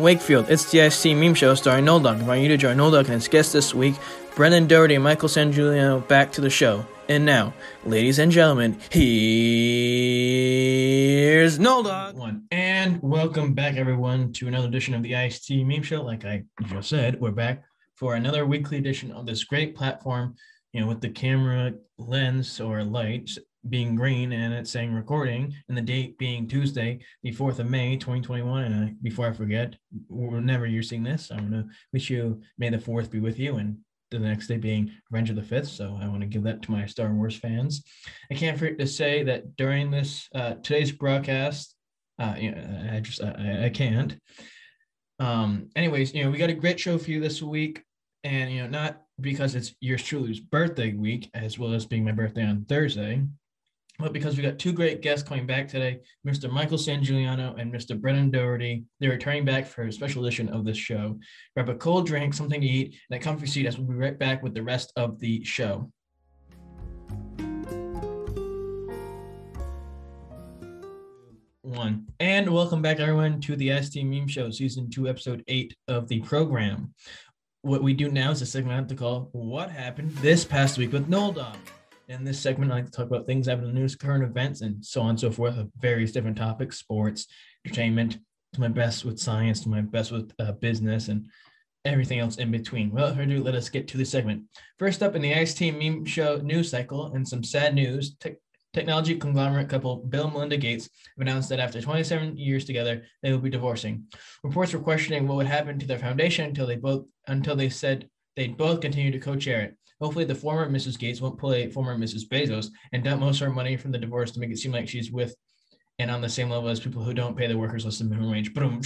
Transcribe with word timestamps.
Wakefield. 0.00 0.50
It's 0.50 0.70
the 0.70 0.80
IST 0.80 1.06
Meme 1.06 1.34
Show 1.34 1.54
starring 1.54 1.84
Noldog. 1.84 2.20
Invite 2.20 2.42
you 2.42 2.48
to 2.48 2.56
join 2.56 2.76
Noldog 2.76 3.00
and 3.00 3.14
his 3.14 3.28
guest 3.28 3.52
this 3.52 3.74
week, 3.74 3.94
Brendan 4.34 4.66
Dougherty 4.66 4.94
and 4.94 5.04
Michael 5.04 5.28
Sangiuliano, 5.28 6.06
back 6.08 6.32
to 6.32 6.40
the 6.40 6.50
show. 6.50 6.86
And 7.08 7.24
now, 7.24 7.54
ladies 7.84 8.18
and 8.18 8.30
gentlemen, 8.30 8.78
here's 8.90 9.08
Noldog. 11.58 12.14
One 12.14 12.44
and 12.50 13.00
welcome 13.02 13.54
back, 13.54 13.76
everyone, 13.76 14.32
to 14.34 14.46
another 14.48 14.68
edition 14.68 14.94
of 14.94 15.02
the 15.02 15.14
IST 15.14 15.50
Meme 15.50 15.82
Show. 15.82 16.02
Like 16.02 16.24
I 16.24 16.44
just 16.66 16.90
said, 16.90 17.20
we're 17.20 17.30
back 17.30 17.64
for 17.96 18.14
another 18.14 18.46
weekly 18.46 18.78
edition 18.78 19.10
of 19.12 19.26
this 19.26 19.44
great 19.44 19.74
platform. 19.74 20.36
You 20.72 20.82
know, 20.82 20.86
with 20.86 21.00
the 21.00 21.08
camera 21.08 21.72
lens 21.96 22.60
or 22.60 22.84
lights 22.84 23.38
being 23.68 23.94
green 23.94 24.32
and 24.32 24.54
it's 24.54 24.70
saying 24.70 24.92
recording 24.92 25.54
and 25.68 25.76
the 25.76 25.82
date 25.82 26.18
being 26.18 26.46
Tuesday, 26.46 27.00
the 27.22 27.32
4th 27.32 27.58
of 27.58 27.68
May, 27.68 27.96
2021. 27.96 28.64
And 28.64 28.90
uh, 28.90 28.92
before 29.02 29.28
I 29.28 29.32
forget, 29.32 29.76
whenever 30.08 30.66
you're 30.66 30.82
seeing 30.82 31.02
this, 31.02 31.30
I 31.30 31.36
want 31.36 31.52
to 31.52 31.66
wish 31.92 32.10
you 32.10 32.40
May 32.58 32.70
the 32.70 32.78
4th 32.78 33.10
be 33.10 33.20
with 33.20 33.38
you 33.38 33.56
and 33.56 33.78
the 34.10 34.18
next 34.18 34.46
day 34.46 34.56
being 34.56 34.90
Revenge 35.10 35.30
of 35.30 35.36
the 35.36 35.42
Fifth. 35.42 35.68
So 35.68 35.98
I 36.00 36.08
want 36.08 36.20
to 36.20 36.26
give 36.26 36.42
that 36.44 36.62
to 36.62 36.70
my 36.70 36.86
Star 36.86 37.12
Wars 37.12 37.36
fans. 37.36 37.84
I 38.30 38.34
can't 38.34 38.58
forget 38.58 38.78
to 38.78 38.86
say 38.86 39.22
that 39.24 39.56
during 39.56 39.90
this 39.90 40.28
uh, 40.34 40.54
today's 40.54 40.92
broadcast, 40.92 41.74
uh, 42.18 42.34
I 42.34 43.00
just 43.02 43.22
I, 43.22 43.66
I 43.66 43.70
can't. 43.70 44.16
Um, 45.20 45.68
anyways, 45.76 46.14
you 46.14 46.24
know, 46.24 46.30
we 46.30 46.38
got 46.38 46.50
a 46.50 46.54
great 46.54 46.80
show 46.80 46.98
for 46.98 47.10
you 47.10 47.20
this 47.20 47.42
week, 47.42 47.84
and 48.24 48.50
you 48.50 48.62
know, 48.62 48.68
not 48.68 49.02
because 49.20 49.54
it's 49.54 49.74
yours 49.80 50.02
truly's 50.02 50.40
birthday 50.40 50.92
week, 50.92 51.30
as 51.34 51.58
well 51.58 51.74
as 51.74 51.86
being 51.86 52.04
my 52.04 52.12
birthday 52.12 52.44
on 52.44 52.64
Thursday, 52.64 53.22
but 53.98 54.12
because 54.12 54.36
we 54.36 54.44
got 54.44 54.60
two 54.60 54.72
great 54.72 55.02
guests 55.02 55.28
coming 55.28 55.44
back 55.44 55.66
today, 55.66 55.98
Mr. 56.26 56.48
Michael 56.48 56.78
Sangiuliano 56.78 57.58
and 57.60 57.72
Mr. 57.72 58.00
Brendan 58.00 58.30
Dougherty. 58.30 58.84
They're 59.00 59.10
returning 59.10 59.44
back 59.44 59.66
for 59.66 59.84
a 59.84 59.92
special 59.92 60.24
edition 60.24 60.48
of 60.50 60.64
this 60.64 60.78
show. 60.78 61.18
Grab 61.56 61.68
a 61.68 61.74
cold 61.74 62.06
drink, 62.06 62.32
something 62.32 62.60
to 62.60 62.66
eat, 62.66 62.96
and 63.10 63.20
a 63.20 63.22
comfy 63.22 63.48
seat 63.48 63.66
as 63.66 63.76
we'll 63.76 63.88
be 63.88 63.94
right 63.94 64.16
back 64.16 64.42
with 64.42 64.54
the 64.54 64.62
rest 64.62 64.92
of 64.94 65.18
the 65.18 65.42
show. 65.42 65.90
One. 71.62 72.06
And 72.20 72.48
welcome 72.50 72.80
back, 72.80 73.00
everyone, 73.00 73.40
to 73.42 73.56
the 73.56 73.82
ST 73.82 74.06
Meme 74.06 74.28
Show, 74.28 74.50
Season 74.50 74.88
2, 74.88 75.08
Episode 75.08 75.42
8 75.48 75.74
of 75.88 76.06
the 76.06 76.20
program. 76.20 76.94
What 77.62 77.82
we 77.82 77.94
do 77.94 78.08
now 78.12 78.30
is 78.30 78.42
a 78.42 78.46
segment 78.46 78.88
to 78.90 78.94
call 78.94 79.28
What 79.32 79.70
Happened 79.70 80.12
This 80.18 80.44
Past 80.44 80.78
Week 80.78 80.92
with 80.92 81.10
Noldog. 81.10 81.56
In 82.08 82.24
this 82.24 82.40
segment, 82.40 82.72
I 82.72 82.76
like 82.76 82.86
to 82.86 82.90
talk 82.90 83.06
about 83.06 83.26
things 83.26 83.46
happening 83.46 83.68
in 83.68 83.74
the 83.74 83.80
news, 83.82 83.94
current 83.94 84.24
events, 84.24 84.62
and 84.62 84.82
so 84.82 85.02
on 85.02 85.10
and 85.10 85.20
so 85.20 85.30
forth, 85.30 85.58
of 85.58 85.70
various 85.78 86.10
different 86.10 86.38
topics, 86.38 86.78
sports, 86.78 87.26
entertainment, 87.66 88.16
to 88.54 88.60
my 88.60 88.68
best 88.68 89.04
with 89.04 89.18
science, 89.18 89.60
to 89.60 89.68
my 89.68 89.82
best 89.82 90.10
with 90.10 90.32
uh, 90.38 90.52
business, 90.52 91.08
and 91.08 91.26
everything 91.84 92.18
else 92.18 92.38
in 92.38 92.50
between. 92.50 92.90
Without 92.90 93.10
further 93.10 93.24
ado, 93.24 93.42
let 93.42 93.54
us 93.54 93.68
get 93.68 93.86
to 93.88 93.98
the 93.98 94.06
segment. 94.06 94.44
First 94.78 95.02
up 95.02 95.16
in 95.16 95.22
the 95.22 95.32
IST 95.32 95.60
meme 95.60 96.06
show 96.06 96.38
news 96.38 96.70
cycle, 96.70 97.12
and 97.12 97.28
some 97.28 97.44
sad 97.44 97.74
news, 97.74 98.16
te- 98.16 98.36
technology 98.72 99.14
conglomerate 99.14 99.68
couple 99.68 99.96
Bill 99.96 100.24
and 100.24 100.32
Melinda 100.32 100.56
Gates 100.56 100.88
have 101.18 101.26
announced 101.26 101.50
that 101.50 101.60
after 101.60 101.82
27 101.82 102.38
years 102.38 102.64
together, 102.64 103.02
they 103.22 103.32
will 103.32 103.38
be 103.38 103.50
divorcing. 103.50 104.04
Reports 104.42 104.72
were 104.72 104.80
questioning 104.80 105.28
what 105.28 105.36
would 105.36 105.46
happen 105.46 105.78
to 105.78 105.86
their 105.86 105.98
foundation 105.98 106.46
until 106.46 106.66
they 106.66 106.76
both 106.76 107.04
until 107.26 107.54
they 107.54 107.68
said 107.68 108.08
they'd 108.34 108.56
both 108.56 108.80
continue 108.80 109.10
to 109.10 109.18
co-chair 109.18 109.60
it. 109.60 109.76
Hopefully, 110.00 110.24
the 110.24 110.34
former 110.34 110.68
Mrs. 110.70 110.98
Gates 110.98 111.20
won't 111.20 111.38
play 111.38 111.70
former 111.70 111.96
Mrs. 111.96 112.28
Bezos 112.28 112.70
and 112.92 113.02
dump 113.02 113.20
most 113.20 113.40
of 113.40 113.48
her 113.48 113.52
money 113.52 113.76
from 113.76 113.90
the 113.90 113.98
divorce 113.98 114.30
to 114.32 114.40
make 114.40 114.50
it 114.50 114.58
seem 114.58 114.72
like 114.72 114.88
she's 114.88 115.10
with 115.10 115.34
and 115.98 116.10
on 116.10 116.20
the 116.20 116.28
same 116.28 116.48
level 116.50 116.68
as 116.68 116.80
people 116.80 117.02
who 117.02 117.12
don't 117.12 117.36
pay 117.36 117.46
their 117.46 117.58
workers 117.58 117.84
less 117.84 117.98
than 117.98 118.08
minimum 118.08 118.30
wage. 118.30 118.54
Boom. 118.54 118.80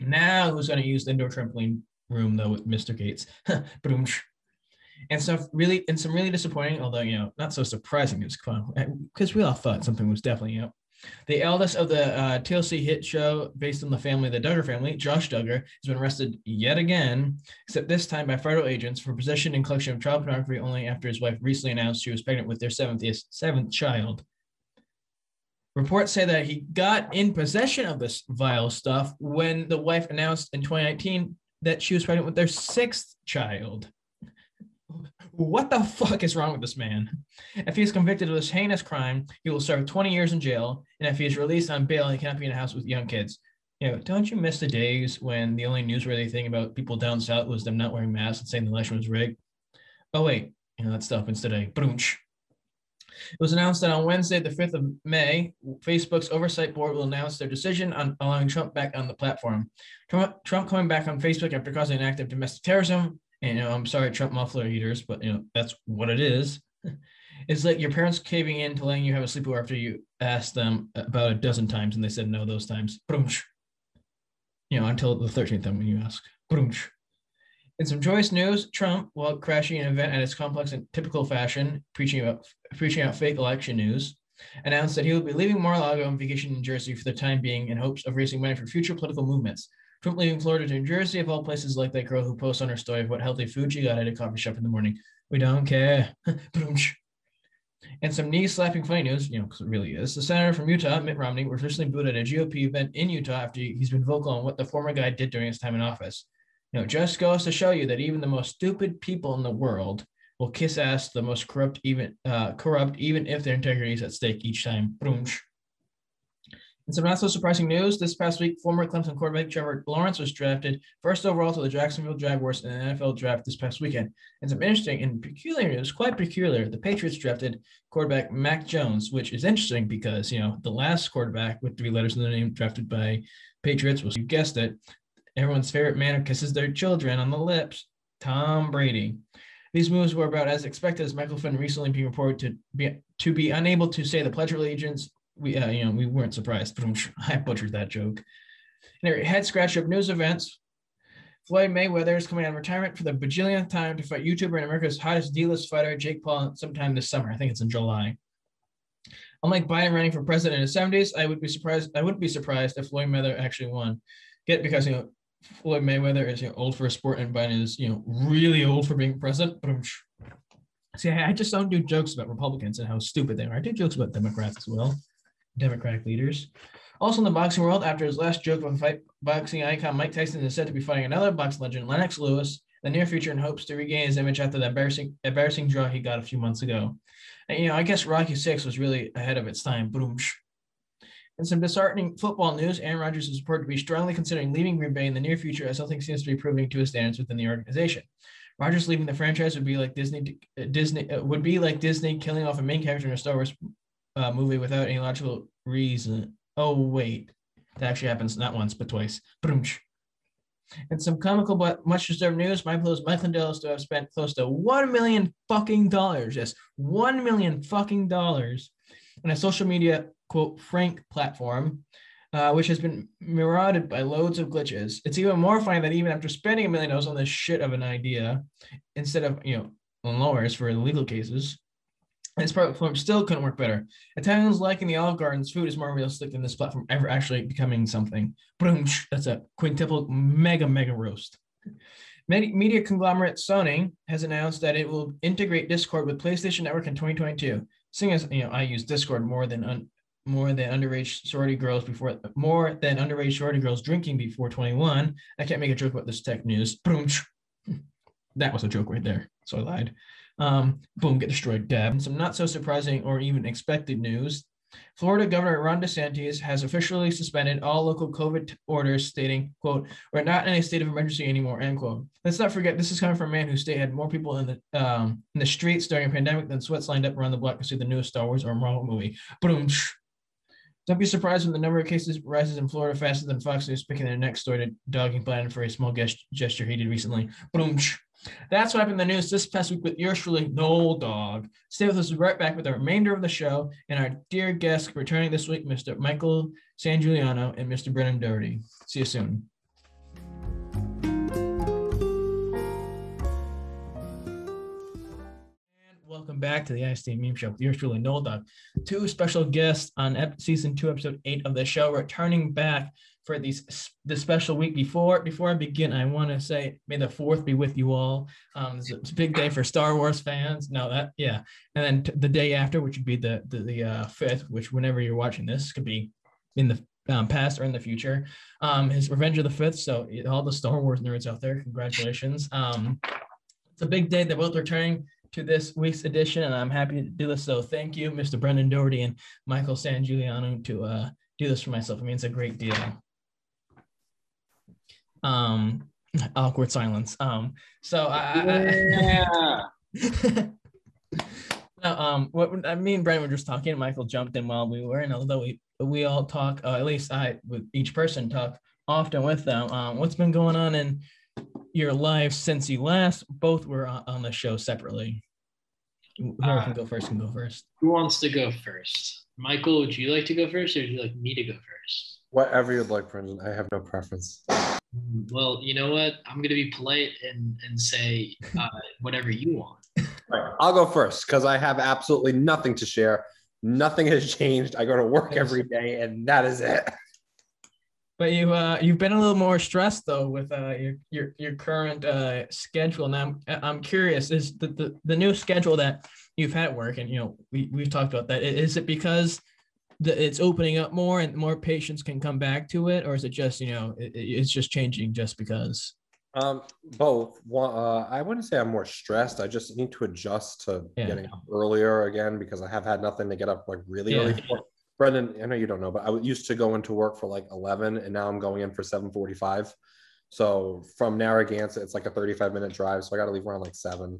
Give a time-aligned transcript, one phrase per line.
[0.00, 2.96] Now, who's going to use the indoor trampoline room though with Mr.
[2.96, 3.26] Gates?
[3.82, 4.06] Boom.
[5.10, 8.38] And stuff really, and some really disappointing, although you know, not so surprising news,
[9.14, 10.72] because we all thought something was definitely you know
[11.26, 14.94] the eldest of the uh, TLC hit show based on the family, the Duggar family,
[14.96, 19.54] Josh Duggar, has been arrested yet again, except this time by federal agents for possession
[19.54, 22.58] and collection of child pornography only after his wife recently announced she was pregnant with
[22.58, 24.24] their seventh, seventh child.
[25.74, 30.48] Reports say that he got in possession of this vile stuff when the wife announced
[30.54, 33.90] in 2019 that she was pregnant with their sixth child
[35.36, 37.10] what the fuck is wrong with this man?
[37.54, 40.84] If he is convicted of this heinous crime, he will serve 20 years in jail.
[41.00, 43.06] And if he is released on bail, he cannot be in a house with young
[43.06, 43.38] kids.
[43.80, 47.20] You know, don't you miss the days when the only newsworthy thing about people down
[47.20, 49.36] south was them not wearing masks and saying the election was rigged?
[50.14, 51.70] Oh, wait, you know, that stuff happens today.
[51.74, 52.16] Brunch.
[53.32, 57.38] It was announced that on Wednesday, the 5th of May, Facebook's oversight board will announce
[57.38, 59.70] their decision on allowing Trump back on the platform.
[60.08, 63.62] Trump, Trump coming back on Facebook after causing an act of domestic terrorism and you
[63.62, 66.60] know, I'm sorry, Trump muffler eaters, but you know, that's what it is.
[67.48, 70.54] it's like your parents caving in to letting you have a sleepover after you asked
[70.54, 73.00] them about a dozen times and they said no those times.
[74.70, 76.22] You know, until the 13th time when you ask.
[77.78, 81.84] In some joyous news, Trump, while crashing an event at its complex in typical fashion,
[81.94, 82.46] preaching about
[82.76, 84.16] preaching out fake election news,
[84.64, 87.68] announced that he will be leaving Mar-a-Lago on vacation in Jersey for the time being
[87.68, 89.68] in hopes of raising money for future political movements.
[90.06, 92.68] Trump leaving Florida to New Jersey, of all places, like that girl who posts on
[92.68, 94.96] her story of what healthy food she got at a coffee shop in the morning.
[95.32, 96.14] We don't care.
[98.02, 100.14] and some knee slapping funny news, you know, because it really is.
[100.14, 103.40] The senator from Utah, Mitt Romney, was recently booed at a GOP event in Utah
[103.40, 106.26] after he's been vocal on what the former guy did during his time in office.
[106.72, 109.50] You know, just goes to show you that even the most stupid people in the
[109.50, 110.04] world
[110.38, 114.12] will kiss ass the most corrupt, even uh, corrupt, even if their integrity is at
[114.12, 114.94] stake each time.
[116.88, 120.32] In some not so surprising news, this past week, former Clemson quarterback Trevor Lawrence was
[120.32, 124.12] drafted first overall to the Jacksonville Jaguars in the NFL draft this past weekend.
[124.40, 127.60] And some interesting and peculiar news, quite peculiar, the Patriots drafted
[127.90, 132.16] quarterback Mac Jones, which is interesting because, you know, the last quarterback with three letters
[132.16, 133.24] in the name drafted by
[133.64, 134.76] Patriots was, you guessed it,
[135.36, 137.88] everyone's favorite man who kisses their children on the lips,
[138.20, 139.16] Tom Brady.
[139.72, 143.32] These moves were about as expected as Michael Flynn recently being reported to be to
[143.32, 146.76] be unable to say the Pledge of Allegiance we uh, you know we weren't surprised,
[146.76, 146.84] but
[147.28, 148.22] I butchered that joke.
[149.02, 150.58] And head scratch of news events.
[151.46, 154.64] Floyd Mayweather is coming out of retirement for the bajillionth time to fight YouTuber and
[154.64, 157.30] America's hottest D-list fighter Jake Paul sometime this summer.
[157.30, 158.16] I think it's in July.
[159.44, 161.96] Unlike Biden running for president in the 70s, I would be surprised.
[161.96, 164.00] I wouldn't be surprised if Floyd Mayweather actually won.
[164.48, 165.10] Get because you know
[165.62, 168.64] Floyd Mayweather is you know, old for a sport and Biden is you know really
[168.64, 169.58] old for being president.
[170.96, 173.54] See, I just don't do jokes about Republicans and how stupid they are.
[173.54, 174.96] I do jokes about Democrats as well.
[175.58, 176.48] Democratic leaders.
[177.00, 180.42] Also in the boxing world, after his last joke with fight, boxing icon Mike Tyson
[180.44, 183.38] is said to be fighting another boxing legend, Lennox Lewis, in the near future, in
[183.38, 186.62] hopes to regain his image after the embarrassing embarrassing draw he got a few months
[186.62, 186.96] ago.
[187.48, 189.90] And you know, I guess Rocky Six was really ahead of its time.
[189.90, 190.16] Boom.
[191.38, 194.94] In some disheartening football news, Aaron Rodgers is reported to be strongly considering leaving Green
[194.94, 197.36] Bay in the near future as something seems to be proving to his standards within
[197.36, 198.02] the organization.
[198.58, 200.38] Rodgers leaving the franchise would be like Disney.
[200.58, 203.34] Uh, Disney uh, would be like Disney killing off a main character in a Star
[203.34, 203.54] Wars
[204.16, 206.36] uh, movie without any logical reason.
[206.56, 207.30] Oh wait,
[207.78, 209.20] that actually happens not once but twice.
[210.90, 212.64] And some comical but much deserved news.
[212.64, 216.34] My Pillows Mike Lindell is to have spent close to one million fucking dollars.
[216.34, 218.70] Yes, one million fucking dollars
[219.24, 221.84] on a social media quote Frank platform
[222.36, 225.00] uh, which has been marauded by loads of glitches.
[225.04, 227.72] It's even more funny that even after spending a million dollars on this shit of
[227.72, 228.44] an idea,
[228.94, 229.70] instead of you know
[230.04, 231.58] on lawyers for legal cases,
[232.36, 233.86] this platform still couldn't work better.
[234.16, 237.86] Italians liking the Olive Garden's food is more realistic than this platform ever actually becoming
[237.86, 238.34] something.
[238.58, 238.84] Boom!
[239.10, 241.38] That's a quintuple mega mega roast.
[242.28, 247.66] Media conglomerate Sony has announced that it will integrate Discord with PlayStation Network in 2022.
[247.92, 249.88] Seeing as you know, I use Discord more than un-
[250.26, 255.14] more than underage sorority girls before more than underage sorority girls drinking before 21.
[255.38, 256.76] I can't make a joke about this tech news.
[256.76, 257.06] Boom.
[258.34, 259.30] That was a joke right there.
[259.46, 259.94] So I lied.
[260.38, 262.00] Um, boom, get destroyed, Deb.
[262.00, 264.44] Some not so surprising or even expected news.
[264.96, 270.46] Florida Governor Ron DeSantis has officially suspended all local COVID orders, stating, quote, we're not
[270.46, 272.04] in a state of emergency anymore, end quote.
[272.24, 274.46] Let's not forget this is coming from a man whose state had more people in
[274.46, 277.58] the um, in the streets during a pandemic than sweats lined up around the block
[277.58, 279.16] to see the newest Star Wars or Marvel movie.
[279.40, 279.68] Boom.
[280.86, 283.84] Don't be surprised when the number of cases rises in Florida faster than Fox News
[283.84, 285.92] picking their next story to dogging Biden for a small
[286.32, 287.28] gesture he did recently.
[287.52, 287.76] Boom.
[288.50, 291.48] That's what happened in the news this past week with yours truly, Noldog.
[291.68, 294.92] Stay with us right back with the remainder of the show and our dear guest
[294.94, 295.98] returning this week, Mr.
[295.98, 297.92] Michael Sangiuliano and Mr.
[297.92, 298.60] Brendan Dougherty.
[298.86, 299.48] See you soon.
[306.36, 308.44] welcome back to the IST Meme Show with yours truly, Noldog.
[308.84, 312.92] Two special guests on ep- season two, episode eight of the show, returning back
[313.26, 314.74] for these the special week.
[314.74, 318.28] Before before I begin, I want to say, may the fourth be with you all.
[318.54, 320.70] Um, it's, a, big day for Star Wars fans.
[320.70, 321.42] No, that yeah,
[321.74, 324.72] and then t- the day after, which would be the the, the uh, fifth, which
[324.72, 326.10] whenever you're watching this could be
[326.54, 328.26] in the um, past or in the future.
[328.60, 329.78] Um, his Revenge of the Fifth.
[329.78, 332.48] So all the Star Wars nerds out there, congratulations.
[332.52, 333.00] Um,
[333.72, 334.24] it's a big day.
[334.24, 337.44] They're both returning to this week's edition, and I'm happy to do this.
[337.44, 338.38] So thank you, Mr.
[338.40, 342.00] Brendan Dougherty and Michael Sangiuliano, to uh, do this for myself.
[342.00, 342.74] It means a great deal.
[345.26, 345.88] Um,
[346.34, 347.16] awkward silence.
[347.20, 348.44] Um, so I,
[348.94, 349.62] yeah.
[351.82, 353.76] now, um, what I mean, Brendan were just talking.
[353.78, 357.12] Michael jumped in while we were, and although we we all talk, uh, at least
[357.12, 358.58] I with each person talk
[358.88, 359.70] often with them.
[359.72, 361.00] Um, what's been going on in
[361.72, 365.22] your life since you last both were on the show separately?
[366.18, 367.64] Whoever uh, can go first can go first.
[367.80, 369.26] Who wants to go first?
[369.36, 372.20] Michael, would you like to go first or would you like me to go first?
[372.30, 373.38] Whatever you'd like, Brendan.
[373.44, 374.42] I have no preference.
[375.30, 376.14] Well, you know what?
[376.26, 378.68] I'm going to be polite and, and say uh,
[379.00, 379.78] whatever you want.
[380.28, 380.52] Right.
[380.60, 383.24] I'll go first because I have absolutely nothing to share.
[383.62, 384.76] Nothing has changed.
[384.76, 386.88] I go to work every day and that is it.
[388.18, 391.54] But you uh you've been a little more stressed though with uh your your, your
[391.54, 393.08] current uh schedule.
[393.08, 396.96] Now I'm I'm curious is the, the the new schedule that you've had at work
[396.96, 398.42] and you know we we've talked about that.
[398.42, 399.42] Is it because
[400.00, 403.24] the, it's opening up more and more patients can come back to it, or is
[403.24, 405.94] it just you know it, it's just changing just because?
[406.34, 406.62] Um,
[406.98, 407.40] both.
[407.46, 409.40] One, uh, I wouldn't say I'm more stressed.
[409.40, 411.06] I just need to adjust to yeah.
[411.06, 414.20] getting up earlier again because I have had nothing to get up like really yeah.
[414.20, 414.60] early for.
[414.98, 417.46] Brendan, I know you don't know, but I used to go into work for like
[417.50, 419.74] 11 and now I'm going in for 745.
[420.30, 423.04] So from Narragansett, it's like a 35 minute drive.
[423.04, 424.18] So I got to leave around like 7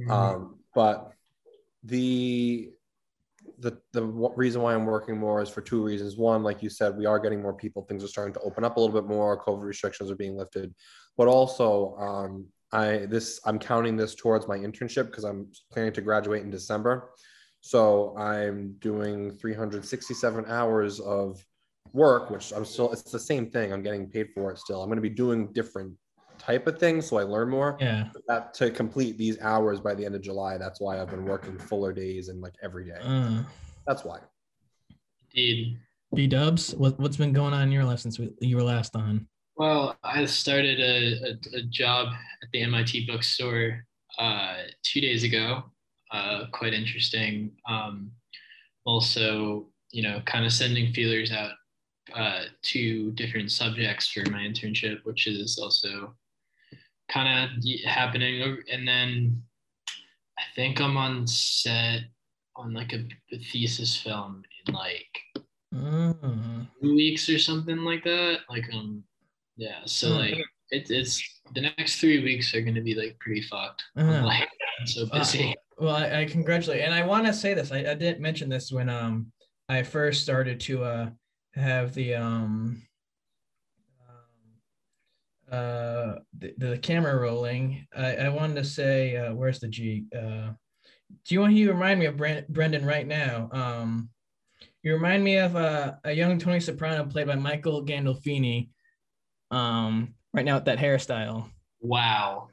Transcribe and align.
mm-hmm. 0.00 0.10
Um, 0.10 0.58
but 0.74 1.12
the, 1.82 2.70
the, 3.64 3.78
the 3.92 4.04
reason 4.04 4.62
why 4.62 4.74
I'm 4.74 4.84
working 4.84 5.18
more 5.18 5.42
is 5.42 5.48
for 5.48 5.60
two 5.60 5.82
reasons. 5.82 6.16
One, 6.16 6.42
like 6.42 6.62
you 6.62 6.68
said, 6.68 6.96
we 6.96 7.06
are 7.06 7.18
getting 7.18 7.42
more 7.42 7.54
people. 7.54 7.82
Things 7.82 8.04
are 8.04 8.08
starting 8.08 8.34
to 8.34 8.40
open 8.40 8.64
up 8.64 8.76
a 8.76 8.80
little 8.80 8.94
bit 8.94 9.08
more. 9.08 9.42
COVID 9.42 9.62
restrictions 9.62 10.10
are 10.10 10.16
being 10.16 10.36
lifted, 10.36 10.74
but 11.16 11.28
also 11.28 11.96
um, 11.96 12.46
I 12.72 13.06
this 13.06 13.40
I'm 13.46 13.58
counting 13.58 13.96
this 13.96 14.14
towards 14.14 14.46
my 14.46 14.58
internship 14.58 15.06
because 15.06 15.24
I'm 15.24 15.48
planning 15.72 15.92
to 15.94 16.02
graduate 16.02 16.42
in 16.42 16.50
December. 16.50 17.10
So 17.62 18.14
I'm 18.18 18.74
doing 18.80 19.32
367 19.38 20.44
hours 20.48 21.00
of 21.00 21.42
work, 21.94 22.28
which 22.28 22.52
I'm 22.52 22.66
still, 22.66 22.92
it's 22.92 23.10
the 23.10 23.18
same 23.18 23.50
thing. 23.50 23.72
I'm 23.72 23.82
getting 23.82 24.10
paid 24.10 24.28
for 24.34 24.52
it 24.52 24.58
still. 24.58 24.82
I'm 24.82 24.88
going 24.88 24.96
to 24.96 25.02
be 25.02 25.08
doing 25.08 25.50
different 25.54 25.94
type 26.38 26.66
of 26.66 26.78
things 26.78 27.06
so 27.06 27.18
I 27.18 27.22
learn 27.22 27.48
more. 27.48 27.76
Yeah. 27.80 28.08
That 28.28 28.54
to 28.54 28.70
complete 28.70 29.18
these 29.18 29.40
hours 29.40 29.80
by 29.80 29.94
the 29.94 30.04
end 30.04 30.14
of 30.14 30.22
July. 30.22 30.58
That's 30.58 30.80
why 30.80 31.00
I've 31.00 31.10
been 31.10 31.24
working 31.24 31.58
fuller 31.58 31.92
days 31.92 32.28
and 32.28 32.40
like 32.40 32.54
every 32.62 32.86
day. 32.86 32.98
Uh, 33.02 33.42
that's 33.86 34.04
why. 34.04 34.18
Indeed. 35.30 35.78
B 36.14 36.26
Dubs, 36.26 36.74
what 36.76 36.98
what's 37.00 37.16
been 37.16 37.32
going 37.32 37.52
on 37.52 37.62
in 37.62 37.72
your 37.72 37.84
life 37.84 37.98
since 37.98 38.18
we, 38.18 38.30
you 38.40 38.56
were 38.56 38.62
last 38.62 38.94
on? 38.94 39.26
Well, 39.56 39.96
I 40.02 40.24
started 40.26 40.80
a, 40.80 41.30
a, 41.30 41.58
a 41.58 41.62
job 41.62 42.08
at 42.42 42.48
the 42.52 42.62
MIT 42.62 43.06
bookstore 43.06 43.84
uh, 44.18 44.56
two 44.82 45.00
days 45.00 45.24
ago 45.24 45.64
uh, 46.14 46.46
quite 46.52 46.72
interesting. 46.72 47.50
Um, 47.68 48.12
also, 48.86 49.66
you 49.90 50.02
know, 50.02 50.22
kind 50.26 50.44
of 50.44 50.52
sending 50.52 50.92
feelers 50.92 51.32
out 51.32 51.52
uh, 52.14 52.44
two 52.62 53.10
different 53.12 53.50
subjects 53.50 54.08
for 54.08 54.28
my 54.30 54.38
internship, 54.38 54.98
which 55.04 55.26
is 55.26 55.58
also 55.60 56.14
kind 57.10 57.50
of 57.58 57.64
happening. 57.84 58.58
And 58.70 58.86
then 58.86 59.42
I 60.38 60.42
think 60.54 60.80
I'm 60.80 60.96
on 60.96 61.26
set 61.26 62.02
on 62.56 62.72
like 62.72 62.92
a, 62.92 63.06
a 63.32 63.38
thesis 63.38 63.96
film 63.96 64.42
in 64.66 64.74
like 64.74 65.18
mm-hmm. 65.74 66.62
two 66.82 66.94
weeks 66.94 67.28
or 67.28 67.38
something 67.38 67.78
like 67.78 68.04
that. 68.04 68.38
Like 68.48 68.68
um, 68.72 69.02
yeah. 69.56 69.80
So 69.86 70.08
mm-hmm. 70.08 70.18
like 70.18 70.44
it's 70.70 70.90
it's 70.90 71.40
the 71.54 71.60
next 71.60 72.00
three 72.00 72.22
weeks 72.22 72.54
are 72.54 72.62
gonna 72.62 72.82
be 72.82 72.94
like 72.94 73.18
pretty 73.20 73.42
fucked. 73.42 73.84
Mm-hmm. 73.96 74.24
Like 74.24 74.48
so 74.86 75.06
busy. 75.06 75.50
Uh, 75.50 75.54
well, 75.76 75.96
I, 75.96 76.20
I, 76.20 76.24
congratulate, 76.24 76.82
and 76.82 76.94
I 76.94 77.04
want 77.04 77.26
to 77.26 77.32
say 77.32 77.52
this. 77.52 77.72
I, 77.72 77.78
I 77.78 77.94
didn't 77.94 78.20
mention 78.20 78.48
this 78.48 78.70
when 78.70 78.88
um 78.88 79.32
I 79.68 79.82
first 79.82 80.22
started 80.22 80.60
to 80.60 80.84
uh 80.84 81.10
have 81.54 81.94
the 81.94 82.14
um 82.14 82.82
uh 85.50 86.16
the, 86.38 86.54
the 86.58 86.78
camera 86.78 87.16
rolling 87.16 87.86
i 87.96 88.16
i 88.16 88.28
wanted 88.28 88.54
to 88.54 88.64
say 88.64 89.16
uh 89.16 89.34
where's 89.34 89.60
the 89.60 89.68
g 89.68 90.04
uh 90.16 90.50
do 91.24 91.34
you 91.34 91.40
want 91.40 91.54
to 91.56 91.68
remind 91.68 92.00
me 92.00 92.06
of 92.06 92.16
Brand- 92.16 92.46
brendan 92.48 92.84
right 92.84 93.06
now. 93.06 93.48
Um 93.52 94.08
you 94.82 94.92
remind 94.92 95.24
me 95.24 95.38
of 95.38 95.56
uh, 95.56 95.94
a 96.04 96.12
young 96.12 96.38
tony 96.38 96.60
soprano 96.60 97.04
played 97.04 97.26
by 97.26 97.34
michael 97.34 97.84
gandolfini 97.84 98.68
um 99.50 100.14
right 100.32 100.44
now 100.44 100.56
with 100.56 100.64
that 100.64 100.78
hairstyle. 100.78 101.48
Wow. 101.80 102.48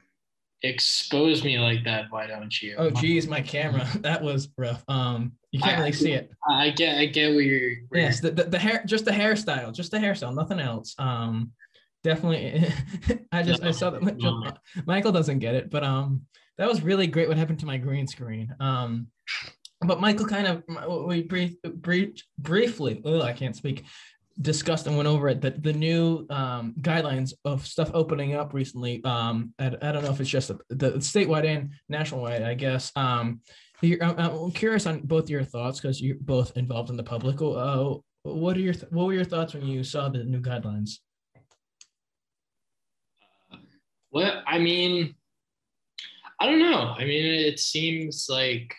Expose 0.62 1.42
me 1.42 1.58
like 1.58 1.82
that 1.84 2.04
why 2.10 2.26
don't 2.26 2.62
you? 2.62 2.76
Oh 2.78 2.90
geez 2.90 3.26
my 3.26 3.40
camera. 3.40 3.88
That 4.00 4.22
was 4.22 4.48
rough. 4.56 4.84
Um 4.88 5.32
you 5.50 5.60
can't 5.60 5.76
I, 5.76 5.80
really 5.80 5.92
see 5.92 6.12
it. 6.12 6.30
I 6.48 6.70
get 6.70 6.98
i 6.98 7.06
get 7.06 7.30
where 7.30 7.40
you're 7.40 7.78
where 7.88 8.02
yes 8.02 8.20
the, 8.20 8.30
the, 8.30 8.44
the 8.44 8.58
hair 8.58 8.82
just 8.86 9.04
the 9.04 9.10
hairstyle 9.10 9.72
just 9.72 9.90
the 9.90 9.98
hairstyle 9.98 10.34
nothing 10.34 10.60
else. 10.60 10.94
Um 10.98 11.52
definitely. 12.02 12.72
I 13.32 13.42
just 13.42 13.62
i 13.62 13.70
saw 13.70 13.90
that 13.90 14.58
michael 14.86 15.12
doesn't 15.12 15.38
get 15.38 15.54
it 15.54 15.70
but 15.70 15.84
um 15.84 16.22
that 16.58 16.68
was 16.68 16.82
really 16.82 17.06
great 17.06 17.28
what 17.28 17.38
happened 17.38 17.60
to 17.60 17.66
my 17.66 17.78
green 17.78 18.06
screen. 18.06 18.54
Um 18.60 19.08
but 19.80 20.00
michael 20.00 20.26
kind 20.26 20.46
of 20.46 20.62
we 21.06 21.22
brief, 21.22 21.54
brief 21.62 22.22
briefly 22.38 23.02
oh 23.04 23.20
i 23.22 23.32
can't 23.32 23.56
speak 23.56 23.84
discussed 24.40 24.86
and 24.86 24.96
went 24.96 25.08
over 25.08 25.28
it 25.28 25.40
that 25.42 25.62
the 25.62 25.72
new 25.72 26.26
um, 26.30 26.74
guidelines 26.80 27.34
of 27.44 27.66
stuff 27.66 27.90
opening 27.92 28.34
up 28.34 28.54
recently 28.54 29.02
um 29.04 29.52
I, 29.58 29.66
I 29.66 29.92
don't 29.92 30.04
know 30.04 30.10
if 30.10 30.20
it's 30.20 30.30
just 30.30 30.48
the 30.48 30.92
statewide 30.92 31.44
and 31.44 31.72
national 31.88 32.22
nationwide 32.22 32.42
i 32.42 32.54
guess 32.54 32.92
um 32.96 33.40
i'm 34.00 34.50
curious 34.52 34.86
on 34.86 35.00
both 35.00 35.28
your 35.28 35.44
thoughts 35.44 35.80
because 35.80 36.00
you're 36.00 36.16
both 36.20 36.56
involved 36.56 36.90
in 36.90 36.96
the 36.96 37.02
public. 37.02 37.42
Uh, 37.42 37.94
what 38.22 38.56
are 38.56 38.60
your 38.60 38.74
what 38.90 39.06
were 39.06 39.14
your 39.14 39.24
thoughts 39.24 39.54
when 39.54 39.66
you 39.66 39.82
saw 39.82 40.08
the 40.08 40.22
new 40.22 40.40
guidelines 40.40 40.98
well, 44.12 44.42
I 44.46 44.58
mean, 44.58 45.14
I 46.38 46.46
don't 46.46 46.60
know. 46.60 46.94
I 46.98 47.04
mean, 47.04 47.24
it 47.24 47.58
seems 47.58 48.26
like 48.28 48.74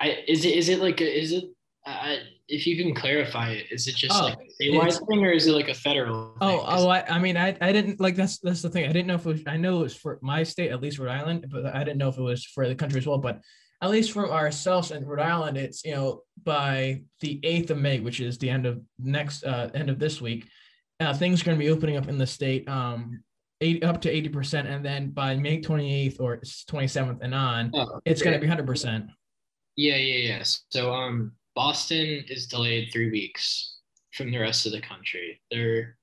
I 0.00 0.24
is 0.28 0.44
it 0.44 0.56
is 0.56 0.68
it 0.68 0.80
like 0.80 1.00
a, 1.00 1.20
is 1.20 1.32
it 1.32 1.44
uh, 1.84 2.16
if 2.48 2.66
you 2.66 2.76
can 2.76 2.94
clarify 2.94 3.50
it, 3.50 3.66
is 3.70 3.88
it 3.88 3.96
just 3.96 4.20
oh, 4.20 4.26
like 4.26 4.38
a 4.38 4.62
statewide 4.62 5.06
thing 5.08 5.24
or 5.24 5.32
is 5.32 5.46
it 5.46 5.52
like 5.52 5.68
a 5.68 5.74
federal? 5.74 6.36
Oh, 6.40 6.58
thing? 6.58 6.66
oh, 6.68 6.88
I, 6.88 7.04
I 7.08 7.18
mean, 7.18 7.36
I, 7.36 7.56
I 7.60 7.72
didn't 7.72 7.98
like 7.98 8.14
that's 8.14 8.38
that's 8.38 8.62
the 8.62 8.70
thing. 8.70 8.84
I 8.84 8.92
didn't 8.92 9.08
know 9.08 9.14
if 9.14 9.26
it 9.26 9.28
was. 9.28 9.42
I 9.46 9.56
know 9.56 9.80
it 9.80 9.84
was 9.84 9.96
for 9.96 10.18
my 10.22 10.42
state, 10.44 10.70
at 10.70 10.80
least 10.80 10.98
Rhode 10.98 11.10
Island, 11.10 11.46
but 11.50 11.66
I 11.66 11.82
didn't 11.82 11.98
know 11.98 12.08
if 12.08 12.18
it 12.18 12.22
was 12.22 12.44
for 12.44 12.68
the 12.68 12.74
country 12.74 12.98
as 12.98 13.06
well. 13.06 13.18
But 13.18 13.40
at 13.80 13.90
least 13.90 14.12
for 14.12 14.30
ourselves 14.30 14.92
in 14.92 15.04
Rhode 15.04 15.24
Island, 15.24 15.56
it's 15.56 15.84
you 15.84 15.94
know 15.94 16.22
by 16.44 17.02
the 17.20 17.40
eighth 17.42 17.70
of 17.70 17.78
May, 17.78 17.98
which 17.98 18.20
is 18.20 18.38
the 18.38 18.50
end 18.50 18.66
of 18.66 18.80
next 18.98 19.44
uh, 19.44 19.70
end 19.74 19.90
of 19.90 19.98
this 19.98 20.20
week, 20.20 20.46
uh, 21.00 21.14
things 21.14 21.42
are 21.42 21.46
going 21.46 21.58
to 21.58 21.64
be 21.64 21.70
opening 21.70 21.96
up 21.96 22.08
in 22.08 22.18
the 22.18 22.26
state. 22.26 22.68
Um, 22.68 23.24
80, 23.62 23.82
up 23.82 24.00
to 24.02 24.12
80%. 24.12 24.66
And 24.66 24.84
then 24.84 25.10
by 25.10 25.36
May 25.36 25.60
28th 25.60 26.20
or 26.20 26.38
27th 26.38 27.18
and 27.22 27.34
on, 27.34 27.70
oh, 27.74 28.00
it's 28.04 28.22
going 28.22 28.38
to 28.38 28.44
be 28.44 28.52
100%. 28.52 29.08
Yeah, 29.76 29.96
yeah, 29.96 30.36
yeah. 30.36 30.42
So 30.70 30.92
um, 30.92 31.32
Boston 31.54 32.24
is 32.28 32.46
delayed 32.46 32.90
three 32.92 33.10
weeks 33.10 33.78
from 34.12 34.30
the 34.30 34.38
rest 34.38 34.66
of 34.66 34.72
the 34.72 34.80
country. 34.80 35.40
They're 35.50 35.96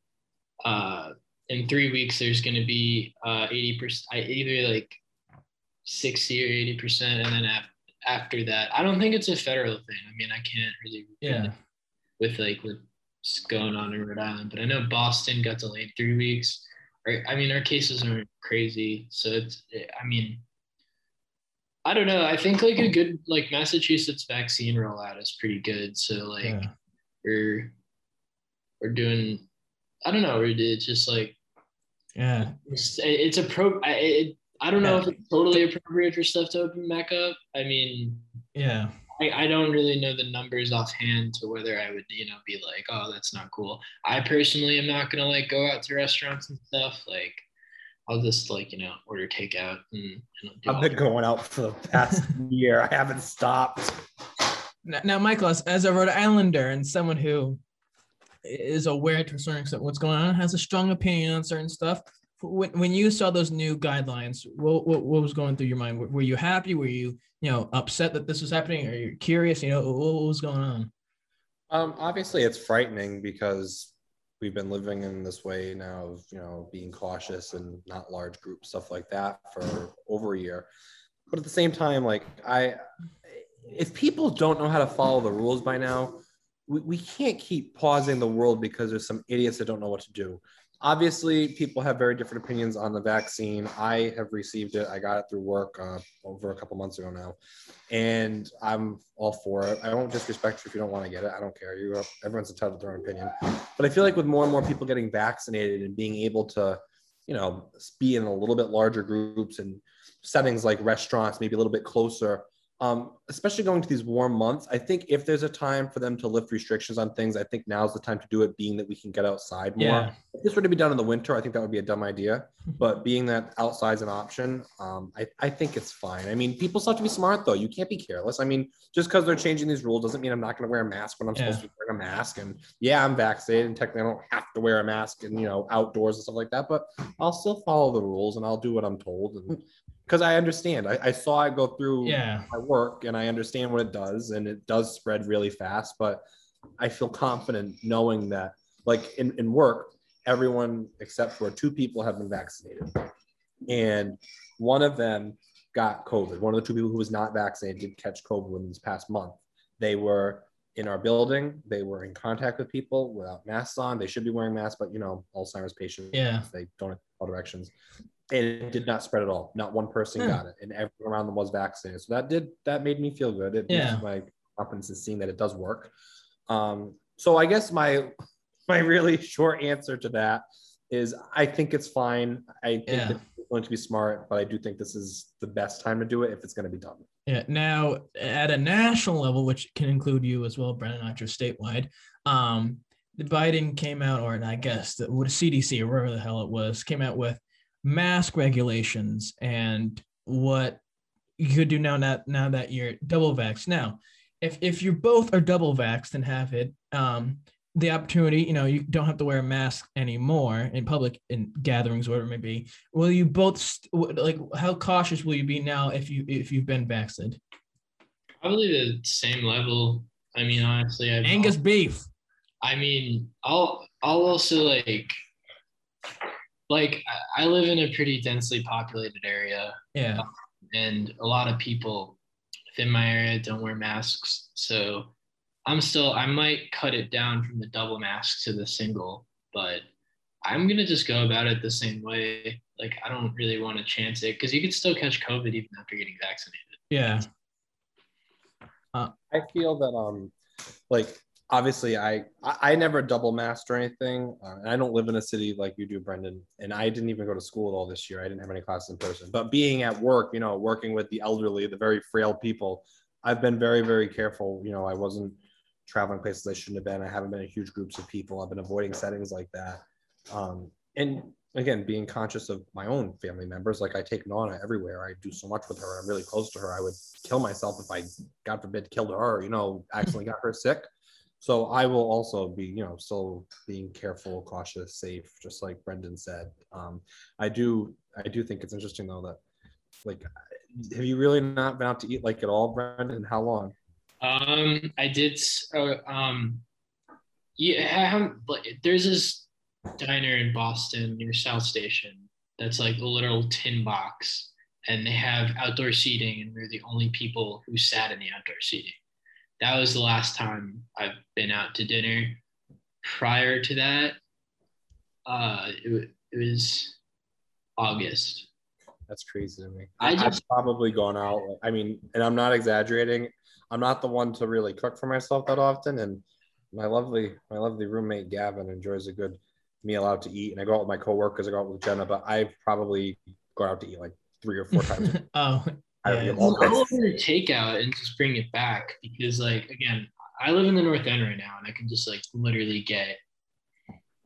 uh, 0.65 1.11
in 1.49 1.67
three 1.67 1.91
weeks, 1.91 2.19
there's 2.19 2.41
going 2.41 2.55
to 2.55 2.65
be 2.65 3.13
uh, 3.25 3.47
80%, 3.47 4.03
either 4.13 4.73
like 4.73 4.93
60 5.83 6.43
or 6.43 6.75
80%. 6.81 7.01
And 7.01 7.25
then 7.25 7.45
af- 7.45 7.69
after 8.07 8.43
that, 8.45 8.69
I 8.73 8.83
don't 8.83 8.99
think 8.99 9.15
it's 9.15 9.29
a 9.29 9.35
federal 9.35 9.75
thing. 9.75 9.97
I 10.07 10.15
mean, 10.17 10.29
I 10.31 10.37
can't 10.37 10.73
really, 10.85 11.07
yeah, 11.21 11.51
with 12.19 12.37
like 12.39 12.59
what's 12.63 13.39
going 13.49 13.75
on 13.75 13.93
in 13.93 14.05
Rhode 14.05 14.19
Island, 14.19 14.51
but 14.51 14.59
I 14.59 14.65
know 14.65 14.85
Boston 14.89 15.41
got 15.41 15.57
delayed 15.57 15.91
three 15.97 16.17
weeks. 16.17 16.65
I 17.27 17.35
mean, 17.35 17.51
our 17.51 17.61
cases 17.61 18.03
are 18.03 18.07
mm-hmm. 18.07 18.21
crazy. 18.43 19.07
So 19.09 19.29
it's, 19.29 19.63
I 20.01 20.05
mean, 20.05 20.39
I 21.85 21.93
don't 21.93 22.07
know. 22.07 22.25
I 22.25 22.37
think 22.37 22.61
like 22.61 22.77
a 22.77 22.89
good 22.89 23.19
like 23.27 23.51
Massachusetts 23.51 24.25
vaccine 24.27 24.75
rollout 24.75 25.19
is 25.21 25.37
pretty 25.39 25.59
good. 25.59 25.97
So 25.97 26.15
like 26.25 26.43
yeah. 26.43 26.67
we're 27.23 27.73
we're 28.81 28.93
doing. 28.93 29.47
I 30.05 30.11
don't 30.11 30.21
know. 30.21 30.41
It's 30.43 30.85
just 30.85 31.09
like 31.09 31.35
yeah. 32.15 32.49
It's, 32.67 32.99
it's 33.01 33.37
a 33.37 33.43
pro. 33.43 33.79
I, 33.83 34.35
I 34.61 34.71
don't 34.71 34.83
know 34.83 34.97
if 34.97 35.07
it's 35.07 35.29
totally 35.29 35.63
appropriate 35.63 36.15
for 36.15 36.23
stuff 36.23 36.49
to 36.49 36.61
open 36.61 36.87
back 36.87 37.11
up. 37.11 37.37
I 37.55 37.63
mean, 37.63 38.19
yeah. 38.53 38.89
I, 39.21 39.43
I 39.43 39.47
don't 39.47 39.71
really 39.71 39.99
know 39.99 40.15
the 40.15 40.31
numbers 40.31 40.71
offhand 40.71 41.33
to 41.35 41.47
whether 41.47 41.79
I 41.79 41.91
would, 41.91 42.05
you 42.09 42.25
know, 42.25 42.37
be 42.47 42.61
like, 42.65 42.85
oh, 42.89 43.11
that's 43.11 43.33
not 43.33 43.51
cool. 43.51 43.79
I 44.05 44.21
personally 44.21 44.79
am 44.79 44.87
not 44.87 45.09
gonna 45.09 45.25
like 45.25 45.49
go 45.49 45.69
out 45.69 45.83
to 45.83 45.95
restaurants 45.95 46.49
and 46.49 46.59
stuff. 46.59 47.03
Like, 47.07 47.33
I'll 48.07 48.21
just 48.21 48.49
like, 48.49 48.71
you 48.71 48.79
know, 48.79 48.93
order 49.05 49.27
takeout 49.27 49.79
and. 49.93 50.21
I've 50.67 50.81
been 50.81 50.95
going 50.95 51.25
out 51.25 51.45
for 51.45 51.61
the 51.61 51.71
past 51.89 52.23
year. 52.49 52.87
I 52.89 52.95
haven't 52.95 53.21
stopped. 53.21 53.91
Now, 54.85 55.01
now, 55.03 55.19
Michael, 55.19 55.49
as, 55.49 55.61
as 55.61 55.83
a 55.83 55.91
Rhode 55.91 56.09
Islander 56.09 56.69
and 56.69 56.85
someone 56.85 57.17
who 57.17 57.59
is 58.43 58.87
aware 58.87 59.23
to 59.23 59.35
a 59.35 59.39
certain 59.39 59.61
extent 59.61 59.83
what's 59.83 59.99
going 59.99 60.17
on, 60.17 60.33
has 60.35 60.53
a 60.53 60.57
strong 60.57 60.91
opinion 60.91 61.33
on 61.33 61.43
certain 61.43 61.67
stuff. 61.67 62.01
When, 62.41 62.71
when 62.71 62.93
you 62.93 63.11
saw 63.11 63.31
those 63.31 63.51
new 63.51 63.77
guidelines, 63.77 64.45
what, 64.55 64.87
what, 64.87 65.03
what 65.03 65.21
was 65.21 65.33
going 65.33 65.55
through 65.55 65.67
your 65.67 65.77
mind? 65.77 65.99
Were, 65.99 66.07
were 66.07 66.21
you 66.21 66.35
happy? 66.35 66.73
Were 66.73 66.87
you 66.87 67.17
you 67.41 67.51
know 67.51 67.69
upset 67.73 68.13
that 68.13 68.27
this 68.27 68.41
was 68.41 68.51
happening? 68.51 68.87
Or 68.87 68.93
you're 68.93 69.15
curious? 69.15 69.63
You 69.63 69.69
know 69.69 69.91
what, 69.91 70.27
was 70.27 70.41
going 70.41 70.59
on? 70.59 70.91
Um 71.71 71.95
obviously 71.97 72.43
it's 72.43 72.57
frightening 72.57 73.21
because 73.21 73.93
we've 74.41 74.53
been 74.53 74.69
living 74.69 75.03
in 75.03 75.23
this 75.23 75.43
way 75.43 75.73
now 75.75 76.07
of 76.07 76.23
you 76.31 76.37
know 76.37 76.69
being 76.71 76.91
cautious 76.91 77.53
and 77.53 77.81
not 77.85 78.11
large 78.11 78.39
group 78.41 78.65
stuff 78.65 78.89
like 78.91 79.09
that 79.09 79.39
for 79.53 79.93
over 80.07 80.33
a 80.33 80.39
year. 80.39 80.65
But 81.29 81.39
at 81.39 81.43
the 81.43 81.49
same 81.49 81.71
time 81.71 82.03
like 82.03 82.23
i 82.47 82.75
if 83.63 83.93
people 83.93 84.31
don't 84.31 84.59
know 84.59 84.67
how 84.67 84.79
to 84.79 84.87
follow 84.87 85.21
the 85.21 85.31
rules 85.31 85.61
by 85.61 85.77
now 85.77 86.15
we, 86.67 86.79
we 86.81 86.97
can't 86.97 87.37
keep 87.37 87.75
pausing 87.75 88.17
the 88.19 88.27
world 88.27 88.61
because 88.61 88.89
there's 88.89 89.05
some 89.05 89.23
idiots 89.27 89.57
that 89.57 89.65
don't 89.65 89.79
know 89.79 89.89
what 89.89 90.01
to 90.01 90.11
do 90.11 90.41
obviously 90.81 91.49
people 91.49 91.81
have 91.81 91.97
very 91.97 92.15
different 92.15 92.43
opinions 92.43 92.77
on 92.77 92.93
the 92.93 93.01
vaccine. 93.01 93.67
I 93.77 94.13
have 94.15 94.27
received 94.31 94.75
it. 94.75 94.87
I 94.87 94.99
got 94.99 95.17
it 95.17 95.25
through 95.29 95.41
work 95.41 95.77
uh, 95.81 95.99
over 96.23 96.51
a 96.51 96.55
couple 96.55 96.77
months 96.77 96.99
ago 96.99 97.09
now. 97.09 97.35
And 97.91 98.49
i'm 98.61 98.99
all 99.17 99.33
for 99.33 99.65
it. 99.67 99.79
I 99.83 99.93
won't 99.93 100.11
disrespect 100.11 100.63
you 100.63 100.69
if 100.69 100.75
you 100.75 100.79
don't 100.79 100.91
want 100.91 101.05
to 101.05 101.11
get 101.11 101.23
it. 101.23 101.31
I 101.35 101.39
don't 101.39 101.57
care. 101.59 101.75
You 101.75 102.01
everyone's 102.23 102.49
entitled 102.49 102.79
to 102.79 102.85
their 102.85 102.95
own 102.95 103.01
opinion. 103.01 103.29
But 103.41 103.85
i 103.85 103.89
feel 103.89 104.03
like 104.03 104.15
with 104.15 104.25
more 104.25 104.43
and 104.43 104.51
more 104.51 104.61
people 104.61 104.87
getting 104.87 105.11
vaccinated 105.11 105.81
and 105.81 105.95
being 105.95 106.15
able 106.15 106.45
to 106.45 106.79
you 107.27 107.35
know 107.35 107.69
be 107.99 108.15
in 108.15 108.23
a 108.23 108.33
little 108.33 108.55
bit 108.55 108.69
larger 108.69 109.03
groups 109.03 109.59
and 109.59 109.79
settings 110.23 110.65
like 110.65 110.79
restaurants 110.81 111.39
maybe 111.39 111.55
a 111.55 111.57
little 111.57 111.71
bit 111.71 111.83
closer 111.83 112.43
um, 112.81 113.11
especially 113.29 113.63
going 113.63 113.81
to 113.81 113.89
these 113.89 114.03
warm 114.03 114.33
months. 114.33 114.67
I 114.71 114.77
think 114.77 115.05
if 115.09 115.25
there's 115.25 115.43
a 115.43 115.49
time 115.49 115.89
for 115.89 115.99
them 115.99 116.15
to 116.17 116.27
lift 116.27 116.51
restrictions 116.51 116.97
on 116.97 117.13
things, 117.13 117.35
I 117.35 117.43
think 117.43 117.67
now's 117.67 117.93
the 117.93 117.99
time 117.99 118.19
to 118.19 118.27
do 118.29 118.41
it, 118.43 118.55
being 118.57 118.77
that 118.77 118.87
we 118.87 118.95
can 118.95 119.11
get 119.11 119.25
outside 119.25 119.75
more. 119.75 119.87
Yeah. 119.87 120.11
If 120.33 120.43
this 120.43 120.55
were 120.55 120.61
to 120.61 120.69
be 120.69 120.75
done 120.75 120.91
in 120.91 120.97
the 120.97 121.03
winter, 121.03 121.35
I 121.35 121.41
think 121.41 121.53
that 121.53 121.61
would 121.61 121.71
be 121.71 121.79
a 121.79 121.83
dumb 121.83 122.03
idea. 122.03 122.45
But 122.77 123.03
being 123.03 123.25
that 123.25 123.53
outside's 123.57 124.01
an 124.01 124.09
option, 124.09 124.63
um, 124.79 125.11
I, 125.17 125.27
I 125.39 125.49
think 125.49 125.75
it's 125.75 125.91
fine. 125.91 126.27
I 126.27 126.35
mean, 126.35 126.57
people 126.57 126.79
still 126.79 126.93
have 126.93 126.97
to 126.97 127.03
be 127.03 127.09
smart, 127.09 127.45
though. 127.45 127.53
You 127.53 127.67
can't 127.67 127.89
be 127.89 127.97
careless. 127.97 128.39
I 128.39 128.45
mean, 128.45 128.69
just 128.93 129.09
because 129.09 129.25
they're 129.25 129.35
changing 129.35 129.67
these 129.67 129.83
rules 129.83 130.03
doesn't 130.03 130.21
mean 130.21 130.31
I'm 130.31 130.39
not 130.39 130.57
going 130.57 130.67
to 130.67 130.71
wear 130.71 130.81
a 130.81 130.85
mask 130.85 131.19
when 131.19 131.29
I'm 131.29 131.35
yeah. 131.35 131.45
supposed 131.47 131.61
to 131.61 131.67
be 131.67 131.73
wearing 131.79 132.01
a 132.01 132.05
mask. 132.05 132.37
And 132.37 132.59
yeah, 132.79 133.03
I'm 133.03 133.15
vaccinated, 133.15 133.65
and 133.65 133.75
technically 133.75 134.01
I 134.01 134.03
don't 134.05 134.21
have 134.29 134.53
to 134.53 134.61
wear 134.61 134.79
a 134.79 134.83
mask 134.83 135.23
and, 135.23 135.39
you 135.39 135.47
know, 135.47 135.67
outdoors 135.71 136.17
and 136.17 136.23
stuff 136.23 136.35
like 136.35 136.51
that. 136.51 136.67
But 136.69 136.85
I'll 137.19 137.33
still 137.33 137.61
follow 137.65 137.91
the 137.91 138.01
rules 138.01 138.37
and 138.37 138.45
I'll 138.45 138.57
do 138.57 138.73
what 138.73 138.85
I'm 138.85 138.97
told. 138.97 139.35
And 139.35 139.63
because 140.09 140.23
I 140.23 140.37
understand. 140.37 140.87
I, 140.87 140.97
I, 141.03 141.11
saw 141.11 141.43
it 141.43 141.55
go 141.55 141.67
through 141.67 142.07
yeah. 142.07 142.41
my 142.51 142.57
work 142.57 143.03
and 143.03 143.15
I 143.15 143.27
understand 143.27 143.71
what 143.71 143.81
it 143.81 143.93
does, 143.93 144.31
and 144.31 144.47
it 144.47 144.65
does 144.65 144.95
spread 144.95 145.27
really 145.27 145.51
fast. 145.51 145.95
But 145.99 146.21
I 146.79 146.89
feel 146.89 147.09
confident 147.09 147.75
knowing 147.83 148.27
that, 148.29 148.53
like 148.87 149.19
in, 149.19 149.37
in 149.37 149.53
work, 149.53 149.93
everyone 150.25 150.87
except 150.99 151.33
for 151.33 151.51
two 151.51 151.69
people 151.69 152.01
have 152.01 152.17
been 152.17 152.29
vaccinated. 152.29 152.91
And 153.69 154.17
one 154.57 154.81
of 154.81 154.97
them 154.97 155.37
got 155.75 156.07
COVID. 156.07 156.39
One 156.39 156.55
of 156.55 156.61
the 156.61 156.65
two 156.65 156.73
people 156.73 156.89
who 156.89 156.97
was 156.97 157.11
not 157.11 157.31
vaccinated 157.31 157.81
did 157.81 157.97
catch 157.97 158.23
COVID 158.23 158.49
within 158.49 158.69
this 158.69 158.79
past 158.79 159.11
month. 159.11 159.33
They 159.77 159.95
were 159.95 160.43
in 160.75 160.87
our 160.87 160.97
building. 160.97 161.61
They 161.67 161.83
were 161.83 162.03
in 162.03 162.15
contact 162.15 162.57
with 162.57 162.69
people 162.69 163.13
without 163.13 163.45
masks 163.45 163.77
on. 163.77 163.99
They 163.99 164.07
should 164.07 164.23
be 164.23 164.31
wearing 164.31 164.55
masks, 164.55 164.77
but 164.79 164.91
you 164.91 164.97
know, 164.97 165.23
Alzheimer's 165.35 165.73
patients, 165.73 166.09
yeah, 166.13 166.41
they 166.51 166.65
don't 166.79 166.89
have 166.89 166.99
all 167.19 167.27
directions. 167.27 167.69
And 168.31 168.45
it 168.45 168.71
did 168.71 168.85
not 168.85 169.03
spread 169.03 169.23
at 169.23 169.29
all. 169.29 169.51
Not 169.55 169.73
one 169.73 169.87
person 169.87 170.27
got 170.27 170.45
it, 170.45 170.55
and 170.61 170.71
everyone 170.71 170.91
around 171.13 171.25
them 171.25 171.35
was 171.35 171.49
vaccinated. 171.49 172.01
So 172.01 172.13
that 172.13 172.29
did 172.29 172.49
that 172.65 172.83
made 172.83 172.99
me 172.99 173.15
feel 173.15 173.31
good. 173.31 173.55
It 173.55 173.65
yeah. 173.69 173.99
my 174.03 174.21
confidence 174.57 174.89
in 174.89 174.95
seeing 174.95 175.19
that 175.19 175.29
it 175.29 175.37
does 175.37 175.55
work. 175.55 175.91
Um, 176.47 176.95
so 177.17 177.37
I 177.37 177.45
guess 177.45 177.71
my 177.71 178.09
my 178.67 178.79
really 178.79 179.17
short 179.17 179.63
answer 179.63 179.97
to 179.97 180.09
that 180.09 180.43
is 180.91 181.15
I 181.35 181.45
think 181.45 181.73
it's 181.73 181.87
fine. 181.87 182.43
I 182.63 182.77
think 182.77 182.87
Yeah. 182.87 183.09
it's 183.11 183.19
going 183.49 183.63
to 183.63 183.69
be 183.69 183.77
smart, 183.77 184.27
but 184.29 184.39
I 184.39 184.43
do 184.43 184.59
think 184.59 184.77
this 184.77 184.95
is 184.95 185.33
the 185.41 185.47
best 185.47 185.81
time 185.81 185.99
to 185.99 186.05
do 186.05 186.23
it 186.23 186.31
if 186.31 186.43
it's 186.43 186.53
going 186.53 186.65
to 186.65 186.69
be 186.69 186.77
done. 186.77 186.97
Yeah. 187.25 187.43
Now, 187.47 187.97
at 188.19 188.51
a 188.51 188.57
national 188.57 189.21
level, 189.21 189.45
which 189.45 189.71
can 189.75 189.89
include 189.89 190.23
you 190.23 190.45
as 190.45 190.57
well, 190.57 190.73
Brendan, 190.73 191.01
not 191.01 191.15
just 191.15 191.39
statewide, 191.39 191.89
um, 192.25 192.77
the 193.17 193.23
Biden 193.25 193.75
came 193.75 194.01
out, 194.01 194.21
or 194.21 194.39
I 194.43 194.55
guess 194.55 194.95
the 194.95 195.07
CDC 195.07 195.81
or 195.81 195.87
wherever 195.87 196.11
the 196.11 196.19
hell 196.19 196.41
it 196.41 196.49
was, 196.49 196.83
came 196.83 197.01
out 197.01 197.17
with 197.17 197.37
mask 197.83 198.37
regulations 198.37 199.33
and 199.41 200.01
what 200.25 200.79
you 201.37 201.55
could 201.55 201.67
do 201.67 201.79
now. 201.79 201.97
Now, 201.97 202.21
now 202.27 202.49
that 202.49 202.71
you're 202.71 202.93
double 203.05 203.35
vaxxed. 203.35 203.67
Now, 203.67 203.99
if 204.41 204.57
if 204.61 204.81
you 204.81 204.93
both 204.93 205.33
are 205.33 205.41
double 205.41 205.75
vaxxed 205.75 206.13
and 206.13 206.25
have 206.25 206.53
it, 206.53 206.73
um, 206.91 207.39
the 207.75 207.91
opportunity, 207.91 208.41
you 208.43 208.53
know, 208.53 208.65
you 208.65 208.81
don't 208.81 209.05
have 209.05 209.17
to 209.17 209.25
wear 209.25 209.39
a 209.39 209.43
mask 209.43 209.87
anymore 209.95 210.69
in 210.73 210.85
public 210.85 211.19
in 211.29 211.53
gatherings, 211.61 212.09
whatever 212.09 212.27
it 212.27 212.29
may 212.29 212.37
be. 212.37 212.67
Will 212.93 213.11
you 213.11 213.25
both 213.25 213.57
st- 213.57 214.17
like 214.17 214.39
how 214.55 214.73
cautious 214.73 215.23
will 215.23 215.35
you 215.35 215.45
be 215.45 215.59
now 215.59 215.89
if 215.89 216.09
you 216.09 216.25
if 216.27 216.51
you've 216.51 216.65
been 216.65 216.87
vaccinated? 216.87 217.39
Probably 218.41 218.67
the 218.67 218.99
same 219.03 219.43
level. 219.43 220.03
I 220.35 220.43
mean, 220.43 220.63
honestly, 220.63 221.13
I've 221.13 221.25
Angus 221.25 221.57
beef. 221.57 222.05
I 222.61 222.75
mean, 222.75 223.29
I'll 223.43 223.87
I'll 224.03 224.21
also 224.21 224.63
like 224.63 225.11
like 226.69 227.03
I- 227.07 227.43
I 227.43 227.45
live 227.45 227.67
in 227.67 227.79
a 227.79 227.93
pretty 227.95 228.21
densely 228.21 228.63
populated 228.63 229.23
area 229.25 229.73
Yeah. 229.93 230.21
and 230.73 231.13
a 231.19 231.25
lot 231.25 231.47
of 231.47 231.57
people 231.59 232.17
within 232.67 232.91
my 232.91 233.07
area 233.09 233.39
don't 233.39 233.61
wear 233.61 233.75
masks. 233.75 234.49
So 234.53 235.15
I'm 235.65 235.81
still 235.81 236.13
I 236.13 236.25
might 236.25 236.71
cut 236.71 236.93
it 236.93 237.11
down 237.11 237.43
from 237.43 237.59
the 237.59 237.67
double 237.67 237.99
mask 237.99 238.43
to 238.45 238.53
the 238.53 238.65
single, 238.67 239.25
but 239.53 239.81
I'm 240.45 240.67
gonna 240.67 240.85
just 240.85 241.07
go 241.07 241.25
about 241.25 241.47
it 241.47 241.61
the 241.61 241.71
same 241.71 242.01
way. 242.01 242.61
Like 242.79 242.95
I 243.03 243.09
don't 243.09 243.33
really 243.35 243.59
want 243.59 243.77
to 243.77 243.83
chance 243.83 244.23
it 244.23 244.35
because 244.35 244.53
you 244.53 244.61
could 244.61 244.73
still 244.73 244.95
catch 244.95 245.19
COVID 245.21 245.53
even 245.53 245.69
after 245.79 245.95
getting 245.95 246.17
vaccinated. 246.21 246.65
Yeah. 246.89 247.21
I 249.31 249.41
feel 249.53 249.77
that 249.77 249.95
um, 249.95 250.31
like 250.89 251.07
obviously 251.51 251.97
I 251.97 252.25
I, 252.43 252.75
never 252.75 253.01
double 253.01 253.31
masked 253.31 253.69
or 253.69 253.75
anything. 253.75 254.35
Uh, 254.43 254.57
and 254.57 254.69
I 254.69 254.75
don't 254.75 254.93
live 254.93 255.07
in 255.07 255.15
a 255.15 255.21
city 255.21 255.55
like 255.57 255.75
you 255.77 255.87
do, 255.87 255.99
Brendan. 255.99 256.41
And 256.59 256.73
I 256.73 256.89
didn't 256.89 257.09
even 257.09 257.25
go 257.25 257.33
to 257.33 257.41
school 257.41 257.71
at 257.71 257.75
all 257.75 257.87
this 257.87 258.09
year. 258.09 258.19
I 258.19 258.23
didn't 258.23 258.39
have 258.39 258.51
any 258.51 258.61
classes 258.61 258.89
in 258.89 258.97
person. 258.97 259.29
But 259.31 259.51
being 259.51 259.83
at 259.83 259.99
work, 259.99 260.31
you 260.33 260.39
know, 260.39 260.57
working 260.57 260.93
with 260.93 261.09
the 261.09 261.21
elderly, 261.21 261.67
the 261.67 261.77
very 261.77 262.01
frail 262.11 262.33
people, 262.33 262.83
I've 263.23 263.41
been 263.41 263.59
very 263.59 263.81
very 263.81 264.07
careful. 264.07 264.61
You 264.63 264.71
know, 264.71 264.85
I 264.85 264.93
wasn't 264.93 265.33
traveling 265.87 266.19
places 266.19 266.45
I 266.45 266.53
shouldn't 266.53 266.77
have 266.77 266.85
been. 266.85 267.05
I 267.05 267.11
haven't 267.11 267.31
been 267.31 267.41
in 267.41 267.47
huge 267.47 267.73
groups 267.73 267.97
of 267.97 268.07
people. 268.07 268.41
I've 268.41 268.49
been 268.49 268.59
avoiding 268.59 268.93
settings 268.93 269.31
like 269.31 269.49
that. 269.53 269.81
Um, 270.31 270.69
and 270.95 271.23
again, 271.55 271.83
being 271.83 272.05
conscious 272.05 272.49
of 272.49 272.63
my 272.75 272.85
own 272.85 273.13
family 273.21 273.45
members, 273.45 273.81
like 273.81 273.95
I 273.95 274.03
take 274.03 274.27
Nana 274.27 274.59
everywhere. 274.63 275.03
I 275.03 275.13
do 275.21 275.31
so 275.31 275.47
much 275.47 275.63
with 275.67 275.79
her. 275.79 275.99
I'm 275.99 276.07
really 276.07 276.23
close 276.23 276.51
to 276.51 276.59
her. 276.59 276.73
I 276.73 276.79
would 276.79 276.93
kill 277.25 277.39
myself 277.39 277.77
if 277.79 277.89
I, 277.89 278.03
God 278.45 278.61
forbid, 278.61 278.91
killed 278.91 279.09
her, 279.09 279.41
you 279.41 279.49
know, 279.49 279.83
accidentally 279.93 280.25
got 280.25 280.35
her 280.43 280.53
sick. 280.53 280.83
So 281.39 281.67
I 281.67 281.85
will 281.85 282.11
also 282.11 282.49
be, 282.49 282.65
you 282.65 282.83
know, 282.83 282.97
still 282.97 283.45
being 283.65 283.91
careful, 283.93 284.41
cautious, 284.41 284.95
safe, 284.99 285.31
just 285.41 285.63
like 285.63 285.83
Brendan 285.85 286.17
said. 286.17 286.51
Um, 286.73 287.01
I 287.39 287.47
do, 287.47 287.95
I 288.17 288.27
do 288.27 288.43
think 288.43 288.61
it's 288.61 288.73
interesting 288.73 289.07
though 289.07 289.21
that, 289.21 289.37
like, 290.05 290.21
have 290.95 291.05
you 291.05 291.17
really 291.17 291.41
not 291.41 291.79
been 291.79 291.87
out 291.87 291.99
to 292.01 292.07
eat 292.07 292.23
like 292.23 292.43
at 292.43 292.49
all, 292.49 292.73
Brendan? 292.73 293.23
How 293.23 293.41
long? 293.41 293.73
Um, 294.21 294.93
I 294.97 295.07
did. 295.07 295.39
Uh, 295.73 295.95
um, 296.07 296.59
yeah, 297.57 298.29
there's 298.83 299.05
this 299.05 299.47
diner 299.97 300.37
in 300.37 300.53
Boston 300.53 301.17
near 301.17 301.33
South 301.33 301.63
Station 301.63 302.11
that's 302.57 302.79
like 302.79 302.97
a 302.97 303.05
literal 303.05 303.47
tin 303.49 303.83
box, 303.83 304.51
and 304.87 305.05
they 305.05 305.11
have 305.11 305.51
outdoor 305.57 305.91
seating, 305.91 306.41
and 306.41 306.53
we're 306.53 306.69
the 306.69 306.81
only 306.89 307.09
people 307.09 307.61
who 307.65 307.77
sat 307.77 308.11
in 308.11 308.19
the 308.19 308.27
outdoor 308.35 308.59
seating. 308.61 308.91
That 309.61 309.77
was 309.77 309.93
the 309.93 309.99
last 309.99 310.35
time 310.35 310.83
I've 310.97 311.15
been 311.35 311.51
out 311.51 311.75
to 311.75 311.85
dinner. 311.85 312.27
Prior 313.03 313.61
to 313.61 313.75
that, 313.75 314.13
uh, 315.25 315.71
it, 315.83 316.11
it 316.31 316.37
was 316.37 316.95
August. 317.77 318.47
That's 319.07 319.23
crazy 319.23 319.63
to 319.63 319.69
me. 319.69 319.85
I 319.99 320.13
just- 320.13 320.23
have 320.23 320.41
probably 320.49 320.91
gone 320.91 321.17
out. 321.17 321.41
I 321.63 321.71
mean, 321.71 321.99
and 322.13 322.23
I'm 322.23 322.35
not 322.35 322.53
exaggerating. 322.53 323.29
I'm 323.71 323.79
not 323.79 324.01
the 324.01 324.07
one 324.07 324.33
to 324.33 324.47
really 324.47 324.73
cook 324.73 324.97
for 324.97 325.07
myself 325.07 325.45
that 325.47 325.59
often, 325.59 325.99
and 325.99 326.23
my 326.73 326.85
lovely, 326.85 327.33
my 327.51 327.57
lovely 327.57 327.85
roommate 327.85 328.29
Gavin 328.29 328.69
enjoys 328.69 329.07
a 329.07 329.13
good 329.13 329.37
meal 329.83 330.05
out 330.05 330.21
to 330.23 330.29
eat. 330.31 330.51
And 330.51 330.61
I 330.61 330.65
go 330.65 330.73
out 330.75 330.79
with 330.79 330.87
my 330.87 330.97
coworkers. 330.97 331.47
I 331.47 331.51
go 331.51 331.59
out 331.59 331.71
with 331.71 331.81
Jenna, 331.81 332.05
but 332.05 332.23
I've 332.25 332.49
probably 332.63 333.17
gone 333.55 333.69
out 333.69 333.81
to 333.81 333.87
eat 333.87 333.99
like 333.99 334.13
three 334.41 334.57
or 334.57 334.65
four 334.65 334.81
times. 334.83 335.15
oh, 335.33 335.65
yeah. 336.05 336.31
Well, 336.31 336.57
I'll 336.61 336.85
night. 336.85 336.91
order 336.91 337.13
takeout 337.13 337.81
and 337.81 337.95
just 337.95 338.17
bring 338.17 338.35
it 338.35 338.51
back 338.51 338.93
because, 339.01 339.39
like, 339.39 339.69
again, 339.69 340.07
I 340.39 340.51
live 340.51 340.65
in 340.65 340.75
the 340.75 340.81
North 340.81 341.05
End 341.05 341.21
right 341.21 341.37
now, 341.37 341.57
and 341.59 341.67
I 341.67 341.71
can 341.71 341.87
just 341.87 342.07
like 342.07 342.21
literally 342.33 342.81
get 342.81 343.17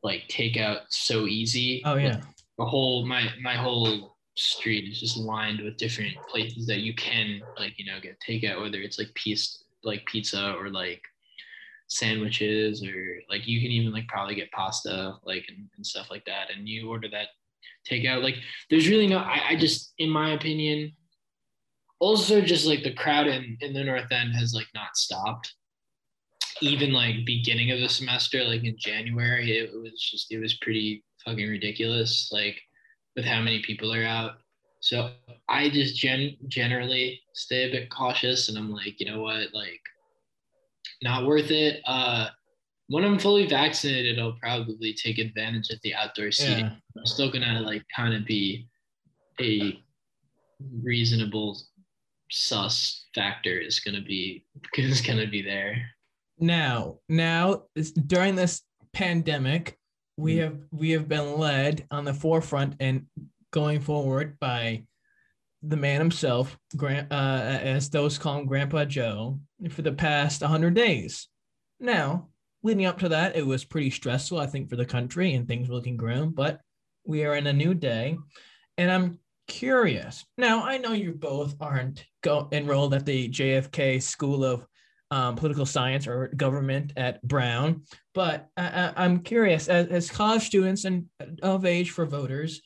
like 0.02 0.22
takeout 0.28 0.82
so 0.88 1.26
easy. 1.26 1.82
oh 1.84 1.96
yeah. 1.96 2.20
the 2.58 2.64
whole 2.64 3.06
my 3.06 3.28
my 3.42 3.54
whole 3.54 4.16
street 4.36 4.90
is 4.90 5.00
just 5.00 5.16
lined 5.16 5.60
with 5.60 5.76
different 5.76 6.14
places 6.28 6.66
that 6.66 6.80
you 6.80 6.94
can 6.94 7.40
like 7.58 7.78
you 7.78 7.86
know 7.86 7.98
get 8.00 8.16
takeout, 8.26 8.60
whether 8.60 8.78
it's 8.78 8.98
like 8.98 9.12
piece 9.14 9.64
like 9.82 10.06
pizza 10.06 10.54
or 10.54 10.70
like 10.70 11.02
sandwiches 11.88 12.84
or 12.84 13.20
like 13.28 13.46
you 13.46 13.60
can 13.60 13.70
even 13.70 13.92
like 13.92 14.08
probably 14.08 14.34
get 14.34 14.50
pasta 14.52 15.16
like 15.24 15.44
and, 15.48 15.68
and 15.76 15.84
stuff 15.84 16.10
like 16.10 16.24
that, 16.26 16.48
and 16.54 16.68
you 16.68 16.88
order 16.88 17.08
that 17.08 17.28
takeout. 17.90 18.22
Like, 18.22 18.36
there's 18.70 18.88
really 18.88 19.06
no. 19.06 19.18
I, 19.18 19.50
I 19.50 19.56
just, 19.56 19.92
in 19.98 20.10
my 20.10 20.32
opinion, 20.32 20.92
also 22.00 22.40
just 22.40 22.66
like 22.66 22.82
the 22.82 22.94
crowd 22.94 23.26
in 23.26 23.56
in 23.60 23.72
the 23.72 23.84
North 23.84 24.10
End 24.10 24.34
has 24.34 24.54
like 24.54 24.68
not 24.74 24.96
stopped 24.96 25.54
even 26.60 26.92
like 26.92 27.26
beginning 27.26 27.70
of 27.70 27.80
the 27.80 27.88
semester, 27.88 28.44
like 28.44 28.64
in 28.64 28.76
January, 28.78 29.58
it 29.58 29.70
was 29.72 30.00
just 30.00 30.30
it 30.30 30.38
was 30.38 30.54
pretty 30.54 31.04
fucking 31.24 31.48
ridiculous, 31.48 32.30
like 32.32 32.60
with 33.16 33.24
how 33.24 33.40
many 33.40 33.62
people 33.62 33.92
are 33.92 34.04
out. 34.04 34.32
So 34.80 35.12
I 35.48 35.70
just 35.70 35.96
gen- 35.96 36.36
generally 36.48 37.20
stay 37.32 37.68
a 37.68 37.72
bit 37.72 37.90
cautious, 37.90 38.48
and 38.48 38.58
I'm 38.58 38.70
like, 38.70 39.00
you 39.00 39.10
know 39.10 39.20
what, 39.20 39.54
like, 39.54 39.80
not 41.02 41.26
worth 41.26 41.50
it. 41.50 41.80
Uh, 41.86 42.28
when 42.88 43.04
I'm 43.04 43.18
fully 43.18 43.46
vaccinated, 43.46 44.18
I'll 44.18 44.36
probably 44.40 44.92
take 44.92 45.18
advantage 45.18 45.70
of 45.70 45.80
the 45.82 45.94
outdoor 45.94 46.30
seating. 46.30 46.66
Yeah. 46.66 46.76
I'm 46.98 47.06
still 47.06 47.32
gonna 47.32 47.60
like 47.62 47.82
kind 47.94 48.14
of 48.14 48.26
be 48.26 48.68
a 49.40 49.80
reasonable 50.82 51.58
sus 52.30 53.06
factor 53.14 53.58
is 53.58 53.80
gonna 53.80 54.02
be 54.02 54.44
is 54.76 55.00
gonna 55.00 55.26
be 55.26 55.42
there. 55.42 55.90
Now, 56.38 56.98
now 57.08 57.64
during 58.06 58.34
this 58.34 58.62
pandemic, 58.92 59.78
we 60.16 60.36
have 60.36 60.58
we 60.70 60.90
have 60.90 61.08
been 61.08 61.38
led 61.38 61.86
on 61.90 62.04
the 62.04 62.14
forefront 62.14 62.74
and 62.80 63.06
going 63.52 63.80
forward 63.80 64.38
by 64.40 64.84
the 65.62 65.76
man 65.76 66.00
himself, 66.00 66.58
Grant, 66.76 67.10
uh, 67.10 67.14
as 67.14 67.88
those 67.88 68.18
call 68.18 68.38
him 68.38 68.46
Grandpa 68.46 68.84
Joe, 68.84 69.40
for 69.70 69.82
the 69.82 69.92
past 69.92 70.42
100 70.42 70.74
days. 70.74 71.28
Now, 71.80 72.28
leading 72.62 72.84
up 72.84 72.98
to 72.98 73.08
that, 73.10 73.36
it 73.36 73.46
was 73.46 73.64
pretty 73.64 73.90
stressful, 73.90 74.38
I 74.38 74.46
think, 74.46 74.68
for 74.68 74.76
the 74.76 74.84
country 74.84 75.34
and 75.34 75.48
things 75.48 75.68
were 75.68 75.74
looking 75.74 75.96
grim, 75.96 76.32
but 76.32 76.60
we 77.06 77.24
are 77.24 77.34
in 77.34 77.46
a 77.46 77.52
new 77.52 77.74
day. 77.74 78.18
And 78.76 78.90
I'm 78.90 79.18
curious. 79.46 80.24
Now, 80.38 80.64
I 80.64 80.78
know 80.78 80.92
you 80.92 81.12
both 81.12 81.54
aren't 81.60 82.04
go- 82.22 82.48
enrolled 82.52 82.94
at 82.94 83.06
the 83.06 83.28
JFK 83.28 84.02
School 84.02 84.44
of 84.44 84.66
um, 85.10 85.36
Political 85.36 85.66
Science 85.66 86.06
or 86.06 86.28
Government 86.28 86.92
at 86.96 87.22
Brown, 87.22 87.82
but 88.14 88.48
I, 88.56 88.92
I'm 88.96 89.20
curious, 89.20 89.68
as, 89.68 89.88
as 89.88 90.10
college 90.10 90.42
students 90.42 90.84
and 90.84 91.06
of 91.42 91.64
age 91.64 91.90
for 91.90 92.06
voters, 92.06 92.60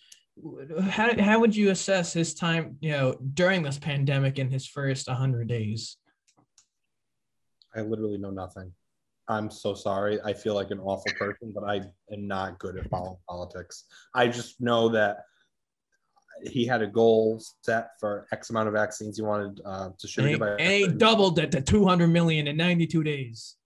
how, 0.88 1.21
how 1.21 1.41
would 1.41 1.55
you 1.55 1.71
assess 1.71 2.12
his 2.12 2.35
time, 2.35 2.77
you 2.81 2.93
know, 2.93 3.17
during 3.35 3.62
this 3.62 3.79
pandemic 3.79 4.38
in 4.38 4.51
his 4.51 4.67
first 4.67 5.09
100 5.09 5.49
days? 5.49 5.97
I 7.75 7.81
literally 7.81 8.19
know 8.19 8.31
nothing. 8.31 8.73
I'm 9.29 9.51
so 9.51 9.75
sorry. 9.75 10.19
I 10.25 10.33
feel 10.33 10.55
like 10.55 10.71
an 10.71 10.81
awful 10.81 11.12
person, 11.19 11.53
but 11.55 11.64
I 11.64 11.83
am 12.12 12.27
not 12.27 12.59
good 12.59 12.79
at 12.79 12.88
following 12.88 13.19
politics. 13.29 13.85
I 14.14 14.29
just 14.29 14.61
know 14.61 14.88
that 14.91 15.19
he 16.42 16.66
had 16.66 16.83
a 16.83 16.87
goal 16.87 17.42
set 17.62 17.90
for 17.98 18.27
X 18.33 18.51
amount 18.51 18.68
of 18.68 18.74
vaccines 18.74 19.16
he 19.16 19.22
wanted 19.22 19.61
uh, 19.64 19.85
And 19.87 19.98
distributed 19.98 20.35
he, 20.35 20.38
by. 20.38 20.51
and 20.62 20.72
he 20.72 20.88
doubled 20.88 21.38
it 21.38 21.53
to 21.53 21.61
200 21.61 22.09
million 22.09 22.46
in 22.46 22.57
92 22.57 23.03
days. 23.03 23.57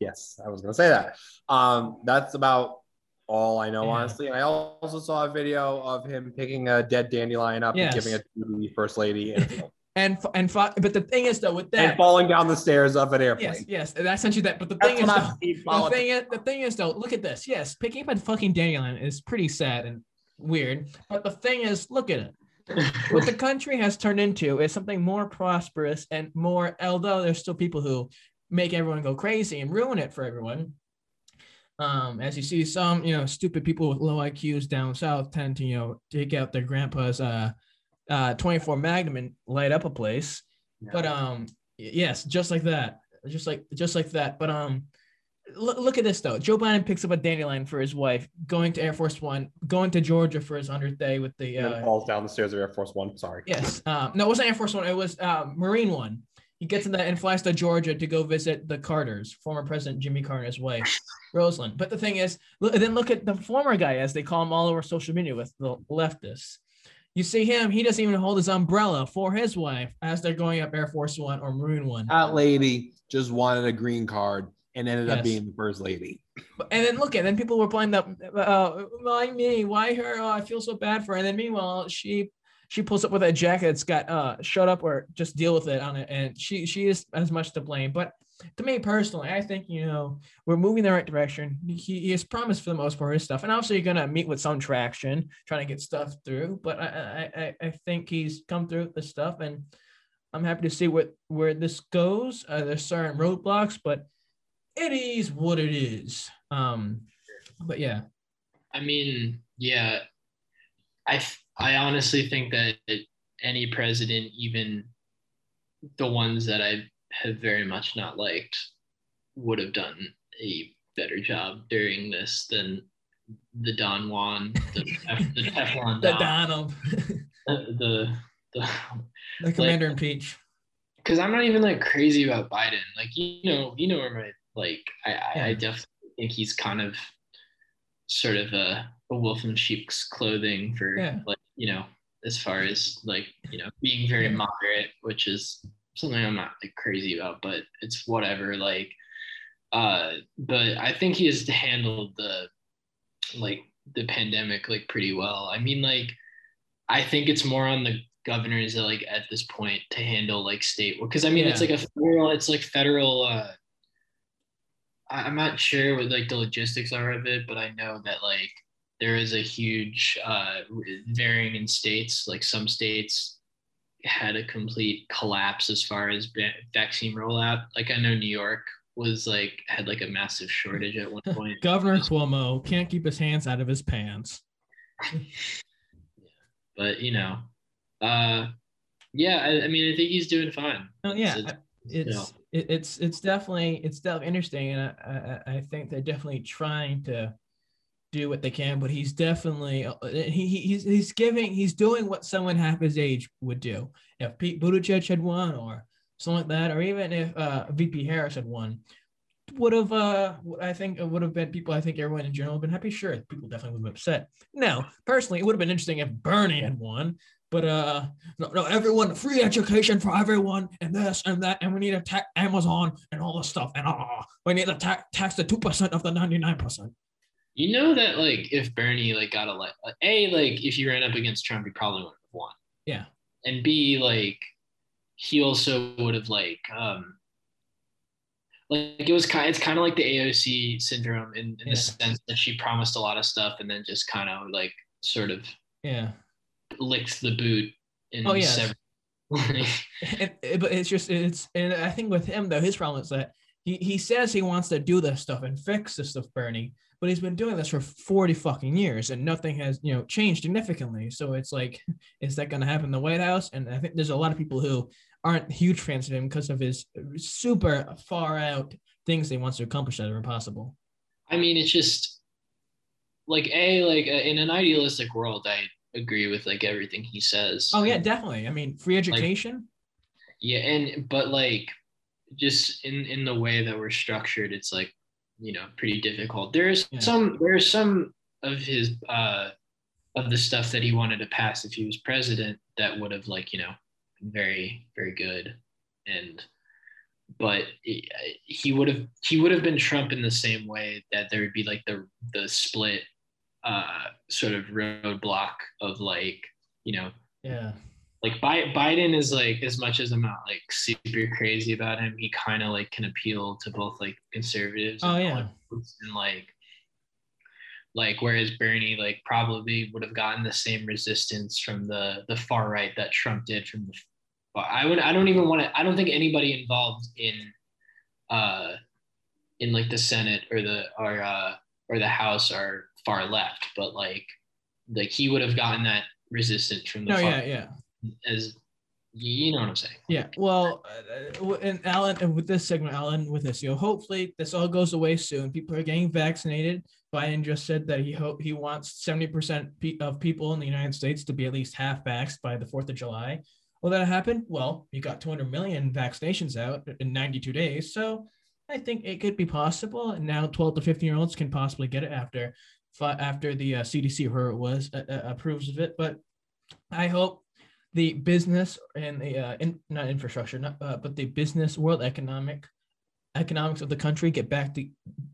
yes, 0.00 0.40
I 0.44 0.48
was 0.48 0.60
gonna 0.60 0.74
say 0.74 0.88
that. 0.88 1.16
Um, 1.48 1.98
that's 2.04 2.34
about 2.34 2.78
all 3.26 3.58
I 3.58 3.70
know, 3.70 3.84
yeah. 3.84 3.90
honestly. 3.90 4.26
And 4.26 4.36
I 4.36 4.42
also 4.42 4.98
saw 4.98 5.24
a 5.24 5.30
video 5.30 5.80
of 5.80 6.04
him 6.04 6.32
picking 6.36 6.68
a 6.68 6.82
dead 6.82 7.10
dandelion 7.10 7.62
up 7.62 7.76
yes. 7.76 7.94
and 7.94 8.02
giving 8.02 8.18
it 8.18 8.26
to 8.36 8.58
the 8.60 8.68
first 8.74 8.98
lady. 8.98 9.34
and 9.96 10.18
and 10.34 10.52
but 10.52 10.92
the 10.92 11.00
thing 11.02 11.26
is 11.26 11.40
though 11.40 11.52
with 11.52 11.70
that 11.70 11.90
and 11.90 11.96
falling 11.96 12.26
down 12.26 12.48
the 12.48 12.56
stairs 12.56 12.96
of 12.96 13.12
an 13.12 13.22
airplane. 13.22 13.52
Yes, 13.52 13.64
yes, 13.68 13.94
and 13.94 14.08
I 14.08 14.16
sent 14.16 14.36
you 14.36 14.42
that. 14.42 14.58
But 14.58 14.68
the 14.68 14.76
That's 14.76 14.94
thing 14.94 15.02
is, 15.02 15.08
though, 15.08 15.30
the 15.40 15.90
thing 15.90 16.08
is, 16.08 16.22
the 16.30 16.38
thing 16.38 16.60
is 16.62 16.76
though, 16.76 16.90
look 16.92 17.12
at 17.12 17.22
this. 17.22 17.46
Yes, 17.46 17.74
picking 17.74 18.02
up 18.02 18.14
a 18.14 18.18
fucking 18.18 18.54
dandelion 18.54 18.96
is 18.96 19.20
pretty 19.20 19.48
sad 19.48 19.86
and 19.86 20.02
weird. 20.42 20.88
But 21.08 21.24
the 21.24 21.30
thing 21.30 21.62
is, 21.62 21.90
look 21.90 22.10
at 22.10 22.18
it. 22.20 22.34
what 23.10 23.26
the 23.26 23.32
country 23.32 23.76
has 23.78 23.96
turned 23.96 24.20
into 24.20 24.60
is 24.60 24.72
something 24.72 25.02
more 25.02 25.28
prosperous 25.28 26.06
and 26.10 26.30
more. 26.34 26.76
Although 26.80 27.22
there's 27.22 27.38
still 27.38 27.54
people 27.54 27.80
who 27.80 28.08
make 28.50 28.72
everyone 28.72 29.02
go 29.02 29.14
crazy 29.14 29.60
and 29.60 29.72
ruin 29.72 29.98
it 29.98 30.12
for 30.12 30.24
everyone. 30.24 30.74
Um, 31.78 32.20
as 32.20 32.36
you 32.36 32.42
see, 32.42 32.64
some 32.64 33.04
you 33.04 33.16
know 33.16 33.26
stupid 33.26 33.64
people 33.64 33.88
with 33.88 33.98
low 33.98 34.18
IQs 34.18 34.68
down 34.68 34.94
south 34.94 35.30
tend 35.30 35.56
to 35.56 35.64
you 35.64 35.76
know 35.76 36.00
take 36.10 36.34
out 36.34 36.52
their 36.52 36.62
grandpa's 36.62 37.20
uh, 37.20 37.50
uh 38.08 38.34
24 38.34 38.76
Magnum 38.76 39.16
and 39.16 39.32
light 39.46 39.72
up 39.72 39.84
a 39.84 39.90
place. 39.90 40.42
Yeah. 40.80 40.90
But 40.92 41.06
um, 41.06 41.46
yes, 41.78 42.24
just 42.24 42.50
like 42.50 42.62
that, 42.62 43.00
just 43.26 43.46
like 43.46 43.64
just 43.74 43.94
like 43.94 44.10
that. 44.10 44.38
But 44.38 44.50
um, 44.50 44.84
look, 45.56 45.78
look 45.78 45.98
at 45.98 46.04
this 46.04 46.20
though. 46.20 46.38
Joe 46.38 46.58
Biden 46.58 46.84
picks 46.84 47.04
up 47.04 47.10
a 47.10 47.16
dandelion 47.16 47.66
for 47.66 47.80
his 47.80 47.94
wife, 47.94 48.28
going 48.46 48.72
to 48.74 48.82
Air 48.82 48.92
Force 48.92 49.20
One, 49.20 49.50
going 49.66 49.90
to 49.92 50.00
Georgia 50.00 50.40
for 50.40 50.56
his 50.56 50.68
hundredth 50.68 50.98
day 50.98 51.18
with 51.18 51.36
the 51.38 51.58
uh, 51.58 51.84
falls 51.84 52.04
down 52.04 52.22
the 52.22 52.28
stairs 52.28 52.52
of 52.52 52.58
Air 52.58 52.68
Force 52.68 52.92
One. 52.94 53.16
Sorry. 53.16 53.42
Yes. 53.46 53.82
Um, 53.86 54.12
no, 54.14 54.24
it 54.24 54.28
wasn't 54.28 54.48
Air 54.48 54.54
Force 54.54 54.74
One. 54.74 54.86
It 54.86 54.96
was 54.96 55.18
uh, 55.18 55.46
Marine 55.54 55.90
One. 55.90 56.22
He 56.58 56.66
gets 56.66 56.86
in 56.86 56.92
that 56.92 57.08
and 57.08 57.18
flies 57.18 57.42
to 57.42 57.52
Georgia 57.52 57.92
to 57.92 58.06
go 58.06 58.22
visit 58.22 58.68
the 58.68 58.78
Carters, 58.78 59.32
former 59.32 59.64
President 59.64 59.98
Jimmy 59.98 60.22
Carter's 60.22 60.60
wife, 60.60 60.96
Rosalynn. 61.34 61.76
But 61.76 61.90
the 61.90 61.98
thing 61.98 62.18
is, 62.18 62.38
then 62.60 62.94
look 62.94 63.10
at 63.10 63.26
the 63.26 63.34
former 63.34 63.76
guy, 63.76 63.96
as 63.96 64.12
they 64.12 64.22
call 64.22 64.42
him 64.42 64.52
all 64.52 64.68
over 64.68 64.80
social 64.80 65.12
media 65.12 65.34
with 65.34 65.52
the 65.58 65.76
leftists. 65.90 66.58
You 67.16 67.24
see 67.24 67.44
him, 67.44 67.70
he 67.70 67.82
doesn't 67.82 68.02
even 68.02 68.14
hold 68.14 68.36
his 68.36 68.48
umbrella 68.48 69.06
for 69.06 69.32
his 69.32 69.56
wife 69.56 69.92
as 70.00 70.22
they're 70.22 70.34
going 70.34 70.60
up 70.60 70.72
Air 70.72 70.86
Force 70.86 71.18
One 71.18 71.40
or 71.40 71.52
Marine 71.52 71.84
One. 71.84 72.06
That 72.06 72.32
lady 72.32 72.92
just 73.08 73.32
wanted 73.32 73.64
a 73.64 73.72
green 73.72 74.06
card 74.06 74.46
and 74.74 74.88
ended 74.88 75.08
yes. 75.08 75.18
up 75.18 75.24
being 75.24 75.46
the 75.46 75.52
first 75.54 75.80
lady. 75.80 76.20
And 76.70 76.84
then 76.84 76.96
look 76.96 77.14
at 77.14 77.24
then 77.24 77.36
people 77.36 77.58
were 77.58 77.68
playing 77.68 77.90
that 77.92 78.06
uh, 78.34 78.84
why 79.00 79.30
me? 79.30 79.64
Why 79.64 79.94
her? 79.94 80.14
Oh, 80.18 80.30
I 80.30 80.40
feel 80.40 80.60
so 80.60 80.74
bad 80.74 81.04
for 81.04 81.12
her. 81.12 81.18
And 81.18 81.26
then 81.26 81.36
meanwhile, 81.36 81.88
she 81.88 82.30
she 82.72 82.82
pulls 82.82 83.04
up 83.04 83.10
with 83.10 83.22
a 83.22 83.30
jacket 83.30 83.66
that's 83.66 83.84
got 83.84 84.08
uh 84.08 84.36
shut 84.40 84.66
up 84.66 84.82
or 84.82 85.06
just 85.12 85.36
deal 85.36 85.52
with 85.52 85.68
it 85.68 85.82
on 85.82 85.94
it 85.94 86.08
and 86.08 86.40
she 86.40 86.64
she 86.64 86.86
is 86.88 87.04
as 87.12 87.30
much 87.30 87.52
to 87.52 87.60
blame 87.60 87.92
but 87.92 88.12
to 88.56 88.64
me 88.64 88.78
personally 88.78 89.28
i 89.28 89.42
think 89.42 89.66
you 89.68 89.84
know 89.84 90.18
we're 90.46 90.56
moving 90.56 90.78
in 90.78 90.84
the 90.84 90.90
right 90.90 91.04
direction 91.04 91.58
he, 91.66 92.00
he 92.00 92.10
has 92.10 92.24
promised 92.24 92.62
for 92.62 92.70
the 92.70 92.76
most 92.76 92.98
part 92.98 93.12
his 93.12 93.22
stuff 93.22 93.42
and 93.42 93.52
obviously 93.52 93.76
you're 93.76 93.84
gonna 93.84 94.06
meet 94.08 94.26
with 94.26 94.40
some 94.40 94.58
traction 94.58 95.28
trying 95.46 95.60
to 95.60 95.70
get 95.70 95.82
stuff 95.82 96.14
through 96.24 96.58
but 96.64 96.80
i 96.80 97.30
i, 97.36 97.66
I 97.66 97.70
think 97.84 98.08
he's 98.08 98.42
come 98.48 98.66
through 98.66 98.84
with 98.84 98.94
the 98.94 99.02
stuff 99.02 99.40
and 99.40 99.64
i'm 100.32 100.42
happy 100.42 100.62
to 100.62 100.74
see 100.74 100.88
what 100.88 101.14
where 101.28 101.52
this 101.52 101.80
goes 101.80 102.46
uh, 102.48 102.64
there's 102.64 102.86
certain 102.86 103.18
roadblocks 103.18 103.78
but 103.84 104.06
it 104.76 104.92
is 104.92 105.30
what 105.32 105.58
it 105.58 105.74
is. 105.74 106.30
Um 106.50 107.02
but 107.60 107.78
yeah. 107.78 108.02
I 108.74 108.80
mean 108.80 109.40
yeah. 109.58 110.00
I 111.06 111.22
I 111.58 111.76
honestly 111.76 112.28
think 112.28 112.52
that 112.52 112.76
any 113.42 113.66
president, 113.66 114.30
even 114.36 114.84
the 115.98 116.06
ones 116.06 116.46
that 116.46 116.60
I 116.62 116.84
have 117.12 117.36
very 117.36 117.64
much 117.64 117.96
not 117.96 118.16
liked, 118.16 118.56
would 119.34 119.58
have 119.58 119.72
done 119.72 119.96
a 120.42 120.70
better 120.96 121.18
job 121.20 121.62
during 121.68 122.10
this 122.10 122.46
than 122.48 122.82
the 123.60 123.74
Don 123.74 124.08
Juan, 124.08 124.52
the, 124.74 124.84
the 125.34 125.42
Teflon 125.50 126.00
the 126.00 126.12
Donald, 126.18 126.74
the 126.92 127.26
the, 127.78 128.16
the, 128.54 128.68
the 129.42 129.52
Commander 129.52 129.88
like, 129.90 129.98
Peach. 129.98 130.36
Because 130.98 131.18
I'm 131.18 131.32
not 131.32 131.44
even 131.44 131.62
like 131.62 131.80
crazy 131.80 132.24
about 132.24 132.50
Biden. 132.50 132.80
Like 132.96 133.16
you 133.16 133.40
know, 133.44 133.74
you 133.76 133.88
know 133.88 133.98
where 133.98 134.14
my 134.14 134.30
like 134.54 134.84
I, 135.04 135.10
yeah. 135.10 135.44
I 135.46 135.54
definitely 135.54 136.10
think 136.16 136.32
he's 136.32 136.52
kind 136.52 136.80
of 136.80 136.94
sort 138.06 138.36
of 138.36 138.52
a, 138.52 138.86
a 139.10 139.16
wolf 139.16 139.44
in 139.44 139.56
sheep's 139.56 140.06
clothing 140.06 140.74
for 140.76 140.96
yeah. 140.96 141.18
like 141.26 141.38
you 141.56 141.72
know, 141.72 141.84
as 142.24 142.38
far 142.38 142.60
as 142.60 142.98
like, 143.04 143.26
you 143.50 143.58
know, 143.58 143.68
being 143.80 144.08
very 144.08 144.28
moderate, 144.28 144.90
which 145.02 145.26
is 145.26 145.64
something 145.96 146.18
I'm 146.18 146.36
not 146.36 146.52
like 146.62 146.74
crazy 146.76 147.18
about, 147.18 147.42
but 147.42 147.60
it's 147.80 148.06
whatever. 148.06 148.56
Like, 148.56 148.90
uh, 149.72 150.12
but 150.38 150.78
I 150.78 150.92
think 150.92 151.16
he 151.16 151.26
has 151.26 151.46
handled 151.48 152.14
the 152.16 152.46
like 153.36 153.60
the 153.94 154.06
pandemic 154.06 154.68
like 154.68 154.88
pretty 154.88 155.12
well. 155.12 155.50
I 155.52 155.58
mean, 155.58 155.82
like, 155.82 156.10
I 156.88 157.02
think 157.02 157.28
it's 157.28 157.44
more 157.44 157.66
on 157.66 157.84
the 157.84 158.00
governors 158.24 158.74
that 158.74 158.82
like 158.82 159.04
at 159.10 159.22
this 159.30 159.42
point 159.44 159.82
to 159.90 160.00
handle 160.00 160.44
like 160.44 160.62
state 160.62 161.00
because 161.00 161.24
I 161.24 161.30
mean 161.30 161.44
yeah. 161.44 161.50
it's 161.50 161.60
like 161.60 161.70
a 161.70 161.78
federal, 161.78 162.30
it's 162.30 162.48
like 162.48 162.60
federal. 162.60 163.22
uh 163.22 163.52
I'm 165.12 165.36
not 165.36 165.60
sure 165.60 165.96
what 165.96 166.10
like 166.10 166.28
the 166.28 166.36
logistics 166.36 166.92
are 166.92 167.12
of 167.12 167.26
it, 167.26 167.46
but 167.46 167.58
I 167.58 167.70
know 167.70 168.00
that 168.04 168.22
like 168.22 168.50
there 169.00 169.16
is 169.16 169.34
a 169.34 169.42
huge 169.42 170.18
uh, 170.24 170.60
varying 171.08 171.54
in 171.54 171.66
states. 171.66 172.26
Like 172.26 172.42
some 172.42 172.66
states 172.66 173.38
had 174.04 174.36
a 174.36 174.44
complete 174.46 175.06
collapse 175.08 175.70
as 175.70 175.82
far 175.82 176.08
as 176.08 176.32
vaccine 176.72 177.14
rollout. 177.14 177.66
Like 177.76 177.90
I 177.90 177.96
know 177.96 178.14
New 178.14 178.26
York 178.26 178.62
was 178.96 179.26
like 179.26 179.60
had 179.68 179.86
like 179.86 180.02
a 180.02 180.06
massive 180.06 180.50
shortage 180.50 180.96
at 180.96 181.10
one 181.10 181.22
point. 181.28 181.60
Governor 181.62 181.98
Cuomo 181.98 182.64
can't 182.64 182.88
keep 182.88 183.04
his 183.04 183.18
hands 183.18 183.46
out 183.46 183.60
of 183.60 183.68
his 183.68 183.82
pants. 183.82 184.42
but 186.76 187.00
you 187.00 187.12
know, 187.12 187.38
uh, 188.00 188.46
yeah, 189.12 189.38
I, 189.38 189.64
I, 189.64 189.68
mean, 189.68 189.92
I 189.92 189.96
think 189.96 190.10
he's 190.10 190.28
doing 190.28 190.50
fine. 190.52 190.88
Oh 191.04 191.12
yeah, 191.12 191.36
it's 191.36 191.52
it's, 191.52 191.52
you 191.84 192.04
know. 192.04 192.24
it's, 192.52 192.98
it's 192.98 193.20
definitely 193.20 193.76
it's 193.84 194.00
definitely 194.00 194.28
interesting, 194.28 194.70
and 194.70 194.80
I, 194.80 195.42
I 195.46 195.52
I 195.56 195.60
think 195.70 195.90
they're 195.90 196.00
definitely 196.00 196.40
trying 196.40 197.04
to 197.04 197.34
do 198.12 198.28
what 198.28 198.42
they 198.42 198.50
can, 198.50 198.78
but 198.78 198.90
he's 198.90 199.12
definitely 199.12 199.86
uh, 199.86 199.94
he, 200.04 200.46
he's 200.46 200.84
he's 200.84 201.12
giving 201.12 201.52
he's 201.52 201.72
doing 201.72 202.06
what 202.06 202.24
someone 202.24 202.56
half 202.56 202.80
his 202.80 202.98
age 202.98 203.30
would 203.40 203.60
do. 203.60 203.90
If 204.20 204.38
Pete 204.38 204.60
Buttigieg 204.60 205.08
had 205.08 205.20
won, 205.20 205.54
or 205.54 205.84
something 206.18 206.48
like 206.48 206.48
that, 206.48 206.70
or 206.76 206.80
even 206.82 207.12
if 207.12 207.36
uh, 207.36 207.66
VP 207.72 208.04
Harris 208.04 208.34
had 208.34 208.46
won, 208.46 208.80
would 209.54 209.72
have 209.72 209.92
uh 209.92 210.34
I 210.60 210.72
think 210.72 210.98
it 210.98 211.08
would 211.08 211.22
have 211.22 211.32
been 211.32 211.50
people 211.50 211.74
I 211.74 211.80
think 211.80 211.98
everyone 211.98 212.26
in 212.26 212.34
general 212.34 212.56
have 212.56 212.62
been 212.62 212.70
happy. 212.70 212.90
Sure, 212.90 213.16
people 213.28 213.48
definitely 213.48 213.78
would 213.78 213.78
have 213.78 213.84
been 213.84 213.92
upset. 213.92 214.28
No, 214.54 214.84
personally, 215.06 215.40
it 215.40 215.46
would 215.46 215.54
have 215.54 215.60
been 215.60 215.70
interesting 215.70 215.98
if 215.98 216.10
Bernie 216.10 216.62
had 216.62 216.78
won. 216.78 217.16
But 217.52 217.66
uh 217.66 218.06
no, 218.38 218.48
no, 218.48 218.64
everyone 218.64 219.14
free 219.14 219.42
education 219.42 220.00
for 220.00 220.16
everyone 220.16 220.70
and 220.80 220.92
this 220.92 221.22
and 221.26 221.40
that, 221.42 221.58
and 221.60 221.72
we 221.74 221.80
need 221.80 221.90
to 221.90 222.00
tax 222.00 222.26
Amazon 222.34 222.94
and 223.12 223.20
all 223.20 223.36
this 223.36 223.48
stuff, 223.48 223.70
and 223.76 223.86
uh 223.86 224.22
we 224.46 224.54
need 224.54 224.66
to 224.66 224.74
ta- 224.74 225.04
tax 225.12 225.34
the 225.34 225.44
two 225.44 225.58
percent 225.58 225.92
of 225.92 226.02
the 226.02 226.10
ninety 226.10 226.38
nine 226.38 226.56
percent. 226.56 226.92
You 227.54 227.72
know 227.72 227.94
that 227.94 228.18
like 228.18 228.50
if 228.52 228.74
Bernie 228.74 229.12
like 229.12 229.32
got 229.32 229.48
a 229.48 229.52
like, 229.52 229.74
a 230.02 230.30
like 230.32 230.64
if 230.64 230.74
he 230.74 230.88
ran 230.88 231.02
up 231.02 231.14
against 231.14 231.44
Trump, 231.44 231.66
he 231.66 231.72
probably 231.72 232.04
would 232.04 232.08
have 232.08 232.32
won. 232.32 232.52
Yeah. 232.86 233.04
And 233.44 233.62
B 233.62 233.98
like 233.98 234.40
he 235.16 235.42
also 235.42 235.92
would 235.98 236.14
have 236.14 236.30
like 236.30 236.60
um 236.74 237.16
like 238.70 239.08
it 239.08 239.12
was 239.12 239.26
kind 239.26 239.50
it's 239.50 239.58
kind 239.58 239.78
of 239.78 239.84
like 239.84 239.96
the 239.96 240.02
AOC 240.02 240.80
syndrome 240.80 241.34
in, 241.34 241.58
in 241.60 241.66
yeah. 241.66 241.74
the 241.74 241.76
sense 241.76 242.18
that 242.28 242.38
she 242.38 242.56
promised 242.56 242.96
a 242.96 243.00
lot 243.00 243.18
of 243.18 243.26
stuff 243.26 243.60
and 243.60 243.70
then 243.70 243.84
just 243.86 244.08
kind 244.08 244.30
of 244.30 244.48
like 244.50 244.72
sort 245.02 245.30
of 245.30 245.44
yeah 245.82 246.12
licked 246.80 247.20
the 247.20 247.36
boot 247.36 247.70
in 248.12 248.26
oh 248.26 248.34
yeah 248.34 248.46
several- 248.46 248.76
but 249.30 250.72
it's 250.72 250.88
just 250.88 251.10
it's 251.10 251.48
and 251.54 251.72
I 251.72 251.90
think 251.90 252.10
with 252.10 252.26
him 252.26 252.48
though 252.48 252.60
his 252.60 252.76
problem 252.76 253.00
is 253.02 253.08
that 253.08 253.32
he, 253.64 253.76
he 253.76 253.98
says 253.98 254.32
he 254.32 254.42
wants 254.42 254.68
to 254.68 254.78
do 254.78 255.00
this 255.00 255.20
stuff 255.20 255.42
and 255.42 255.58
fix 255.58 255.96
this 255.96 256.10
stuff, 256.10 256.26
Bernie, 256.34 256.72
but 257.00 257.08
he's 257.08 257.20
been 257.20 257.36
doing 257.36 257.56
this 257.56 257.68
for 257.68 257.80
40 257.80 258.34
fucking 258.34 258.76
years 258.76 259.10
and 259.10 259.24
nothing 259.24 259.56
has, 259.56 259.78
you 259.82 259.94
know, 259.94 260.02
changed 260.04 260.42
significantly. 260.42 261.10
So 261.10 261.34
it's 261.34 261.52
like, 261.52 261.80
is 262.20 262.36
that 262.36 262.48
going 262.48 262.60
to 262.60 262.66
happen 262.66 262.86
in 262.86 262.92
the 262.92 263.00
White 263.00 263.20
House? 263.20 263.50
And 263.52 263.68
I 263.68 263.78
think 263.78 263.94
there's 263.94 264.10
a 264.10 264.16
lot 264.16 264.32
of 264.32 264.38
people 264.38 264.60
who 264.60 264.90
aren't 265.24 265.50
huge 265.50 265.80
fans 265.80 266.08
of 266.08 266.14
him 266.14 266.28
because 266.28 266.50
of 266.50 266.58
his 266.58 266.86
super 267.16 267.94
far 268.08 268.36
out 268.36 268.74
things 269.06 269.28
he 269.28 269.36
wants 269.36 269.58
to 269.58 269.64
accomplish 269.64 269.98
that 269.98 270.10
are 270.10 270.16
impossible. 270.16 270.74
I 271.30 271.36
mean, 271.36 271.56
it's 271.56 271.70
just 271.70 272.20
like, 273.28 273.48
A, 273.52 273.84
like 273.84 274.06
uh, 274.06 274.28
in 274.28 274.38
an 274.38 274.50
idealistic 274.50 275.14
world, 275.14 275.46
I 275.48 275.60
agree 275.94 276.26
with 276.26 276.46
like 276.46 276.64
everything 276.64 277.02
he 277.04 277.20
says. 277.20 277.70
Oh, 277.74 277.82
yeah, 277.82 277.98
definitely. 277.98 278.46
I 278.46 278.50
mean, 278.50 278.76
free 278.76 278.96
education. 278.96 279.52
Like, 279.52 279.62
yeah. 280.40 280.58
And, 280.58 281.08
but 281.08 281.28
like, 281.28 281.68
just 282.36 282.84
in 282.84 283.04
in 283.06 283.24
the 283.24 283.34
way 283.34 283.64
that 283.64 283.78
we're 283.78 283.90
structured 283.90 284.52
it's 284.52 284.72
like 284.72 284.92
you 285.38 285.52
know 285.52 285.66
pretty 285.76 286.00
difficult 286.00 286.52
there's 286.52 286.88
yeah. 286.90 287.00
some 287.00 287.38
there's 287.40 287.70
some 287.70 288.12
of 288.42 288.58
his 288.58 288.92
uh 289.08 289.50
of 290.16 290.30
the 290.30 290.36
stuff 290.36 290.70
that 290.70 290.82
he 290.82 290.92
wanted 290.92 291.18
to 291.18 291.26
pass 291.26 291.64
if 291.64 291.72
he 291.72 291.86
was 291.86 291.96
president 291.98 292.58
that 292.76 292.98
would 292.98 293.12
have 293.12 293.26
like 293.28 293.52
you 293.52 293.58
know 293.58 293.70
very 294.22 294.86
very 294.94 295.12
good 295.12 295.54
and 296.06 296.44
but 297.38 297.64
he 297.82 298.72
would 298.72 298.88
have 298.88 299.06
he 299.22 299.40
would 299.40 299.50
have 299.50 299.62
been 299.62 299.78
Trump 299.78 300.12
in 300.12 300.20
the 300.20 300.30
same 300.30 300.66
way 300.66 301.02
that 301.12 301.30
there 301.30 301.40
would 301.40 301.52
be 301.54 301.64
like 301.64 301.82
the 301.86 302.06
the 302.34 302.46
split 302.46 303.02
uh, 303.64 304.04
sort 304.28 304.54
of 304.54 304.64
roadblock 304.66 305.54
of 305.80 306.00
like 306.00 306.42
you 306.84 306.98
know 306.98 307.10
yeah 307.42 307.72
like 308.22 308.40
Biden 308.40 309.16
is 309.16 309.32
like 309.32 309.62
as 309.62 309.78
much 309.78 309.98
as 309.98 310.12
I'm 310.12 310.22
not 310.22 310.44
like 310.46 310.62
super 310.70 311.26
crazy 311.36 311.72
about 311.72 311.98
him, 311.98 312.14
he 312.16 312.30
kind 312.30 312.62
of 312.62 312.70
like 312.70 312.90
can 312.92 313.06
appeal 313.06 313.58
to 313.62 313.70
both 313.70 314.00
like 314.00 314.16
conservatives. 314.32 315.02
Oh 315.02 315.16
yeah, 315.16 315.48
and 315.70 316.14
like 316.14 316.46
like 317.94 318.22
whereas 318.22 318.52
Bernie 318.52 318.96
like 318.96 319.20
probably 319.24 319.90
would 319.92 320.04
have 320.04 320.14
gotten 320.14 320.44
the 320.44 320.52
same 320.52 320.86
resistance 320.86 321.58
from 321.58 321.84
the 321.84 322.24
the 322.28 322.36
far 322.36 322.70
right 322.70 322.92
that 322.96 323.10
Trump 323.10 323.44
did 323.44 323.68
from 323.68 323.86
the. 323.86 323.92
I 324.60 324.86
would 324.86 325.00
I 325.00 325.12
don't 325.12 325.28
even 325.28 325.48
want 325.48 325.62
to 325.62 325.76
I 325.78 325.82
don't 325.82 325.96
think 325.96 326.10
anybody 326.10 326.60
involved 326.60 327.06
in 327.16 327.34
uh 328.30 328.74
in 329.58 329.72
like 329.72 329.90
the 329.90 329.98
Senate 329.98 330.42
or 330.52 330.62
the 330.62 330.84
or 330.96 331.20
uh 331.22 331.54
or 331.88 331.98
the 331.98 332.08
House 332.08 332.52
are 332.52 332.84
far 333.04 333.26
left, 333.26 333.66
but 333.76 333.94
like 333.94 334.26
like 334.92 335.10
he 335.10 335.28
would 335.28 335.42
have 335.42 335.56
gotten 335.56 335.84
that 335.84 336.04
resistance 336.30 336.88
from 336.88 337.04
the. 337.04 337.12
No, 337.12 337.16
far 337.16 337.24
yeah, 337.24 337.44
yeah 337.44 337.66
as 338.26 338.56
you 339.14 339.52
know 339.52 339.60
what 339.60 339.68
I'm 339.68 339.76
saying. 339.76 339.96
Yeah. 340.08 340.28
Well, 340.38 340.82
uh, 341.40 341.54
and 341.56 341.80
Alan, 341.84 342.16
and 342.22 342.34
with 342.34 342.46
this 342.46 342.66
segment, 342.66 342.94
Alan, 342.94 343.30
with 343.30 343.42
this, 343.42 343.62
you 343.62 343.68
know, 343.68 343.74
hopefully 343.74 344.34
this 344.38 344.54
all 344.54 344.68
goes 344.68 344.94
away 344.94 345.18
soon. 345.18 345.52
People 345.52 345.76
are 345.76 345.82
getting 345.82 346.10
vaccinated. 346.10 346.82
Biden 347.14 347.42
just 347.42 347.66
said 347.66 347.86
that 347.88 348.00
he 348.00 348.12
hope 348.12 348.40
he 348.40 348.54
wants 348.54 349.04
70% 349.06 350.00
of 350.00 350.18
people 350.18 350.54
in 350.54 350.60
the 350.60 350.66
United 350.66 350.94
States 350.94 351.24
to 351.24 351.34
be 351.34 351.44
at 351.44 351.52
least 351.52 351.74
half 351.74 352.02
vaxxed 352.04 352.40
by 352.42 352.56
the 352.56 352.64
4th 352.64 352.88
of 352.88 352.94
July. 352.94 353.42
Will 353.82 353.90
that 353.90 354.08
happen? 354.08 354.46
Well, 354.48 354.86
you 354.92 355.02
got 355.02 355.20
200 355.20 355.50
million 355.50 355.92
vaccinations 355.92 356.56
out 356.56 356.88
in 357.00 357.12
92 357.12 357.52
days. 357.52 357.92
So 357.92 358.28
I 358.70 358.78
think 358.78 359.04
it 359.04 359.20
could 359.20 359.36
be 359.36 359.44
possible. 359.44 360.12
And 360.12 360.24
now 360.24 360.46
12 360.46 360.76
to 360.76 360.80
15 360.80 361.06
year 361.06 361.16
olds 361.16 361.36
can 361.36 361.50
possibly 361.50 361.86
get 361.86 362.04
it 362.04 362.12
after 362.12 362.54
after 363.00 363.54
the 363.54 363.76
uh, 363.76 363.82
CDC, 363.82 364.24
whoever 364.24 364.50
it 364.50 364.56
was, 364.56 364.90
uh, 364.94 365.02
uh, 365.08 365.22
approves 365.24 365.68
of 365.68 365.78
it. 365.78 365.94
But 365.96 366.18
I 366.90 367.08
hope 367.08 367.42
the 367.94 368.14
business 368.14 368.78
and 368.96 369.20
the 369.20 369.38
uh, 369.38 369.56
in, 369.60 369.80
not 369.90 370.08
infrastructure, 370.08 370.58
not, 370.58 370.76
uh, 370.80 370.96
but 370.96 371.16
the 371.16 371.26
business 371.26 371.76
world 371.76 372.02
economic 372.02 372.66
economics 373.34 373.80
of 373.80 373.88
the 373.88 373.96
country 373.96 374.30
get 374.30 374.50
back 374.50 374.74
to 374.74 374.88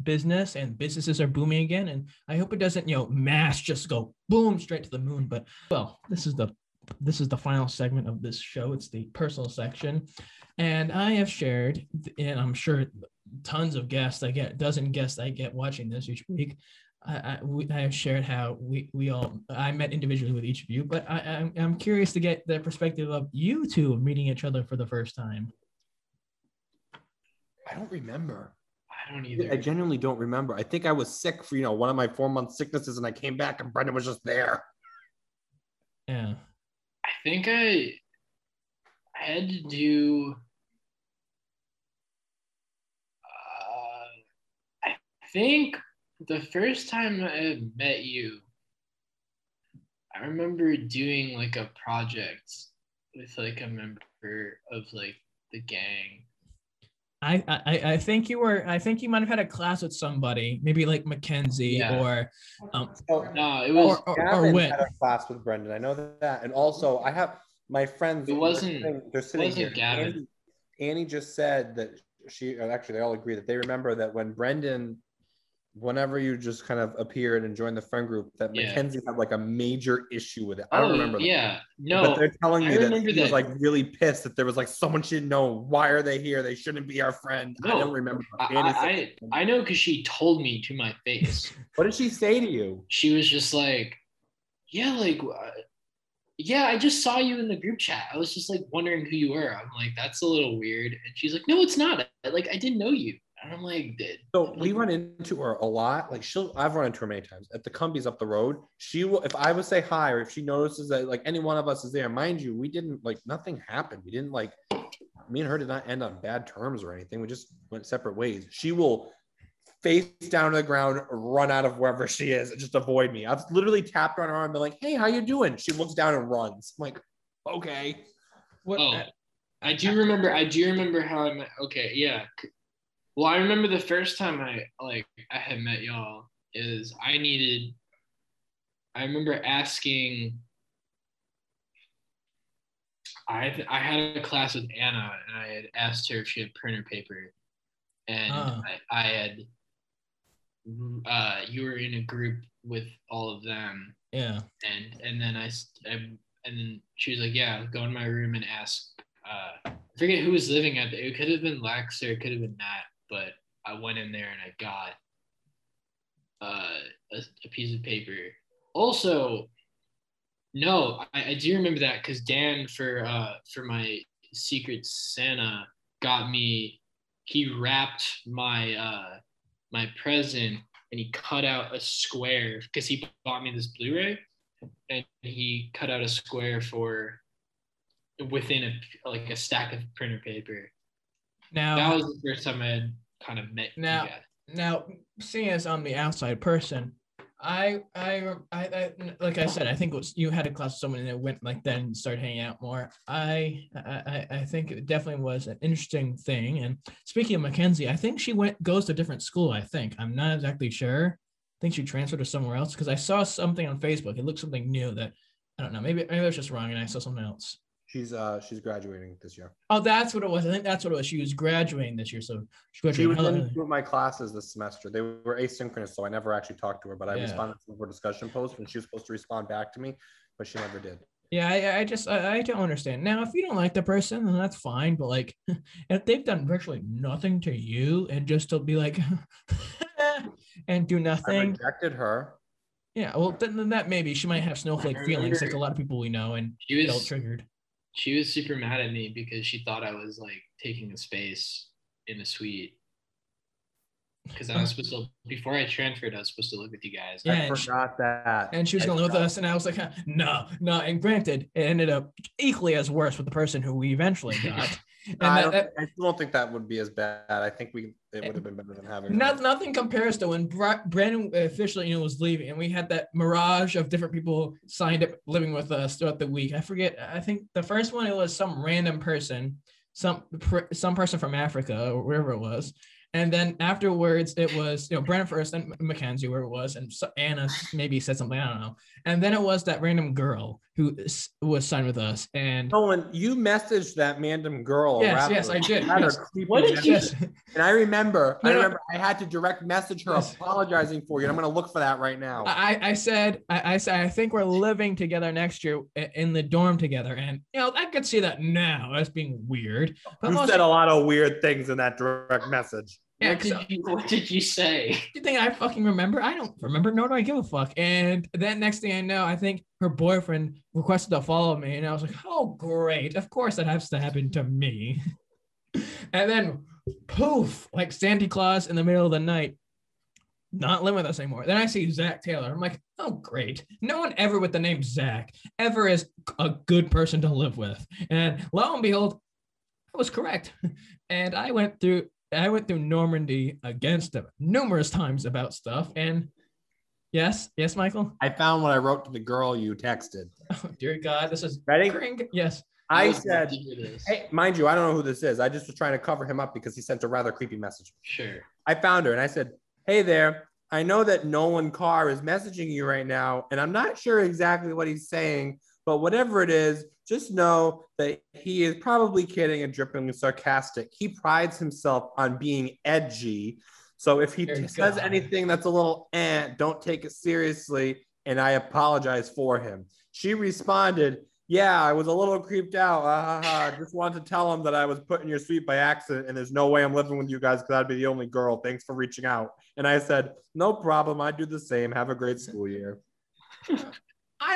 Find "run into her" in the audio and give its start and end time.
104.73-105.55, 106.75-107.07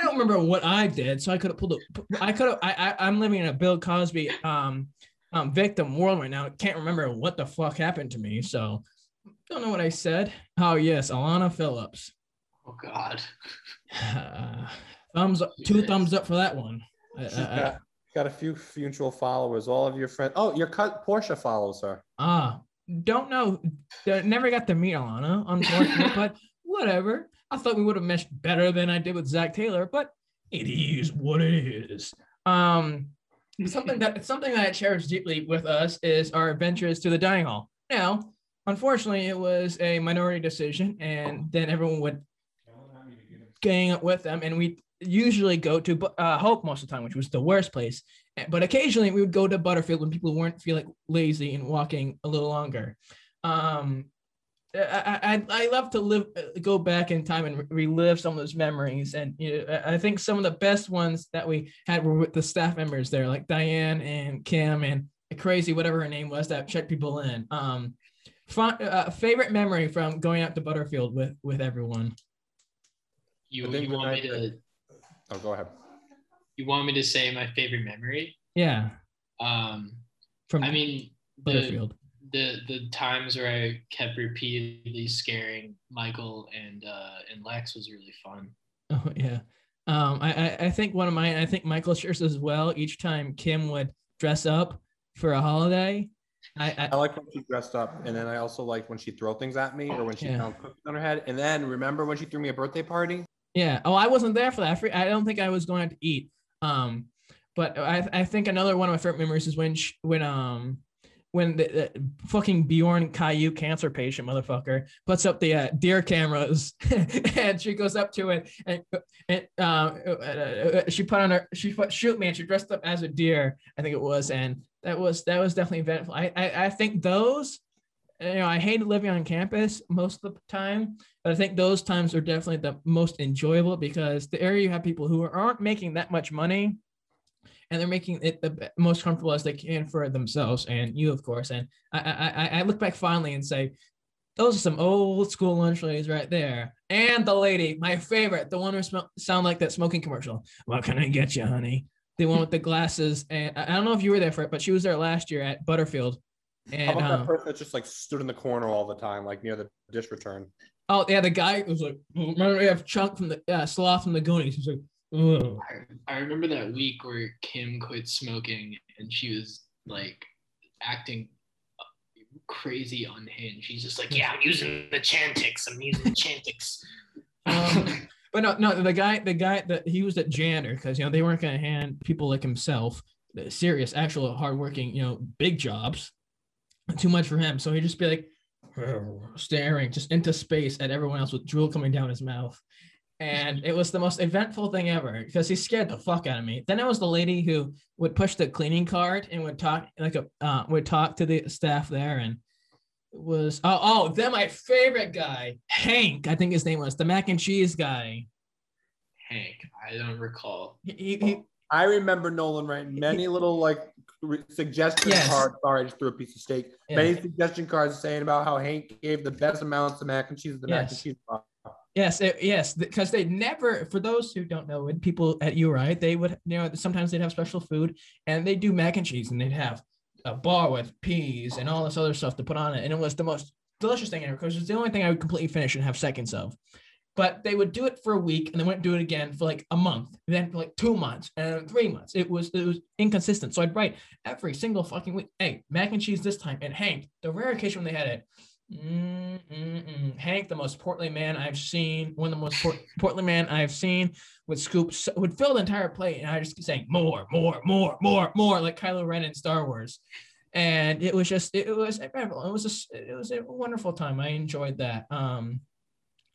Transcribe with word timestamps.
I 0.03 0.07
don't 0.07 0.19
remember 0.19 0.43
what 0.43 0.65
I 0.65 0.89
did, 0.89 1.23
so 1.23 1.33
I 1.33 1.39
could 1.39 1.51
have 1.51 1.59
pulled. 1.59 1.75
up. 1.75 2.07
I 2.21 2.33
could 2.33 2.49
have. 2.49 2.59
I, 2.63 2.95
I 2.99 3.09
am 3.09 3.21
living 3.21 3.41
in 3.41 3.47
a 3.47 3.53
Bill 3.53 3.79
Cosby 3.79 4.31
um, 4.43 4.89
um 5.33 5.53
victim 5.53 5.97
world 5.97 6.19
right 6.19 6.31
now. 6.31 6.49
Can't 6.59 6.77
remember 6.77 7.11
what 7.13 7.37
the 7.37 7.47
fuck 7.47 7.77
happened 7.77 8.11
to 8.13 8.19
me. 8.19 8.43
So 8.43 8.83
don't 9.49 9.63
know 9.63 9.71
what 9.71 9.81
I 9.81 9.91
said. 9.91 10.33
Oh 10.59 10.75
yes, 10.75 11.11
Alana 11.11 11.53
Phillips. 11.53 12.13
Oh 12.67 12.77
God. 12.83 13.23
Uh, 14.03 14.67
thumbs 15.15 15.41
up. 15.41 15.53
Two 15.65 15.83
thumbs 15.83 16.13
up 16.15 16.27
for 16.27 16.35
that 16.35 16.57
one. 16.57 16.83
I, 17.19 17.23
got, 17.29 17.79
got, 18.15 18.27
a 18.27 18.31
few 18.31 18.57
mutual 18.77 19.13
followers. 19.13 19.69
All 19.69 19.87
of 19.87 19.97
your 19.97 20.09
friends. 20.09 20.33
Oh, 20.35 20.57
your 20.57 20.67
cut 20.67 21.05
Portia 21.05 21.37
follows 21.37 21.81
her. 21.83 22.03
Ah, 22.19 22.61
don't 23.05 23.31
know. 23.31 23.61
Never 24.07 24.51
got 24.51 24.67
to 24.67 24.75
meet 24.75 24.95
Alana, 24.95 25.45
unfortunately, 25.47 26.13
but 26.17 26.37
whatever. 26.63 27.29
I 27.53 27.59
thought 27.59 27.77
we 27.77 27.85
would 27.85 27.97
have 27.97 28.05
meshed 28.05 28.29
better 28.31 28.73
than 28.73 28.89
I 28.89 28.97
did 28.97 29.15
with 29.15 29.27
Zach 29.27 29.53
Taylor, 29.53 29.85
but 29.85 30.15
it 30.51 30.67
is 30.67 31.13
what 31.13 31.43
it 31.43 31.91
is. 31.91 32.15
Um, 32.47 33.09
something 33.67 33.99
that 33.99 34.25
something 34.25 34.55
that 34.55 34.69
I 34.69 34.71
cherish 34.71 35.07
deeply 35.07 35.45
with 35.45 35.67
us 35.67 35.99
is 36.03 36.31
our 36.33 36.49
adventures 36.49 36.99
to 37.01 37.11
the 37.11 37.19
dining 37.19 37.45
hall. 37.45 37.71
Now, 37.91 38.33
unfortunately, 38.67 39.27
it 39.27 39.39
was 39.39 39.77
a 39.81 39.99
minority 39.99 40.41
decision, 40.41 40.97
and 40.99 41.53
then 41.53 41.69
everyone 41.69 42.01
would 42.01 42.23
gang 43.61 43.91
up 43.91 44.03
with 44.03 44.23
them, 44.23 44.41
and 44.43 44.57
we 44.57 44.83
usually 45.01 45.59
go 45.59 45.79
to 45.79 46.07
uh, 46.17 46.39
Hope 46.39 46.65
most 46.65 46.83
of 46.83 46.89
the 46.89 46.95
time, 46.95 47.05
which 47.05 47.17
was 47.17 47.29
the 47.29 47.41
worst 47.41 47.71
place. 47.71 48.03
But 48.49 48.63
occasionally, 48.63 49.11
we 49.11 49.21
would 49.21 49.31
go 49.31 49.47
to 49.47 49.59
Butterfield 49.59 50.01
when 50.01 50.11
people 50.11 50.35
weren't 50.35 50.63
feeling 50.63 50.95
lazy 51.07 51.55
and 51.55 51.67
walking 51.67 52.19
a 52.25 52.29
little 52.29 52.49
longer. 52.49 52.97
Um, 53.45 54.07
I, 54.75 55.19
I, 55.23 55.43
I 55.51 55.69
love 55.69 55.91
to 55.91 56.01
live, 56.01 56.27
uh, 56.37 56.59
go 56.61 56.79
back 56.79 57.11
in 57.11 57.25
time 57.25 57.45
and 57.45 57.67
relive 57.71 58.19
some 58.19 58.33
of 58.33 58.39
those 58.39 58.55
memories. 58.55 59.15
And 59.15 59.35
you 59.39 59.65
know, 59.67 59.83
I 59.85 59.99
think 59.99 60.19
some 60.19 60.39
of 60.39 60.45
the 60.45 60.51
best 60.51 60.89
ones 60.89 61.29
that 61.33 61.47
we 61.47 61.73
had 61.87 62.05
were 62.05 62.15
with 62.15 62.33
the 62.33 62.43
staff 62.43 62.77
members 62.77 63.11
there, 63.11 63.29
like 63.29 63.47
Diane 63.47 64.01
and 64.01 64.45
Kim 64.45 64.83
and 64.83 65.09
Crazy, 65.39 65.73
whatever 65.73 66.01
her 66.03 66.09
name 66.09 66.29
was, 66.29 66.49
that 66.49 66.69
checked 66.69 66.91
people 66.91 67.21
in. 67.21 67.47
Um, 67.51 67.95
fun, 68.49 68.75
uh, 68.83 69.11
favorite 69.11 69.51
memory 69.51 69.89
from 69.89 70.21
going 70.21 70.43
out 70.43 70.55
to 70.55 70.61
Butterfield 70.61 71.15
with 71.15 71.35
with 71.43 71.63
everyone. 71.63 72.15
You, 73.49 73.69
you 73.71 73.91
want 73.91 74.13
me 74.13 74.21
to? 74.23 74.53
Oh, 75.31 75.39
go 75.39 75.55
ahead. 75.55 75.69
You 76.57 76.67
want 76.67 76.87
me 76.87 76.93
to 76.95 77.03
say 77.03 77.35
my 77.35 77.47
favorite 77.47 77.85
memory? 77.85 78.37
Yeah. 78.55 78.91
Um, 79.41 79.93
from 80.51 80.65
I 80.65 80.71
mean, 80.71 81.11
Butterfield 81.39 81.95
the 82.33 82.57
the 82.69 82.89
times 82.91 83.37
where 83.37 83.49
I 83.49 83.81
kept 83.91 84.17
repeatedly 84.17 85.09
scaring 85.09 85.75
Michael 85.91 86.49
and 86.55 86.85
uh, 86.85 87.19
and 87.33 87.45
Lex 87.45 87.75
was 87.75 87.91
really 87.91 88.15
fun. 88.25 88.51
Oh 88.95 89.11
yeah. 89.17 89.39
Um, 89.87 90.19
I, 90.21 90.57
I 90.61 90.71
think 90.71 90.95
one 90.95 91.09
of 91.09 91.15
mine, 91.15 91.37
I 91.37 91.47
think 91.47 91.65
Michael 91.65 91.95
shares 91.95 92.21
as 92.21 92.39
well. 92.39 92.75
Each 92.77 92.99
time 92.99 93.33
Kim 93.35 93.71
would 93.71 93.91
dress 94.21 94.45
up 94.45 94.83
for 95.17 95.33
a 95.33 95.41
holiday, 95.41 96.11
I, 96.59 96.71
I, 96.71 96.89
I 96.93 96.97
like 96.97 97.17
when 97.17 97.27
she 97.33 97.41
dressed 97.49 97.75
up, 97.75 98.05
and 98.07 98.15
then 98.15 98.27
I 98.27 98.37
also 98.37 98.63
like 98.63 98.89
when 98.89 98.99
she 98.99 99.13
throw 99.13 99.35
things 99.35 99.57
at 99.57 99.77
me 99.77 99.91
or 99.91 100.05
when 100.05 100.17
she 100.17 100.27
yeah. 100.27 100.39
found 100.39 100.59
cookies 100.59 100.83
on 100.87 100.95
her 100.95 101.01
head. 101.01 101.23
And 101.27 101.39
then 101.39 101.65
remember 101.67 102.05
when 102.05 102.17
she 102.17 102.25
threw 102.25 102.41
me 102.41 102.49
a 102.49 102.55
birthday 102.55 102.83
party? 102.83 103.25
Yeah. 103.55 103.81
Oh, 103.85 103.95
I 103.95 104.07
wasn't 104.07 104.35
there 104.35 104.51
for 104.51 104.63
that. 104.63 104.83
I 104.95 105.05
don't 105.05 105.25
think 105.25 105.39
I 105.39 105.49
was 105.49 105.65
going 105.65 105.89
to 105.91 105.97
eat. 106.01 106.31
Um, 106.61 107.07
but 107.55 107.79
I, 107.79 108.09
I 108.13 108.25
think 108.25 108.49
another 108.49 108.77
one 108.77 108.89
of 108.89 108.93
my 108.93 108.99
favorite 108.99 109.19
memories 109.19 109.47
is 109.47 109.57
when 109.57 109.75
she, 109.75 109.95
when 110.03 110.23
um 110.23 110.79
when 111.33 111.57
the, 111.57 111.65
the 111.65 112.27
fucking 112.27 112.65
Bjorn 112.65 113.11
Caillou 113.11 113.51
cancer 113.51 113.91
patient 113.91 114.29
motherfucker 114.29 114.87
puts 115.07 115.27
up 115.27 115.41
the 115.41 115.55
uh, 115.55 115.69
deer 115.79 116.03
cameras 116.03 116.75
and 117.37 117.61
she 117.61 117.75
goes 117.75 117.97
up 117.97 118.13
to 118.13 118.31
it 118.31 118.51
and, 118.67 118.83
and 119.29 119.47
uh, 119.59 120.83
she 120.89 121.03
put 121.03 121.21
on 121.21 121.31
her 121.31 121.49
she 121.55 121.73
put 121.73 121.93
shoot 121.93 122.19
me 122.19 122.29
and 122.29 122.37
she 122.37 122.45
dressed 122.45 122.71
up 122.71 122.81
as 122.85 123.03
a 123.03 123.09
deer 123.09 123.59
I 123.79 123.83
think 123.83 123.95
it 123.95 124.01
was 124.01 124.31
and 124.31 124.63
that 124.83 124.99
was 124.99 125.25
that 125.25 125.41
was 125.41 125.55
definitely 125.55 125.81
eventful. 125.81 126.15
I 126.15 126.33
I, 126.37 126.67
I 126.67 126.71
think 126.71 127.03
those 127.03 127.59
you 128.21 128.35
know 128.35 128.47
I 128.47 128.59
hated 128.59 128.87
living 128.87 129.11
on 129.11 129.25
campus 129.25 129.83
most 129.89 130.25
of 130.25 130.35
the 130.35 130.41
time 130.49 130.99
but 131.25 131.33
I 131.33 131.37
think 131.37 131.57
those 131.57 131.83
times 131.83 132.15
are 132.15 132.21
definitely 132.21 132.59
the 132.59 132.79
most 132.85 133.21
enjoyable 133.21 133.77
because 133.79 134.29
the 134.29 134.41
area 134.41 134.65
you 134.65 134.71
have 134.71 134.83
people 134.83 135.09
who 135.09 135.23
aren't 135.23 135.61
making 135.61 135.95
that 135.95 136.11
much 136.11 136.31
money 136.31 136.77
and 137.73 137.81
they're 137.81 137.89
making 137.89 138.21
it 138.23 138.43
the 138.43 138.71
most 138.77 139.03
comfortable 139.03 139.33
as 139.33 139.43
they 139.43 139.55
can 139.55 139.89
for 139.89 140.09
themselves 140.11 140.67
and 140.67 140.97
you, 140.97 141.11
of 141.11 141.23
course. 141.23 141.51
And 141.51 141.69
I, 141.93 141.99
I, 141.99 142.59
I 142.59 142.63
look 142.63 142.79
back 142.79 142.95
fondly 142.95 143.33
and 143.33 143.45
say, 143.45 143.73
those 144.37 144.57
are 144.57 144.61
some 144.61 144.79
old 144.79 145.31
school 145.31 145.57
lunch 145.57 145.83
ladies 145.83 146.09
right 146.09 146.29
there. 146.29 146.75
And 146.91 147.25
the 147.25 147.35
lady, 147.35 147.79
my 147.81 147.97
favorite, 147.97 148.51
the 148.51 148.59
one 148.59 148.75
who 148.75 148.83
sm- 148.83 149.09
sound 149.19 149.45
like 149.45 149.59
that 149.61 149.73
smoking 149.73 150.03
commercial. 150.03 150.45
What 150.67 150.85
can 150.85 150.99
I 150.99 151.09
get 151.09 151.35
you, 151.35 151.47
honey? 151.47 151.87
The 152.19 152.27
one 152.27 152.41
with 152.41 152.51
the 152.51 152.59
glasses. 152.59 153.25
And 153.31 153.57
I 153.57 153.75
don't 153.75 153.87
know 153.87 153.95
if 153.95 154.03
you 154.03 154.11
were 154.11 154.21
there 154.21 154.33
for 154.33 154.43
it, 154.43 154.51
but 154.51 154.61
she 154.61 154.71
was 154.71 154.83
there 154.83 154.97
last 154.97 155.31
year 155.31 155.43
at 155.43 155.65
Butterfield. 155.65 156.19
And, 156.71 156.91
How 156.91 156.93
about 156.93 157.11
um, 157.11 157.21
that 157.21 157.27
person 157.27 157.47
that 157.47 157.57
just 157.57 157.75
like 157.75 157.87
stood 157.87 158.21
in 158.21 158.27
the 158.27 158.35
corner 158.35 158.69
all 158.69 158.87
the 158.87 158.97
time, 158.97 159.25
like 159.25 159.43
near 159.43 159.57
the 159.57 159.69
dish 159.91 160.11
return? 160.11 160.47
Oh 160.89 161.07
yeah, 161.09 161.21
the 161.21 161.31
guy 161.31 161.65
was 161.67 161.81
like, 161.81 161.99
remember 162.15 162.59
we 162.59 162.67
have 162.67 162.85
Chunk 162.85 163.17
from 163.17 163.29
the 163.29 163.43
uh, 163.49 163.65
Sloth 163.65 164.05
from 164.05 164.13
the 164.13 164.21
Goonies. 164.21 164.57
He's 164.57 164.67
like, 164.67 164.81
I, 166.09 166.15
I 166.15 166.19
remember 166.19 166.49
that 166.49 166.73
week 166.73 167.05
where 167.05 167.35
Kim 167.43 167.81
quit 167.81 168.09
smoking 168.09 168.77
and 168.99 169.13
she 169.13 169.35
was 169.35 169.63
like 169.87 170.25
acting 170.83 171.29
crazy 172.47 173.05
unhinged. 173.05 173.67
She's 173.67 173.83
just 173.83 173.99
like, 173.99 174.17
yeah, 174.17 174.31
I'm 174.33 174.41
using 174.43 174.89
the 174.91 175.01
Chantix. 175.01 175.71
I'm 175.71 175.81
using 175.81 176.05
the 176.05 176.11
Chantix. 176.11 176.79
um, 177.47 178.09
but 178.33 178.43
no, 178.43 178.57
no, 178.57 178.83
the 178.83 178.93
guy, 178.93 179.19
the 179.19 179.35
guy 179.35 179.63
that 179.69 179.87
he 179.87 180.03
was 180.03 180.17
at 180.17 180.31
janitor 180.31 180.75
because 180.75 180.99
you 180.99 181.05
know 181.05 181.11
they 181.11 181.23
weren't 181.23 181.41
going 181.41 181.55
to 181.55 181.67
hand 181.67 182.01
people 182.05 182.29
like 182.29 182.43
himself 182.43 183.03
serious, 183.49 183.95
actual, 183.95 184.35
hardworking, 184.35 184.95
you 184.95 185.03
know, 185.03 185.19
big 185.39 185.59
jobs. 185.59 186.13
Too 186.97 187.09
much 187.09 187.29
for 187.29 187.39
him, 187.39 187.59
so 187.59 187.73
he'd 187.73 187.83
just 187.83 187.99
be 187.99 188.07
like 188.07 188.29
staring 189.37 189.93
just 189.93 190.11
into 190.11 190.33
space 190.33 190.79
at 190.81 190.91
everyone 190.91 191.21
else 191.21 191.33
with 191.33 191.47
drool 191.47 191.71
coming 191.71 191.93
down 191.93 192.09
his 192.09 192.23
mouth 192.23 192.59
and 193.23 193.65
it 193.65 193.75
was 193.75 193.93
the 193.93 193.99
most 194.01 194.21
eventful 194.21 194.73
thing 194.73 194.91
ever 194.91 195.23
because 195.25 195.47
he 195.47 195.55
scared 195.55 195.89
the 195.89 195.97
fuck 195.97 196.27
out 196.27 196.41
of 196.41 196.45
me. 196.45 196.65
Then 196.67 196.81
it 196.81 196.87
was 196.87 196.99
the 196.99 197.07
lady 197.07 197.41
who 197.41 197.73
would 197.99 198.17
push 198.17 198.35
the 198.35 198.49
cleaning 198.49 198.85
cart 198.85 199.29
and 199.31 199.45
would 199.45 199.61
talk 199.61 199.87
like 199.97 200.17
a 200.17 200.27
uh, 200.41 200.65
would 200.69 200.87
talk 200.87 201.17
to 201.17 201.27
the 201.27 201.49
staff 201.49 201.89
there, 201.89 202.19
and 202.19 202.39
it 203.13 203.21
was 203.21 203.61
oh 203.63 203.79
oh 203.81 204.09
then 204.09 204.33
my 204.33 204.49
favorite 204.49 205.13
guy 205.13 205.59
Hank 205.69 206.27
I 206.27 206.35
think 206.35 206.51
his 206.53 206.65
name 206.65 206.81
was 206.81 206.97
the 206.97 207.05
mac 207.05 207.29
and 207.29 207.39
cheese 207.39 207.77
guy. 207.77 208.27
Hank, 209.29 209.57
I 209.89 209.97
don't 209.97 210.19
recall. 210.19 210.79
He, 210.85 211.17
he, 211.17 211.43
I 211.71 211.85
remember 211.85 212.31
Nolan 212.31 212.67
writing 212.67 212.99
many 212.99 213.29
little 213.29 213.59
like 213.59 213.79
suggestion 214.51 215.11
yes. 215.11 215.29
cards. 215.29 215.55
Sorry, 215.65 215.81
I 215.81 215.85
just 215.85 215.99
threw 215.99 216.09
a 216.09 216.13
piece 216.13 216.35
of 216.35 216.43
steak. 216.43 216.67
Yeah. 216.89 216.97
Many 216.97 217.21
suggestion 217.21 217.67
cards 217.67 217.99
saying 217.99 218.23
about 218.23 218.45
how 218.45 218.59
Hank 218.59 219.01
gave 219.01 219.23
the 219.23 219.31
best 219.31 219.63
amounts 219.63 220.01
of 220.01 220.09
mac 220.09 220.29
and 220.31 220.39
cheese 220.39 220.61
the 220.61 220.69
yes. 220.69 220.83
mac 220.83 220.91
and 220.91 221.01
cheese. 221.01 221.17
Yes, 221.95 222.23
it, 222.23 222.39
yes, 222.41 222.73
because 222.73 223.11
they 223.11 223.25
never. 223.25 223.85
For 223.87 224.01
those 224.01 224.33
who 224.33 224.45
don't 224.45 224.67
know, 224.67 224.85
when 224.85 224.99
people 224.99 225.37
at 225.43 225.57
URI, 225.57 225.95
they 225.95 226.17
would 226.17 226.39
you 226.47 226.59
know 226.59 226.71
sometimes 226.75 227.11
they'd 227.11 227.21
have 227.21 227.33
special 227.33 227.61
food, 227.61 227.99
and 228.27 228.47
they 228.47 228.57
do 228.57 228.73
mac 228.73 228.97
and 228.97 229.05
cheese, 229.05 229.31
and 229.31 229.41
they'd 229.41 229.53
have 229.53 229.83
a 230.25 230.35
bar 230.35 230.71
with 230.71 230.99
peas 231.03 231.59
and 231.59 231.69
all 231.69 231.85
this 231.85 231.97
other 231.97 232.15
stuff 232.15 232.37
to 232.37 232.45
put 232.45 232.57
on 232.57 232.75
it, 232.75 232.85
and 232.85 232.93
it 232.93 232.99
was 232.99 233.15
the 233.15 233.25
most 233.25 233.53
delicious 233.81 234.09
thing 234.09 234.25
ever 234.25 234.37
because 234.37 234.57
it's 234.57 234.69
the 234.69 234.75
only 234.75 234.89
thing 234.89 235.05
I 235.05 235.11
would 235.11 235.21
completely 235.21 235.49
finish 235.49 235.75
and 235.75 235.85
have 235.85 235.99
seconds 235.99 236.33
of. 236.33 236.57
But 237.15 237.45
they 237.45 237.55
would 237.55 237.73
do 237.73 237.85
it 237.85 237.99
for 238.03 238.15
a 238.15 238.19
week, 238.19 238.51
and 238.51 238.61
they 238.61 238.65
wouldn't 238.65 238.85
do 238.85 238.95
it 238.95 239.03
again 239.03 239.35
for 239.35 239.45
like 239.45 239.67
a 239.71 239.77
month, 239.77 240.17
then 240.27 240.51
for 240.51 240.57
like 240.57 240.75
two 240.77 240.97
months, 240.97 241.31
and 241.37 241.69
three 241.71 241.89
months. 241.89 242.15
It 242.15 242.31
was 242.31 242.49
it 242.55 242.65
was 242.65 242.81
inconsistent. 242.99 243.55
So 243.55 243.61
I'd 243.61 243.77
write 243.77 243.97
every 244.25 244.55
single 244.55 244.83
fucking 244.83 245.13
week, 245.13 245.29
hey, 245.39 245.63
mac 245.69 245.93
and 245.93 246.01
cheese 246.01 246.23
this 246.23 246.39
time, 246.39 246.57
and 246.63 246.73
Hank, 246.73 247.11
the 247.23 247.31
rare 247.31 247.51
occasion 247.51 247.85
when 247.85 247.93
they 247.93 247.99
had 247.99 248.09
it 248.09 248.25
Mm-mm-mm. 248.73 250.17
Hank, 250.19 250.49
the 250.49 250.57
most 250.57 250.79
portly 250.79 251.09
man 251.09 251.37
I've 251.37 251.59
seen, 251.59 252.13
one 252.17 252.33
of 252.33 252.39
the 252.39 252.41
most 252.41 252.63
port- 252.63 252.79
portly 252.99 253.23
man 253.23 253.49
I've 253.49 253.73
seen, 253.73 254.13
would 254.47 254.59
scoop, 254.59 254.93
would 255.17 255.37
fill 255.37 255.55
the 255.55 255.61
entire 255.61 255.89
plate, 255.89 256.21
and 256.21 256.31
I 256.31 256.41
just 256.41 256.57
keep 256.57 256.65
saying 256.65 256.87
more, 256.89 257.27
more, 257.31 257.61
more, 257.65 257.99
more, 258.01 258.33
more, 258.35 258.61
like 258.61 258.79
Kylo 258.79 259.07
Ren 259.07 259.25
in 259.25 259.35
Star 259.35 259.67
Wars. 259.67 260.01
And 260.55 261.03
it 261.03 261.15
was 261.15 261.29
just, 261.29 261.55
it 261.55 261.75
was, 261.75 261.99
incredible. 261.99 262.43
it 262.47 262.53
was, 262.53 262.89
a, 262.93 263.11
it 263.11 263.15
was 263.15 263.31
a 263.31 263.43
wonderful 263.43 263.93
time. 263.93 264.21
I 264.21 264.29
enjoyed 264.29 264.79
that. 264.79 265.07
Um, 265.11 265.61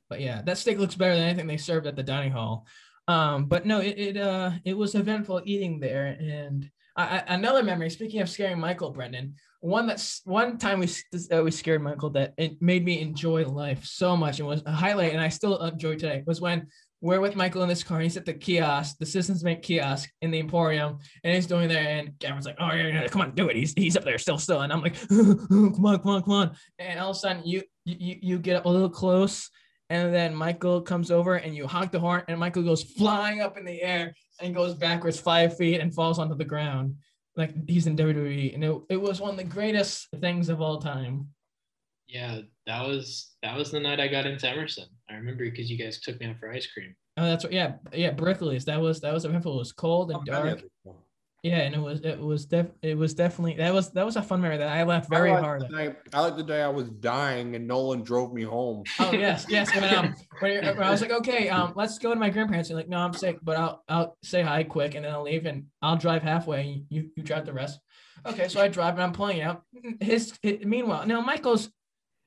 but 0.10 0.22
yeah, 0.22 0.42
that 0.44 0.58
steak 0.58 0.80
looks 0.80 0.96
better 0.96 1.16
than 1.16 1.26
anything 1.26 1.48
they 1.48 1.58
served 1.58 1.86
at 1.86 1.96
the 1.96 2.04
dining 2.04 2.32
hall. 2.32 2.66
Um, 3.08 3.46
but 3.46 3.66
no, 3.66 3.80
it, 3.80 3.98
it, 3.98 4.18
uh, 4.18 4.52
it 4.66 4.76
was 4.76 4.96
eventful 4.96 5.42
eating 5.46 5.80
there, 5.80 6.08
and 6.08 6.70
I, 6.98 7.24
another 7.28 7.64
memory. 7.64 7.90
Speaking 7.92 8.22
of 8.22 8.30
scaring 8.30 8.60
Michael, 8.60 8.90
Brendan, 8.90 9.36
one 9.60 9.86
that's 9.86 10.22
one 10.26 10.58
time 10.58 10.80
we 10.80 10.90
uh, 11.32 11.44
we 11.44 11.52
scared 11.52 11.82
Michael 11.82 12.10
that 12.12 12.34
it 12.38 12.60
made 12.62 12.84
me 12.84 13.00
enjoy 13.00 13.46
life 13.46 13.86
so 13.86 14.18
much 14.18 14.40
and 14.40 14.48
was 14.48 14.64
a 14.66 14.72
highlight, 14.72 15.14
and 15.14 15.22
I 15.22 15.30
still 15.30 15.58
enjoy 15.64 15.94
today. 15.94 16.24
Was 16.26 16.42
when 16.42 16.68
we're 17.00 17.20
with 17.20 17.36
Michael 17.36 17.62
in 17.62 17.70
this 17.70 17.84
car, 17.84 17.98
and 17.98 18.04
he's 18.04 18.18
at 18.18 18.26
the 18.26 18.34
kiosk, 18.34 18.98
the 18.98 19.06
Citizens 19.06 19.44
Bank 19.44 19.62
kiosk 19.62 20.10
in 20.24 20.32
the 20.32 20.40
Emporium, 20.40 20.98
and 21.24 21.36
he's 21.36 21.46
doing 21.46 21.70
there, 21.70 21.88
and 21.88 22.18
Gavin's 22.18 22.48
like, 22.48 22.58
"Oh 22.60 22.74
yeah, 22.74 22.88
yeah, 22.88 23.08
come 23.08 23.22
on, 23.22 23.36
do 23.36 23.48
it." 23.50 23.56
He's 23.56 23.74
he's 23.74 23.96
up 23.96 24.04
there 24.04 24.18
still, 24.18 24.40
still, 24.40 24.62
and 24.62 24.74
I'm 24.74 24.82
like, 24.82 24.96
"Come 25.08 25.86
on, 25.86 26.00
come 26.00 26.12
on, 26.12 26.24
come 26.24 26.34
on!" 26.34 26.56
And 26.80 27.00
all 27.00 27.12
of 27.12 27.16
a 27.16 27.20
sudden, 27.20 27.44
you 27.46 27.62
you 27.86 28.16
you 28.22 28.40
get 28.40 28.56
up 28.56 28.66
a 28.66 28.70
little 28.70 28.90
close, 28.90 29.52
and 29.92 30.12
then 30.12 30.34
Michael 30.34 30.82
comes 30.82 31.12
over, 31.12 31.36
and 31.36 31.56
you 31.56 31.68
honk 31.68 31.92
the 31.92 32.00
horn, 32.00 32.24
and 32.28 32.40
Michael 32.40 32.64
goes 32.64 32.82
flying 32.82 33.42
up 33.42 33.56
in 33.56 33.66
the 33.66 33.84
air 33.84 34.16
and 34.42 34.56
goes 34.56 34.74
backwards 34.74 35.20
five 35.20 35.58
feet 35.58 35.82
and 35.82 35.94
falls 35.94 36.20
onto 36.20 36.36
the 36.36 36.46
ground 36.46 36.96
like 37.38 37.54
he's 37.70 37.88
in 37.88 37.96
WWE, 37.96 38.56
and 38.56 38.64
it, 38.64 38.82
it 38.90 38.98
was 39.02 39.22
one 39.22 39.30
of 39.30 39.38
the 39.38 39.44
greatest 39.44 40.08
things 40.20 40.50
of 40.50 40.60
all 40.60 40.82
time. 40.82 41.28
Yeah, 42.08 42.42
that 42.66 42.86
was 42.86 43.36
that 43.44 43.56
was 43.56 43.72
the 43.72 43.80
night 43.80 44.00
I 44.00 44.08
got 44.08 44.26
into 44.26 44.50
Emerson. 44.50 44.86
I 45.10 45.14
remember 45.14 45.46
because 45.46 45.70
you 45.70 45.78
guys 45.78 46.02
took 46.02 46.20
me 46.20 46.26
out 46.26 46.40
for 46.40 46.52
ice 46.52 46.66
cream. 46.66 46.96
Oh, 47.16 47.26
that's 47.26 47.46
right. 47.46 47.54
Yeah, 47.54 47.74
yeah, 47.94 48.12
Brickley's. 48.12 48.66
That 48.66 48.82
was 48.82 49.00
that 49.02 49.14
was 49.14 49.26
eventful. 49.26 49.56
It 49.56 49.60
was 49.60 49.72
cold 49.72 50.12
and 50.12 50.20
oh, 50.20 50.24
dark. 50.24 50.64
Yeah, 51.44 51.60
and 51.60 51.76
it 51.76 51.80
was 51.80 52.02
it 52.02 52.20
was 52.20 52.46
def 52.46 52.68
it 52.82 52.98
was 52.98 53.14
definitely 53.14 53.56
that 53.58 53.72
was 53.74 53.92
that 53.92 54.06
was 54.06 54.16
a 54.16 54.24
fun 54.24 54.42
memory 54.42 54.58
that 54.58 54.70
I 54.70 54.84
laughed 54.84 55.10
very 55.10 55.32
I 55.32 55.40
hard. 55.40 55.70
Day, 55.70 55.96
I 56.12 56.22
like 56.22 56.36
the 56.36 56.44
day 56.44 56.62
I 56.62 56.68
was 56.68 56.90
dying 56.90 57.56
and 57.56 57.68
Nolan 57.68 58.04
drove 58.04 58.34
me 58.34 58.42
home. 58.42 58.84
Oh 59.00 59.12
yes, 59.14 59.46
yes. 59.48 59.70
When, 59.78 59.94
um, 59.94 60.16
when, 60.40 60.66
when 60.66 60.84
I 60.84 60.90
was 60.90 61.02
like, 61.02 61.12
okay, 61.12 61.50
um, 61.50 61.74
let's 61.76 62.00
go 62.00 62.14
to 62.14 62.20
my 62.20 62.32
grandparents. 62.32 62.70
You're 62.70 62.78
like, 62.78 62.90
no, 62.90 62.98
I'm 62.98 63.14
sick, 63.14 63.38
but 63.44 63.56
I'll 63.56 63.84
I'll 63.88 64.18
say 64.24 64.42
hi 64.42 64.64
quick 64.64 64.96
and 64.96 65.06
then 65.06 65.14
I'll 65.14 65.24
leave 65.24 65.46
and 65.46 65.66
I'll 65.82 65.98
drive 65.98 66.24
halfway. 66.24 66.84
You 66.90 67.12
you 67.16 67.24
drive 67.24 67.46
the 67.46 67.54
rest. 67.54 67.80
Okay, 68.26 68.48
so 68.48 68.60
I 68.60 68.68
drive 68.68 68.96
and 68.96 69.04
I'm 69.04 69.14
pulling 69.14 69.42
out. 69.42 69.62
His, 70.02 70.34
his 70.42 70.66
meanwhile, 70.66 71.06
now 71.06 71.22
Michael's 71.22 71.70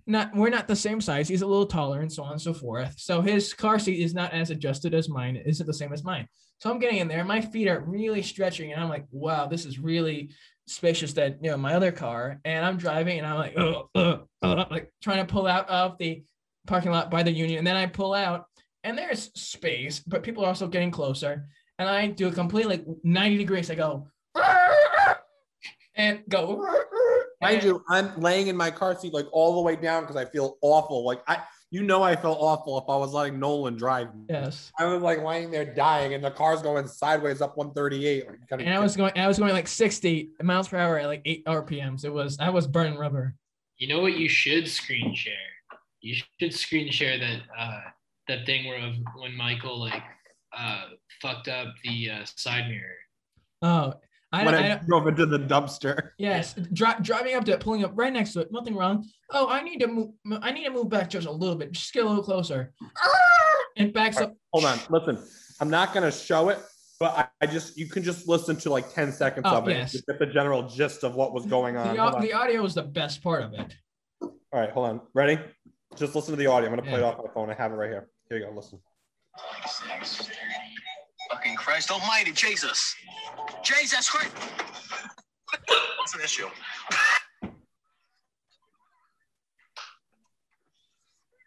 not 0.07 0.35
we're 0.35 0.51
not 0.51 0.69
the 0.69 0.77
same 0.77 1.01
size. 1.01 1.29
He's 1.29 1.43
a 1.43 1.47
little 1.47 1.67
taller 1.67 2.01
and 2.01 2.13
so 2.13 2.23
on 2.23 2.33
and 2.33 2.41
so 2.41 2.53
forth. 2.53 2.95
So 2.99 3.21
his 3.21 3.53
car 3.53 3.79
seat 3.79 4.01
is 4.01 4.15
not 4.15 4.33
as 4.33 4.51
adjusted 4.51 4.95
as 4.95 5.09
mine. 5.09 5.37
Isn't 5.37 5.67
the 5.67 5.75
same 5.75 5.93
as 5.93 6.05
mine. 6.05 6.29
So 6.59 6.71
I'm 6.71 6.79
getting 6.79 6.99
in 6.99 7.09
there. 7.09 7.25
My 7.25 7.41
feet 7.41 7.69
are 7.69 7.81
really 7.81 8.23
stretching, 8.23 8.73
and 8.73 8.83
I'm 8.83 8.89
like, 8.89 9.07
wow, 9.11 9.47
this 9.47 9.65
is 9.65 9.79
really 9.79 10.31
spacious. 10.67 11.15
That 11.15 11.39
you 11.43 11.51
know 11.51 11.57
my 11.57 11.75
other 11.75 11.91
car, 11.91 12.39
and 12.45 12.65
I'm 12.65 12.77
driving, 12.77 13.19
and 13.19 13.27
I'm 13.27 13.39
like, 13.39 13.59
oh, 13.59 13.89
oh, 13.95 14.23
oh, 14.43 14.67
like 14.71 14.93
trying 15.03 15.25
to 15.27 15.33
pull 15.33 15.47
out 15.47 15.69
of 15.71 15.97
the 15.99 16.23
parking 16.67 16.93
lot 16.93 17.11
by 17.11 17.23
the 17.23 17.33
Union, 17.33 17.59
and 17.59 17.67
then 17.67 17.77
I 17.77 17.87
pull 17.87 18.13
out, 18.13 18.45
and 18.85 18.97
there's 18.97 19.31
space, 19.35 20.01
but 20.01 20.23
people 20.23 20.45
are 20.45 20.49
also 20.49 20.69
getting 20.69 20.91
closer, 20.91 21.47
and 21.79 21.89
I 21.89 22.09
do 22.09 22.29
a 22.29 22.33
complete 22.33 22.67
like 22.67 22.85
90 23.03 23.39
degrees. 23.39 23.71
I 23.71 23.75
go 23.75 24.09
and 25.95 26.21
go 26.29 26.67
Mind 27.41 27.63
you, 27.63 27.83
I'm 27.89 28.19
laying 28.21 28.49
in 28.49 28.57
my 28.57 28.71
car 28.71 28.99
seat 28.99 29.15
like 29.15 29.27
all 29.33 29.55
the 29.55 29.63
way 29.63 29.77
down 29.77 30.03
because 30.03 30.17
I 30.17 30.27
feel 30.27 30.59
awful. 30.61 31.05
Like 31.05 31.23
I, 31.27 31.43
you 31.71 31.83
know, 31.85 32.03
I 32.03 32.17
felt 32.17 32.39
awful 32.41 32.79
if 32.79 32.85
I 32.89 32.97
was 32.97 33.13
letting 33.15 33.39
Nolan 33.39 33.77
drive 33.77 34.15
me. 34.15 34.25
Yes. 34.29 34.73
I 34.79 34.87
was 34.87 35.03
like 35.03 35.23
laying 35.23 35.51
there 35.51 35.65
dying, 35.65 36.15
and 36.15 36.23
the 36.23 36.31
car's 36.31 36.63
going 36.63 36.87
sideways 36.89 37.41
up 37.41 37.57
138. 37.57 38.25
and 38.51 38.75
I 38.75 38.79
was 38.81 38.97
going, 38.97 39.13
I 39.17 39.29
was 39.29 39.39
going 39.39 39.53
like 39.53 39.69
60 39.69 40.31
miles 40.43 40.69
per 40.69 40.77
hour 40.77 40.99
at 40.99 41.07
like 41.07 41.23
eight 41.25 41.45
RPMs. 41.47 42.05
It 42.05 42.13
was, 42.13 42.39
I 42.41 42.51
was 42.51 42.67
burning 42.67 42.99
rubber. 42.99 43.37
You 43.77 43.89
know 43.89 44.01
what? 44.01 44.17
You 44.17 44.29
should 44.29 44.69
screen 44.69 45.15
share. 45.15 45.33
You 46.01 46.17
should 46.41 46.53
screen 46.53 46.91
share 46.91 47.19
that 47.19 47.41
uh 47.59 47.81
that 48.29 48.47
thing 48.47 48.67
where 48.67 48.79
of 48.79 48.95
when 49.17 49.37
Michael 49.37 49.81
like 49.81 50.03
uh 50.57 50.85
fucked 51.21 51.49
up 51.49 51.69
the 51.85 52.11
uh, 52.11 52.25
side 52.25 52.69
mirror. 52.69 52.97
Oh, 53.63 53.95
I, 54.33 54.45
when 54.45 54.55
I, 54.55 54.75
I 54.75 54.77
drove 54.77 55.09
into 55.09 55.27
the 55.27 55.39
dumpster. 55.39 56.11
Yes, 56.19 56.55
dri- 56.73 56.95
driving 57.03 57.35
up 57.35 57.45
to 57.47 57.53
it, 57.53 57.61
pulling 57.61 57.85
up 57.85 57.93
right 57.95 58.13
next 58.13 58.35
to 58.35 58.41
it, 58.41 58.53
nothing 58.53 58.77
wrong. 58.77 59.05
Oh, 59.31 59.49
I 59.49 59.63
need 59.63 59.79
to 59.81 59.89
move. 59.89 60.11
I 60.41 60.53
need 60.53 60.65
to 60.65 60.71
move 60.71 60.89
back 60.89 61.11
just 61.11 61.27
a 61.27 61.33
little 61.33 61.57
bit. 61.57 61.73
Just 61.73 61.93
get 61.93 62.05
a 62.05 62.09
little 62.09 62.23
closer. 62.23 62.73
Ah! 62.83 63.09
And 63.77 63.93
backs 63.93 64.17
right, 64.17 64.27
up. 64.27 64.37
Hold 64.53 64.67
on, 64.67 64.79
listen. 64.89 65.19
I'm 65.61 65.71
not 65.71 65.93
gonna 65.93 66.13
show 66.13 66.49
it, 66.49 66.59
but 67.01 67.17
I, 67.17 67.45
I, 67.45 67.47
just 67.47 67.77
you 67.77 67.87
can 67.87 68.03
just 68.03 68.29
listen 68.29 68.57
to 68.57 68.71
like 68.71 68.93
10 68.95 69.13
seconds 69.13 69.47
oh, 69.49 69.57
of 69.57 69.69
it 69.69 69.77
yes. 69.77 69.93
to 69.93 70.03
get 70.07 70.19
the 70.19 70.27
general 70.27 70.69
gist 70.69 71.03
of 71.03 71.15
what 71.15 71.33
was 71.33 71.47
going 71.47 71.77
on. 71.77 71.97
The, 71.97 72.03
on. 72.03 72.23
the 72.23 72.33
audio 72.33 72.63
was 72.63 72.75
the 72.75 72.83
best 72.83 73.23
part 73.23 73.43
of 73.43 73.53
it. 73.55 73.75
All 74.23 74.31
right, 74.53 74.71
hold 74.71 74.89
on. 74.89 75.01
Ready? 75.15 75.39
Just 75.97 76.15
listen 76.15 76.33
to 76.33 76.37
the 76.37 76.47
audio. 76.47 76.69
I'm 76.69 76.77
gonna 76.77 76.83
play 76.83 77.01
yeah. 77.01 77.09
it 77.09 77.19
off 77.19 77.19
my 77.19 77.33
phone. 77.33 77.51
I 77.51 77.55
have 77.55 77.73
it 77.73 77.77
right 77.77 77.91
here. 77.91 78.09
Here 78.29 78.39
you 78.39 78.47
go. 78.47 78.53
Listen. 78.53 78.81
Fucking 81.31 81.57
Christ 81.57 81.91
Almighty, 81.91 82.33
Jesus, 82.33 82.95
Jesus 83.63 84.09
Christ. 84.11 84.35
What's 85.99 86.15
an 86.15 86.21
issue? 86.23 86.49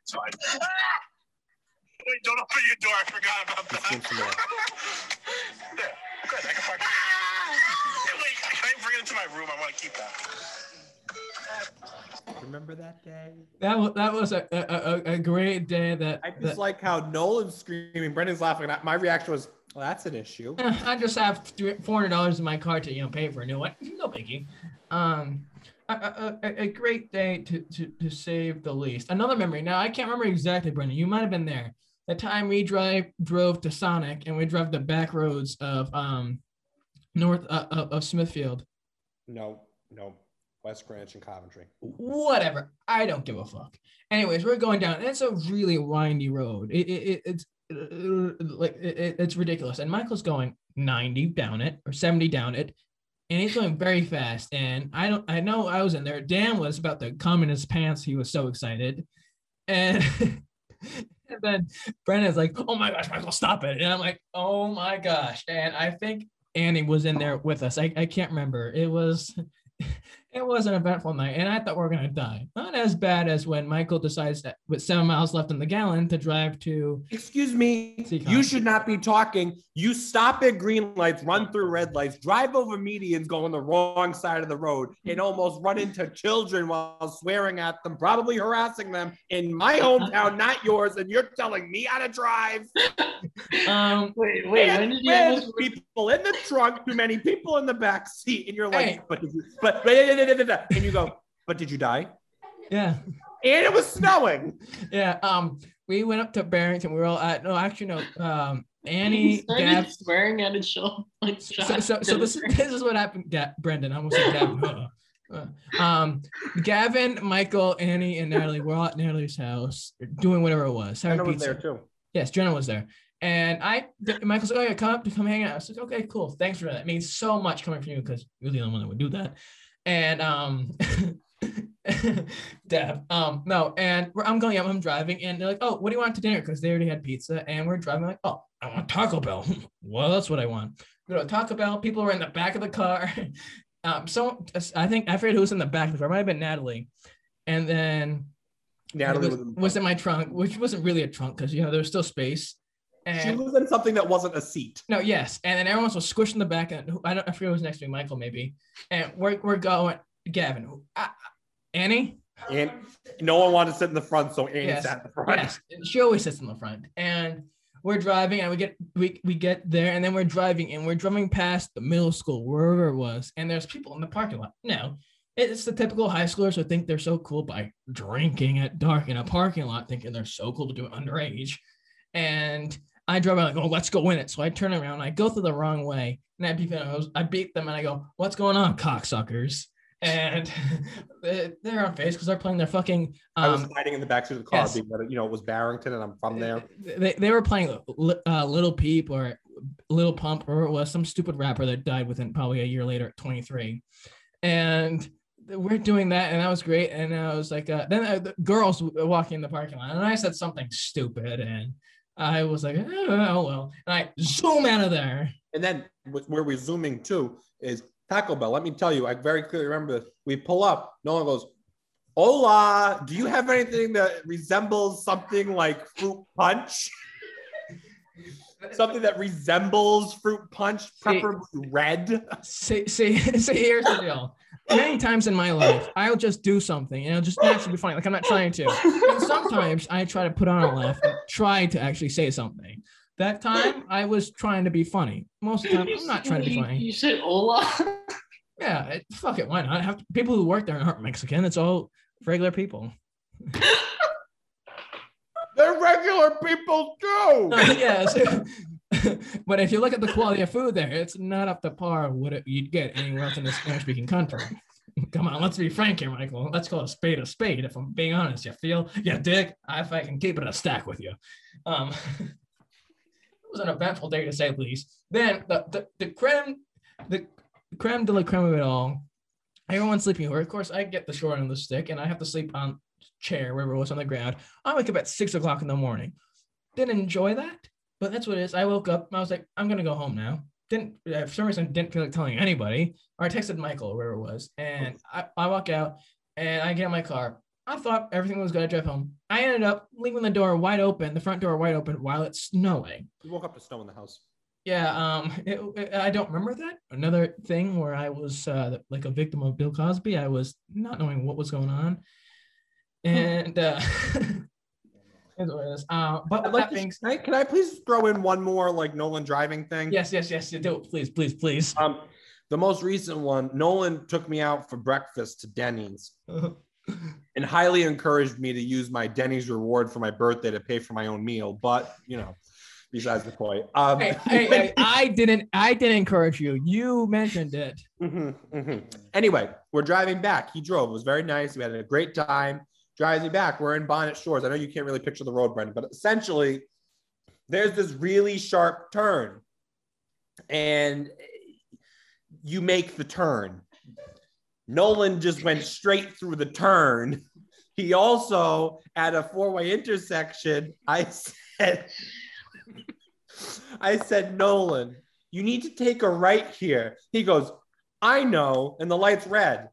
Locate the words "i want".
9.56-9.76, 138.62-138.90, 140.40-140.82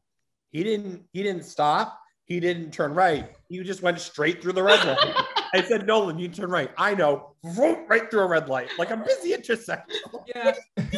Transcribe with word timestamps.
He 0.51 0.63
didn't. 0.63 1.03
He 1.13 1.21
didn't 1.21 1.45
stop. 1.45 2.00
He 2.31 2.39
didn't 2.39 2.71
turn 2.71 2.93
right. 2.93 3.29
He 3.49 3.61
just 3.61 3.81
went 3.81 3.99
straight 3.99 4.41
through 4.41 4.53
the 4.53 4.63
red 4.63 4.81
light. 4.87 5.25
I 5.53 5.61
said, 5.63 5.85
Nolan, 5.85 6.17
you 6.17 6.29
turn 6.29 6.49
right. 6.49 6.71
I 6.77 6.95
know, 6.95 7.35
right 7.43 8.09
through 8.09 8.21
a 8.21 8.25
red 8.25 8.47
light, 8.47 8.69
like 8.79 8.89
a 8.89 8.95
busy 8.95 9.33
intersection. 9.33 9.99
Yeah. 10.33 10.55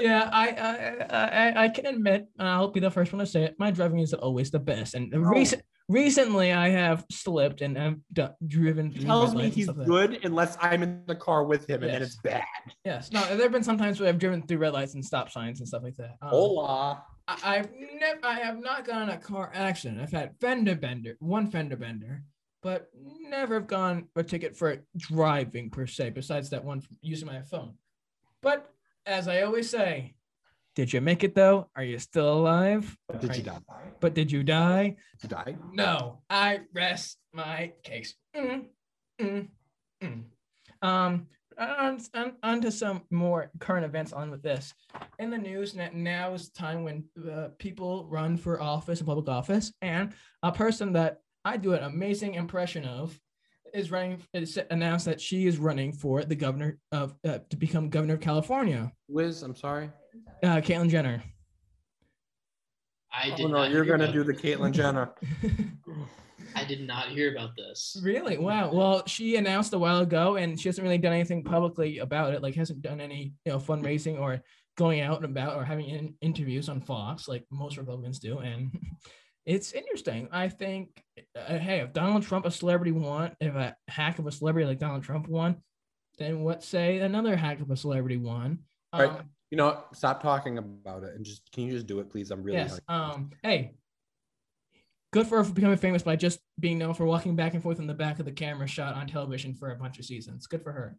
yeah, 0.00 0.30
I, 0.32 0.48
I, 0.48 1.16
I, 1.18 1.64
I 1.64 1.68
can 1.68 1.84
admit, 1.84 2.26
I'll 2.38 2.70
be 2.70 2.80
the 2.80 2.90
first 2.90 3.12
one 3.12 3.20
to 3.20 3.26
say 3.26 3.42
it. 3.42 3.56
My 3.58 3.70
driving 3.70 3.98
isn't 3.98 4.18
always 4.18 4.50
the 4.50 4.60
best, 4.60 4.94
and 4.94 5.14
oh. 5.14 5.18
recent, 5.18 5.60
recently 5.90 6.52
I 6.52 6.70
have 6.70 7.04
slipped 7.10 7.60
and 7.60 7.76
I've 7.76 7.98
done, 8.10 8.32
driven. 8.46 8.90
He 8.90 9.04
tells 9.04 9.34
me 9.34 9.50
he's 9.50 9.68
good 9.68 10.20
unless 10.24 10.56
I'm 10.58 10.82
in 10.82 11.02
the 11.04 11.16
car 11.16 11.44
with 11.44 11.68
him, 11.68 11.82
yes. 11.82 11.86
and 11.88 11.94
then 11.94 12.02
it's 12.02 12.16
bad. 12.24 12.44
Yes, 12.86 13.12
no, 13.12 13.20
there 13.26 13.42
have 13.42 13.52
been 13.52 13.62
some 13.62 13.76
times 13.76 14.00
where 14.00 14.08
I've 14.08 14.18
driven 14.18 14.40
through 14.46 14.56
red 14.56 14.72
lights 14.72 14.94
and 14.94 15.04
stop 15.04 15.30
signs 15.30 15.60
and 15.60 15.68
stuff 15.68 15.82
like 15.82 15.96
that. 15.96 16.16
Um, 16.22 16.30
Hola. 16.30 17.04
I, 17.42 17.56
have 17.56 17.70
never, 18.00 18.18
I 18.22 18.34
have 18.40 18.60
not 18.60 18.86
gotten 18.86 19.08
a 19.10 19.18
car 19.18 19.50
accident. 19.54 20.00
I've 20.00 20.12
had 20.12 20.34
fender 20.40 20.74
bender, 20.74 21.16
one 21.20 21.50
fender 21.50 21.76
bender, 21.76 22.22
but 22.62 22.88
never 23.20 23.54
have 23.54 23.66
gone 23.66 24.08
a 24.16 24.22
ticket 24.22 24.56
for 24.56 24.78
driving 24.96 25.70
per 25.70 25.86
se. 25.86 26.10
Besides 26.10 26.50
that 26.50 26.64
one 26.64 26.82
using 27.00 27.26
my 27.28 27.42
phone, 27.42 27.74
but 28.42 28.72
as 29.06 29.28
I 29.28 29.42
always 29.42 29.68
say, 29.68 30.14
did 30.74 30.92
you 30.92 31.00
make 31.00 31.22
it 31.22 31.34
though? 31.34 31.68
Are 31.76 31.84
you 31.84 31.98
still 31.98 32.32
alive? 32.32 32.96
But 33.06 33.20
did 33.20 33.36
you 33.36 33.42
die? 33.42 33.60
But 34.00 34.14
did 34.14 34.32
you 34.32 34.42
die? 34.42 34.96
Did 35.20 35.30
you 35.30 35.36
die? 35.36 35.56
No, 35.72 36.22
I 36.30 36.60
rest 36.72 37.18
my 37.32 37.72
case. 37.82 38.14
Mm, 38.34 38.66
mm, 39.20 39.48
mm. 40.02 40.22
Um, 40.80 41.26
on, 41.58 42.00
on, 42.14 42.32
on 42.42 42.60
to 42.60 42.70
some 42.70 43.02
more 43.10 43.50
current 43.58 43.84
events 43.84 44.12
on 44.12 44.30
with 44.30 44.42
this. 44.42 44.74
In 45.18 45.30
the 45.30 45.38
news, 45.38 45.74
now 45.74 46.34
is 46.34 46.48
the 46.48 46.58
time 46.58 46.84
when 46.84 47.04
uh, 47.30 47.48
people 47.58 48.06
run 48.10 48.36
for 48.36 48.60
office 48.60 49.00
and 49.00 49.06
public 49.06 49.28
office, 49.28 49.72
and 49.82 50.12
a 50.42 50.52
person 50.52 50.92
that 50.94 51.20
I 51.44 51.56
do 51.56 51.72
an 51.74 51.84
amazing 51.84 52.34
impression 52.34 52.84
of 52.84 53.18
is 53.74 53.90
running 53.90 54.22
is 54.34 54.58
announced 54.70 55.06
that 55.06 55.20
she 55.20 55.46
is 55.46 55.58
running 55.58 55.92
for 55.92 56.24
the 56.24 56.36
governor 56.36 56.78
of 56.92 57.14
uh, 57.26 57.38
to 57.50 57.56
become 57.56 57.88
governor 57.88 58.14
of 58.14 58.20
California. 58.20 58.92
Wiz, 59.08 59.42
I'm 59.42 59.56
sorry. 59.56 59.90
Uh, 60.42 60.56
Caitlyn 60.56 60.90
Jenner. 60.90 61.22
I 63.12 63.30
did. 63.30 63.46
Oh, 63.46 63.48
no, 63.48 63.64
you're 63.64 63.84
gonna 63.84 64.12
do 64.12 64.24
the 64.24 64.34
Caitlyn 64.34 64.72
Jenner. 64.72 65.12
I 66.54 66.64
did 66.64 66.86
not 66.86 67.08
hear 67.08 67.32
about 67.32 67.56
this. 67.56 68.00
Really? 68.02 68.38
Wow. 68.38 68.72
Well, 68.72 69.02
she 69.06 69.36
announced 69.36 69.72
a 69.72 69.78
while 69.78 70.00
ago, 70.00 70.36
and 70.36 70.58
she 70.60 70.68
hasn't 70.68 70.84
really 70.84 70.98
done 70.98 71.12
anything 71.12 71.44
publicly 71.44 71.98
about 71.98 72.34
it. 72.34 72.42
Like, 72.42 72.54
hasn't 72.54 72.82
done 72.82 73.00
any, 73.00 73.32
you 73.44 73.52
know, 73.52 73.58
fundraising 73.58 74.18
or 74.18 74.42
going 74.76 75.00
out 75.00 75.16
and 75.16 75.24
about 75.26 75.56
or 75.56 75.64
having 75.64 75.86
in- 75.86 76.14
interviews 76.20 76.68
on 76.68 76.80
Fox, 76.80 77.28
like 77.28 77.44
most 77.50 77.76
Republicans 77.76 78.18
do. 78.18 78.38
And 78.38 78.72
it's 79.46 79.72
interesting. 79.72 80.28
I 80.32 80.48
think, 80.48 81.02
uh, 81.36 81.58
hey, 81.58 81.80
if 81.80 81.92
Donald 81.92 82.22
Trump, 82.22 82.46
a 82.46 82.50
celebrity, 82.50 82.92
won, 82.92 83.36
if 83.40 83.54
a 83.54 83.76
hack 83.88 84.18
of 84.18 84.26
a 84.26 84.32
celebrity 84.32 84.66
like 84.66 84.78
Donald 84.78 85.02
Trump 85.02 85.28
won, 85.28 85.56
then 86.18 86.40
what 86.40 86.62
say 86.62 86.98
another 86.98 87.36
hack 87.36 87.60
of 87.60 87.70
a 87.70 87.76
celebrity 87.76 88.16
won? 88.16 88.58
Um, 88.92 89.00
All 89.00 89.00
right. 89.00 89.10
Um, 89.20 89.30
you 89.50 89.56
know, 89.58 89.84
stop 89.92 90.22
talking 90.22 90.56
about 90.56 91.04
it 91.04 91.14
and 91.14 91.26
just 91.26 91.42
can 91.52 91.64
you 91.64 91.72
just 91.72 91.86
do 91.86 92.00
it, 92.00 92.08
please? 92.08 92.30
I'm 92.30 92.42
really 92.42 92.56
yes. 92.56 92.80
Um. 92.88 93.30
Hey, 93.42 93.74
good 95.12 95.26
for 95.26 95.38
her 95.38 95.44
for 95.44 95.52
becoming 95.52 95.76
famous 95.76 96.02
by 96.02 96.16
just 96.16 96.40
being 96.58 96.78
known 96.78 96.94
for 96.94 97.06
walking 97.06 97.36
back 97.36 97.54
and 97.54 97.62
forth 97.62 97.78
in 97.78 97.86
the 97.86 97.94
back 97.94 98.18
of 98.18 98.24
the 98.24 98.32
camera 98.32 98.66
shot 98.66 98.94
on 98.94 99.06
television 99.06 99.54
for 99.54 99.70
a 99.70 99.76
bunch 99.76 99.98
of 99.98 100.04
seasons. 100.04 100.46
Good 100.46 100.62
for 100.62 100.72
her. 100.72 100.96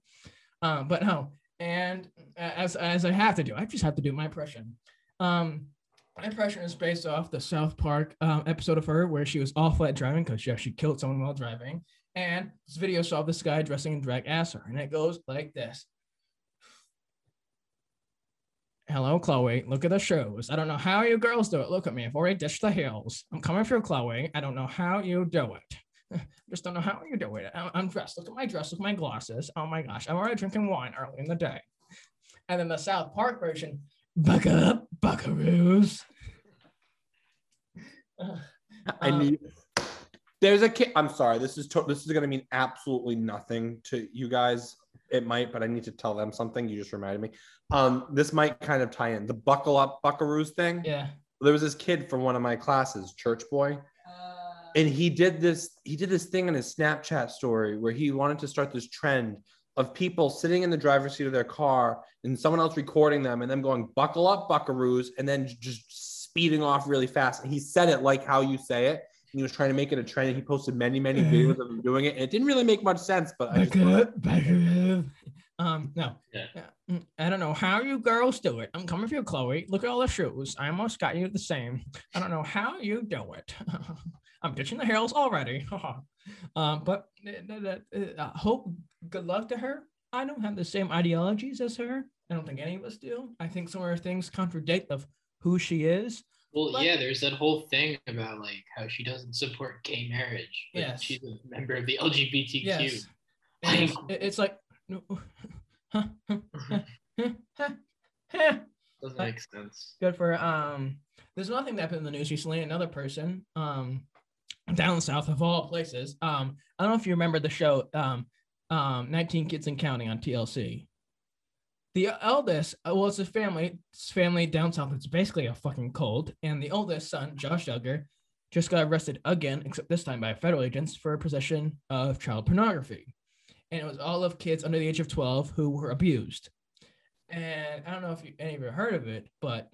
Um. 0.61 0.87
But 0.87 1.03
no. 1.03 1.31
And 1.59 2.09
as 2.37 2.75
as 2.75 3.05
I 3.05 3.11
have 3.11 3.35
to 3.35 3.43
do, 3.43 3.53
I 3.55 3.65
just 3.65 3.83
have 3.83 3.95
to 3.95 4.01
do 4.01 4.13
my 4.13 4.25
impression. 4.25 4.75
Um. 5.19 5.67
My 6.15 6.25
impression 6.25 6.61
is 6.61 6.75
based 6.75 7.07
off 7.07 7.31
the 7.31 7.39
South 7.39 7.75
Park 7.75 8.15
um, 8.21 8.43
episode 8.45 8.77
of 8.77 8.85
her 8.85 9.07
where 9.07 9.25
she 9.25 9.39
was 9.39 9.51
awful 9.55 9.87
at 9.87 9.95
driving 9.95 10.23
because 10.23 10.41
she 10.41 10.51
actually 10.51 10.73
killed 10.73 10.99
someone 10.99 11.19
while 11.19 11.33
driving. 11.33 11.83
And 12.13 12.51
this 12.67 12.77
video 12.77 13.01
saw 13.01 13.23
this 13.23 13.41
guy 13.41 13.63
dressing 13.63 13.93
in 13.93 14.01
drag 14.01 14.27
ass 14.27 14.53
her, 14.53 14.63
and 14.67 14.79
it 14.79 14.91
goes 14.91 15.17
like 15.27 15.53
this. 15.53 15.87
Hello, 18.89 19.17
Chloe. 19.17 19.63
Look 19.67 19.85
at 19.85 19.91
the 19.91 19.99
shoes. 19.99 20.49
I 20.49 20.55
don't 20.55 20.67
know 20.67 20.77
how 20.77 21.03
you 21.03 21.17
girls 21.17 21.49
do 21.49 21.61
it. 21.61 21.69
Look 21.69 21.87
at 21.87 21.93
me. 21.93 22.05
I've 22.05 22.15
already 22.15 22.35
ditched 22.35 22.61
the 22.61 22.71
heels. 22.71 23.23
I'm 23.31 23.41
coming 23.41 23.63
for 23.63 23.77
you, 23.77 23.81
Chloe. 23.81 24.29
I 24.35 24.41
don't 24.41 24.55
know 24.55 24.67
how 24.67 24.99
you 24.99 25.25
do 25.25 25.55
it. 25.55 26.19
Just 26.49 26.63
don't 26.65 26.73
know 26.73 26.81
how 26.81 27.01
you 27.09 27.17
do 27.17 27.35
it. 27.37 27.51
I'm 27.55 27.87
dressed. 27.87 28.17
Look 28.17 28.27
at 28.27 28.35
my 28.35 28.45
dress. 28.45 28.71
Look 28.71 28.81
at 28.81 28.83
my 28.83 28.93
glasses. 28.93 29.49
Oh 29.55 29.65
my 29.65 29.81
gosh. 29.81 30.09
I'm 30.09 30.17
already 30.17 30.35
drinking 30.35 30.67
wine 30.67 30.93
early 30.99 31.19
in 31.19 31.25
the 31.25 31.35
day. 31.35 31.61
And 32.49 32.59
then 32.59 32.67
the 32.67 32.77
South 32.77 33.13
Park 33.15 33.39
version 33.39 33.79
Buck 34.15 34.45
up, 34.45 34.87
buckaroos. 35.01 36.03
I 39.01 39.09
um, 39.09 39.19
need. 39.19 39.39
There's 40.39 40.61
a 40.61 40.69
kid. 40.69 40.91
I'm 40.95 41.09
sorry. 41.09 41.39
This 41.39 41.57
is 41.57 41.67
to, 41.69 41.83
this 41.87 42.05
is 42.05 42.11
gonna 42.11 42.27
mean 42.27 42.45
absolutely 42.51 43.15
nothing 43.15 43.79
to 43.85 44.07
you 44.13 44.29
guys. 44.29 44.75
It 45.13 45.27
might, 45.27 45.53
but 45.53 45.61
I 45.61 45.67
need 45.67 45.83
to 45.83 45.91
tell 45.91 46.15
them 46.15 46.33
something. 46.33 46.67
You 46.67 46.79
just 46.79 46.91
reminded 46.91 47.21
me. 47.21 47.29
Um, 47.71 48.07
this 48.11 48.33
might 48.33 48.59
kind 48.59 48.81
of 48.81 48.89
tie 48.89 49.11
in 49.11 49.27
the 49.27 49.33
buckle 49.33 49.77
up 49.77 49.99
buckaroos 50.03 50.49
thing. 50.55 50.81
Yeah. 50.83 51.07
There 51.39 51.53
was 51.53 51.61
this 51.61 51.75
kid 51.75 52.09
from 52.09 52.21
one 52.21 52.35
of 52.35 52.41
my 52.41 52.55
classes, 52.55 53.13
church 53.13 53.43
boy, 53.51 53.77
uh, 54.09 54.61
and 54.75 54.89
he 54.89 55.09
did 55.09 55.39
this. 55.39 55.77
He 55.83 55.95
did 55.95 56.09
this 56.09 56.25
thing 56.25 56.47
in 56.47 56.55
his 56.55 56.73
Snapchat 56.73 57.29
story 57.29 57.77
where 57.77 57.91
he 57.91 58.11
wanted 58.11 58.39
to 58.39 58.47
start 58.47 58.71
this 58.71 58.89
trend 58.89 59.37
of 59.77 59.93
people 59.93 60.29
sitting 60.29 60.63
in 60.63 60.69
the 60.69 60.77
driver's 60.77 61.15
seat 61.15 61.27
of 61.27 61.33
their 61.33 61.43
car 61.43 62.01
and 62.23 62.37
someone 62.37 62.59
else 62.59 62.77
recording 62.77 63.21
them 63.21 63.41
and 63.41 63.51
them 63.51 63.61
going 63.61 63.89
buckle 63.95 64.27
up 64.27 64.49
buckaroos 64.49 65.07
and 65.17 65.27
then 65.27 65.47
just 65.59 66.23
speeding 66.23 66.63
off 66.63 66.87
really 66.87 67.07
fast 67.07 67.43
and 67.43 67.51
he 67.51 67.59
said 67.59 67.89
it 67.89 68.01
like 68.03 68.23
how 68.23 68.41
you 68.41 68.57
say 68.57 68.87
it 68.87 69.01
and 69.01 69.03
he 69.33 69.41
was 69.41 69.51
trying 69.51 69.69
to 69.69 69.75
make 69.75 69.91
it 69.91 69.99
a 69.99 70.03
trend 70.03 70.29
and 70.29 70.37
he 70.37 70.43
posted 70.43 70.75
many 70.75 70.99
many 70.99 71.21
videos 71.21 71.59
of 71.59 71.69
him 71.69 71.81
doing 71.81 72.05
it 72.05 72.13
and 72.15 72.23
it 72.23 72.31
didn't 72.31 72.47
really 72.47 72.63
make 72.63 72.83
much 72.83 72.99
sense 72.99 73.33
but 73.37 73.51
I 73.51 73.65
just 73.65 74.21
buckaroo. 74.21 75.05
um 75.59 75.91
no 75.95 76.15
yeah. 76.33 76.45
Mm, 76.89 77.05
I 77.17 77.29
don't 77.29 77.39
know 77.39 77.53
how 77.53 77.81
you 77.81 77.99
girls 77.99 78.39
do 78.39 78.59
it. 78.59 78.69
I'm 78.73 78.85
coming 78.85 79.07
for 79.07 79.15
you, 79.15 79.23
Chloe. 79.23 79.65
Look 79.69 79.83
at 79.83 79.89
all 79.89 79.99
the 79.99 80.07
shoes. 80.07 80.55
I 80.59 80.67
almost 80.67 80.99
got 80.99 81.15
you 81.15 81.29
the 81.29 81.39
same. 81.39 81.81
I 82.13 82.19
don't 82.19 82.29
know 82.29 82.43
how 82.43 82.79
you 82.79 83.03
do 83.03 83.33
it. 83.33 83.55
I'm 84.41 84.53
ditching 84.53 84.77
the 84.77 84.85
heels 84.85 85.13
already. 85.13 85.65
um, 86.57 86.81
but 86.85 87.05
uh, 87.25 87.75
uh, 87.95 87.99
uh, 88.17 88.29
hope 88.35 88.69
good 89.09 89.25
luck 89.25 89.47
to 89.49 89.57
her. 89.57 89.83
I 90.11 90.25
don't 90.25 90.41
have 90.41 90.55
the 90.55 90.65
same 90.65 90.91
ideologies 90.91 91.61
as 91.61 91.77
her. 91.77 92.03
I 92.29 92.35
don't 92.35 92.45
think 92.45 92.59
any 92.59 92.75
of 92.75 92.83
us 92.83 92.97
do. 92.97 93.29
I 93.39 93.47
think 93.47 93.69
some 93.69 93.81
of 93.81 93.87
her 93.87 93.97
things 93.97 94.29
contradict 94.29 94.91
of 94.91 95.07
who 95.39 95.57
she 95.57 95.85
is. 95.85 96.23
Well, 96.53 96.71
but, 96.71 96.83
yeah, 96.83 96.97
there's 96.97 97.21
that 97.21 97.33
whole 97.33 97.61
thing 97.61 97.97
about 98.07 98.39
like 98.39 98.63
how 98.75 98.87
she 98.87 99.03
doesn't 99.03 99.33
support 99.33 99.83
gay 99.83 100.07
marriage. 100.09 100.67
Yes. 100.73 101.01
She's 101.01 101.23
a 101.23 101.35
member 101.49 101.73
of 101.73 101.85
the 101.85 101.97
LGBTQ. 101.99 102.63
Yes. 102.63 103.07
it's, 103.63 103.95
it's 104.09 104.37
like 104.37 104.57
doesn't 109.01 109.17
make 109.17 109.39
sense. 109.41 109.95
Good 109.99 110.15
for 110.15 110.35
um 110.35 110.97
there's 111.35 111.49
nothing 111.49 111.75
that 111.75 111.81
happened 111.83 111.99
in 111.99 112.03
the 112.03 112.11
news 112.11 112.29
recently. 112.29 112.61
Another 112.61 112.87
person, 112.87 113.45
um, 113.55 114.03
down 114.75 115.01
south 115.01 115.29
of 115.29 115.41
all 115.41 115.67
places. 115.67 116.15
Um, 116.21 116.57
I 116.77 116.83
don't 116.83 116.93
know 116.93 116.99
if 116.99 117.07
you 117.07 117.13
remember 117.13 117.39
the 117.39 117.49
show, 117.49 117.87
um, 117.93 118.27
um, 118.69 119.09
19 119.09 119.49
Kids 119.49 119.67
and 119.67 119.77
Counting 119.77 120.09
on 120.09 120.19
TLC. 120.19 120.87
The 121.95 122.09
eldest, 122.21 122.75
uh, 122.87 122.95
well, 122.95 123.07
it's 123.07 123.19
a 123.19 123.25
family, 123.25 123.77
family 123.93 124.47
down 124.47 124.73
south. 124.73 124.93
It's 124.93 125.05
basically 125.05 125.45
a 125.45 125.53
fucking 125.53 125.93
cold. 125.93 126.33
And 126.41 126.61
the 126.61 126.71
oldest 126.71 127.09
son, 127.09 127.33
Josh 127.35 127.65
Duggar, 127.65 128.05
just 128.51 128.71
got 128.71 128.85
arrested 128.87 129.19
again, 129.25 129.61
except 129.65 129.89
this 129.89 130.03
time 130.03 130.19
by 130.19 130.33
federal 130.33 130.63
agents 130.63 130.95
for 130.95 131.15
possession 131.17 131.77
of 131.89 132.19
child 132.19 132.47
pornography. 132.47 133.13
And 133.71 133.81
it 133.81 133.85
was 133.85 133.99
all 133.99 134.23
of 134.23 134.39
kids 134.39 134.63
under 134.63 134.79
the 134.79 134.87
age 134.87 134.99
of 134.99 135.07
12 135.07 135.51
who 135.55 135.69
were 135.69 135.91
abused. 135.91 136.49
And 137.29 137.83
I 137.85 137.93
don't 137.93 138.01
know 138.01 138.11
if 138.11 138.23
you, 138.23 138.33
any 138.39 138.55
of 138.55 138.61
you 138.61 138.69
heard 138.69 138.93
of 138.95 139.07
it, 139.07 139.27
but 139.41 139.69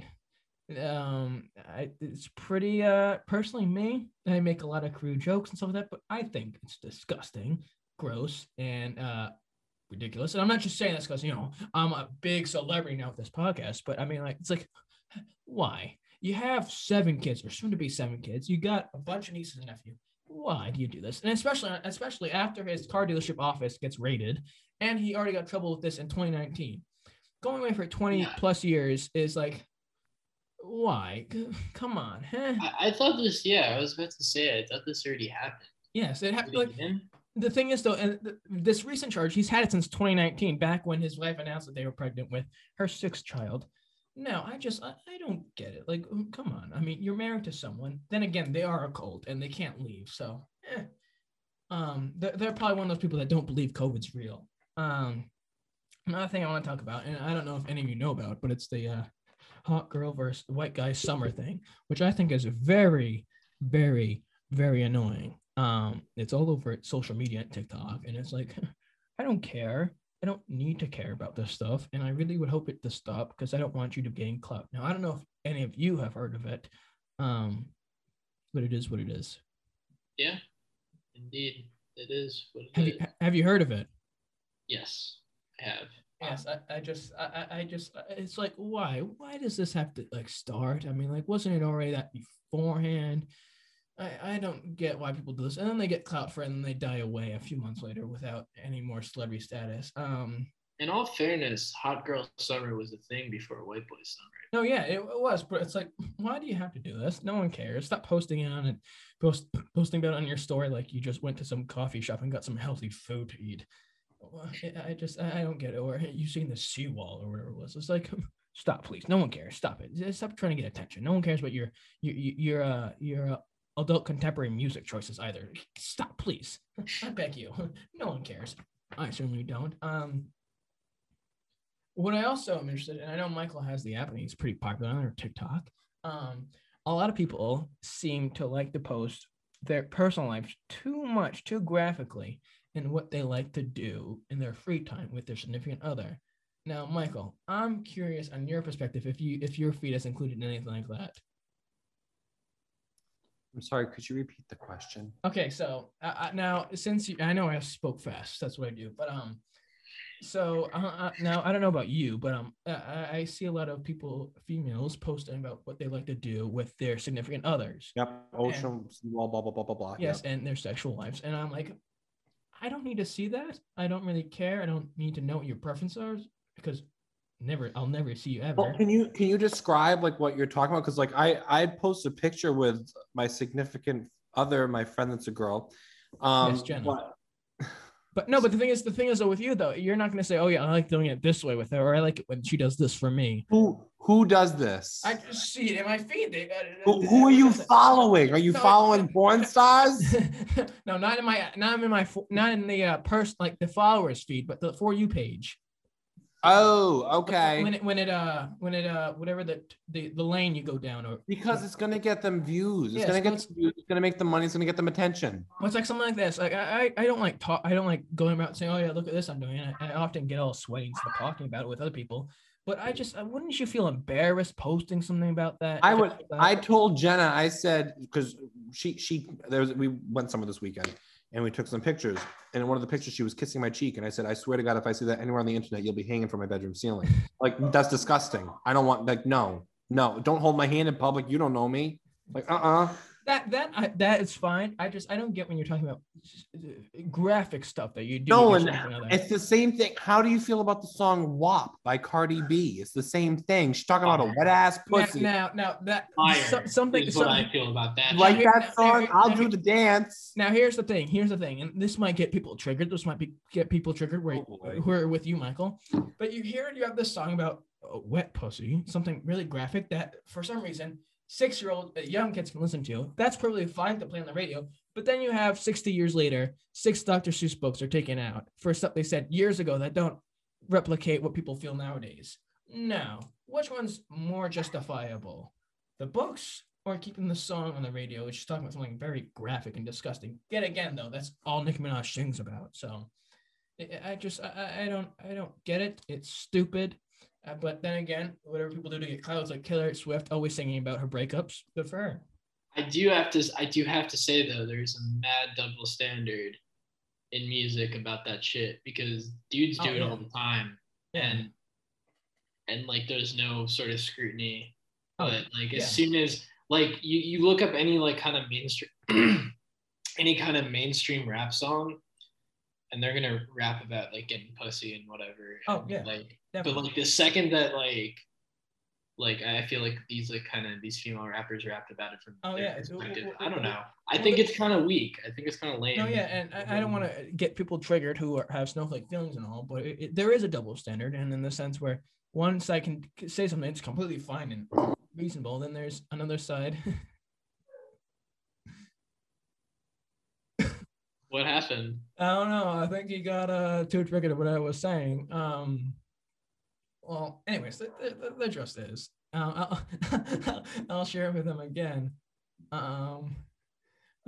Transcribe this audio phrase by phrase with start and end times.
[0.77, 5.57] um I, it's pretty uh personally me i make a lot of crude jokes and
[5.57, 7.63] stuff like that but i think it's disgusting
[7.97, 9.29] gross and uh
[9.91, 13.07] ridiculous and i'm not just saying this because you know i'm a big celebrity now
[13.07, 14.67] with this podcast but i mean like it's like
[15.45, 19.27] why you have seven kids or soon to be seven kids you got a bunch
[19.27, 23.07] of nieces and nephews why do you do this and especially especially after his car
[23.07, 24.41] dealership office gets raided
[24.79, 26.81] and he already got trouble with this in 2019
[27.41, 28.33] going away for 20 yeah.
[28.37, 29.65] plus years is like
[30.61, 31.25] why?
[31.73, 32.23] Come on.
[32.23, 32.53] Huh?
[32.61, 35.69] I, I, thought this, yeah, I was about to say, I thought this already happened.
[35.93, 36.55] Yes, it happened.
[36.55, 36.69] Like,
[37.41, 38.19] the thing is, though, and
[38.49, 41.85] this recent charge, he's had it since 2019, back when his wife announced that they
[41.85, 42.45] were pregnant with
[42.77, 43.65] her sixth child.
[44.15, 45.83] No, I just, I, I don't get it.
[45.87, 46.71] Like, mm, come on.
[46.75, 47.99] I mean, you're married to someone.
[48.09, 50.09] Then again, they are a cult and they can't leave.
[50.09, 50.81] So, eh.
[51.71, 54.45] um, they're, they're probably one of those people that don't believe COVID's real.
[54.75, 55.29] Um,
[56.07, 57.95] another thing I want to talk about, and I don't know if any of you
[57.95, 59.03] know about, but it's the uh,
[59.63, 63.25] hot girl versus white guy summer thing, which I think is very,
[63.61, 65.35] very, very annoying.
[65.57, 68.55] Um, it's all over social media and TikTok, and it's like,
[69.19, 69.93] I don't care.
[70.23, 72.89] I don't need to care about this stuff, and I really would hope it to
[72.89, 74.67] stop because I don't want you to gain clout.
[74.73, 76.67] Now, I don't know if any of you have heard of it,
[77.19, 77.67] um,
[78.53, 79.39] but it is what it is.
[80.17, 80.37] Yeah,
[81.15, 82.93] indeed, it is what it have is.
[82.99, 83.87] You, have you heard of it?
[84.67, 85.19] Yes,
[85.59, 85.87] I have.
[86.21, 90.05] Yes, I, I just, I, I just, it's like, why, why does this have to
[90.11, 90.85] like start?
[90.85, 93.27] I mean, like, wasn't it already that beforehand?
[93.99, 96.47] I, I don't get why people do this, and then they get clout for it,
[96.47, 99.91] and then they die away a few months later without any more celebrity status.
[99.95, 100.47] Um,
[100.79, 104.29] in all fairness, hot girl summer was a thing before white boy summer.
[104.53, 107.21] No, yeah, it, it was, but it's like, why do you have to do this?
[107.23, 107.85] No one cares.
[107.85, 108.77] Stop posting it on it,
[109.21, 112.21] post posting about it on your story like you just went to some coffee shop
[112.21, 113.65] and got some healthy food to eat.
[114.85, 115.77] I just I don't get it.
[115.77, 117.75] Or you seen the seawall or whatever it was.
[117.75, 118.09] It's like
[118.53, 119.03] stop, please.
[119.09, 119.55] No one cares.
[119.55, 120.15] Stop it.
[120.15, 121.03] Stop trying to get attention.
[121.03, 121.71] No one cares about your
[122.01, 123.37] your your uh your uh,
[123.79, 125.51] adult contemporary music choices either.
[125.77, 126.59] Stop, please.
[127.03, 127.51] I beg you.
[127.95, 128.55] No one cares.
[128.97, 129.73] I certainly don't.
[129.81, 130.25] Um.
[131.95, 134.55] What I also am interested in, I know Michael has the app and he's pretty
[134.55, 135.69] popular on TikTok.
[136.05, 136.47] Um,
[136.85, 139.27] a lot of people seem to like to post
[139.63, 142.39] their personal lives too much, too graphically,
[142.73, 146.17] and what they like to do in their free time with their significant other.
[146.65, 150.67] Now, Michael, I'm curious on your perspective if you if your feed has included anything
[150.67, 151.17] like that.
[153.59, 155.11] I'm sorry, could you repeat the question?
[155.25, 158.89] Okay, so uh, now since you, I know I spoke fast, that's what I do,
[158.97, 159.41] but um,
[160.21, 163.51] so uh, uh, now I don't know about you, but um, I, I, see a
[163.51, 167.91] lot of people, females, posting about what they like to do with their significant others.
[167.97, 169.95] Yep, ocean, blah blah blah blah blah blah.
[169.99, 170.31] Yes, yep.
[170.31, 171.73] and their sexual lives, and I'm like,
[172.61, 173.59] I don't need to see that.
[173.75, 174.63] I don't really care.
[174.63, 176.17] I don't need to know what your preferences are
[176.55, 176.81] because
[177.41, 178.61] never I'll never see you ever.
[178.61, 180.83] Well, can you can you describe like what you're talking about?
[180.83, 185.31] Because like I I post a picture with my significant other, my friend that's a
[185.31, 185.71] girl.
[186.21, 186.83] Um, yes, Jenna.
[186.83, 187.13] But,
[188.13, 190.11] but no, but the thing is, the thing is though with you though, you're not
[190.11, 192.19] gonna say, oh yeah, I like doing it this way with her, or I like
[192.19, 193.45] it when she does this for me.
[193.49, 195.01] Who who does this?
[195.05, 196.31] I just see it in my feed.
[196.31, 196.49] They,
[196.85, 198.33] who, who are you following?
[198.33, 200.15] Are you no, following porn stars?
[200.85, 204.23] no, not in my not in my not in the uh, person like the followers
[204.23, 205.57] feed, but the for you page.
[206.43, 207.61] Oh, okay.
[207.63, 209.61] When it when it uh when it uh whatever the
[209.91, 212.93] the, the lane you go down or because it's gonna get them views.
[212.93, 213.73] It's yeah, gonna so get views.
[213.75, 214.45] It's gonna make them money.
[214.45, 215.45] It's gonna get them attention.
[215.59, 216.37] Well, it's like something like this.
[216.37, 217.61] Like I I don't like talk.
[217.65, 219.59] I don't like going about saying, oh yeah, look at this I'm doing.
[219.59, 222.29] I, I often get all sweaty and talking about it with other people.
[222.65, 225.79] But I just uh, wouldn't you feel embarrassed posting something about that?
[225.83, 226.13] I would.
[226.31, 227.31] I told Jenna.
[227.33, 228.37] I said because
[228.71, 230.93] she she there was we went somewhere this weekend
[231.33, 232.17] and we took some pictures.
[232.53, 234.33] And in one of the pictures, she was kissing my cheek, and I said, "I
[234.33, 236.39] swear to God, if I see that anywhere on the internet, you'll be hanging from
[236.39, 237.07] my bedroom ceiling."
[237.41, 238.49] Like that's disgusting.
[238.65, 241.29] I don't want like no, no, don't hold my hand in public.
[241.29, 242.01] You don't know me.
[242.33, 242.83] Like uh uh-uh.
[242.83, 242.89] uh
[243.29, 244.75] that that I, that is fine.
[244.79, 246.01] I just I don't get when you're talking about
[246.55, 248.29] uh, graphic stuff that you do.
[248.29, 248.67] Nolan,
[249.11, 249.93] it's the same thing.
[249.97, 252.79] How do you feel about the song "WAP" by Cardi B?
[252.81, 253.73] It's the same thing.
[253.73, 255.19] She's talking about a wet ass pussy.
[255.19, 256.07] Now, now, now that
[256.47, 257.03] so, something.
[257.03, 258.15] Is what something, I feel about that.
[258.15, 260.33] Like that song, now, I'll now, do the dance.
[260.35, 261.07] Now here's the thing.
[261.07, 262.89] Here's the thing, and this might get people triggered.
[262.89, 264.23] This might be get people triggered.
[264.23, 265.79] Where, oh who are with you, Michael?
[266.17, 270.15] But you hear you have this song about a wet pussy, something really graphic that
[270.27, 270.99] for some reason
[271.29, 273.13] six year old uh, young kids can listen to.
[273.15, 274.67] That's perfectly fine to play on the radio.
[274.95, 277.31] But then you have 60 years later, six Dr.
[277.31, 280.17] Seuss books are taken out for stuff they said years ago that don't
[280.67, 282.37] replicate what people feel nowadays.
[282.67, 285.53] No, which one's more justifiable?
[285.99, 289.29] The books or keeping the song on the radio, which is talking about something very
[289.35, 290.39] graphic and disgusting.
[290.49, 292.69] Yet again, though, that's all Nicki Minaj sings about.
[292.73, 293.09] So
[294.03, 296.01] I just I, I don't I don't get it.
[296.07, 296.95] It's stupid.
[297.49, 300.77] Uh, but then again, whatever people do to get clouds, like Taylor Swift always singing
[300.77, 302.21] about her breakups, good for her.
[302.75, 306.55] I do have to I do have to say though, there's a mad double standard
[307.31, 310.09] in music about that shit because dudes oh, do oh, it yeah.
[310.09, 310.77] all the time.
[311.13, 311.49] And
[312.67, 314.75] and like there's no sort of scrutiny.
[315.17, 315.85] Oh, but like as yeah.
[315.85, 318.91] soon as like you, you look up any like kind of mainstream
[320.19, 321.97] any kind of mainstream rap song
[322.91, 325.59] and they're gonna rap about like getting pussy and whatever.
[325.67, 326.03] Oh yeah.
[326.05, 326.73] Like Definitely.
[326.73, 328.17] but like the second that like
[329.19, 332.35] like I feel like these like kind of these female rappers rapped about it from
[332.43, 333.27] oh yeah perspective.
[333.39, 333.79] I don't know.
[334.09, 335.19] I think it's kind of weak.
[335.25, 335.97] I think it's kind of lame.
[335.97, 339.07] No, yeah, and I, I don't want to get people triggered who are, have snowflake
[339.09, 341.79] feelings and all, but it, it, there is a double standard, and in the sense
[341.79, 346.77] where one side can say something it's completely fine and reasonable, then there's another side
[351.29, 351.99] What happened?
[352.17, 352.69] I don't know.
[352.69, 355.27] I think he got uh, too triggered at what I was saying.
[355.31, 355.93] Um,
[357.03, 359.09] well, anyways, the, the, the just is.
[359.33, 362.11] Um, I'll, I'll share it with him again.
[362.71, 363.35] Um,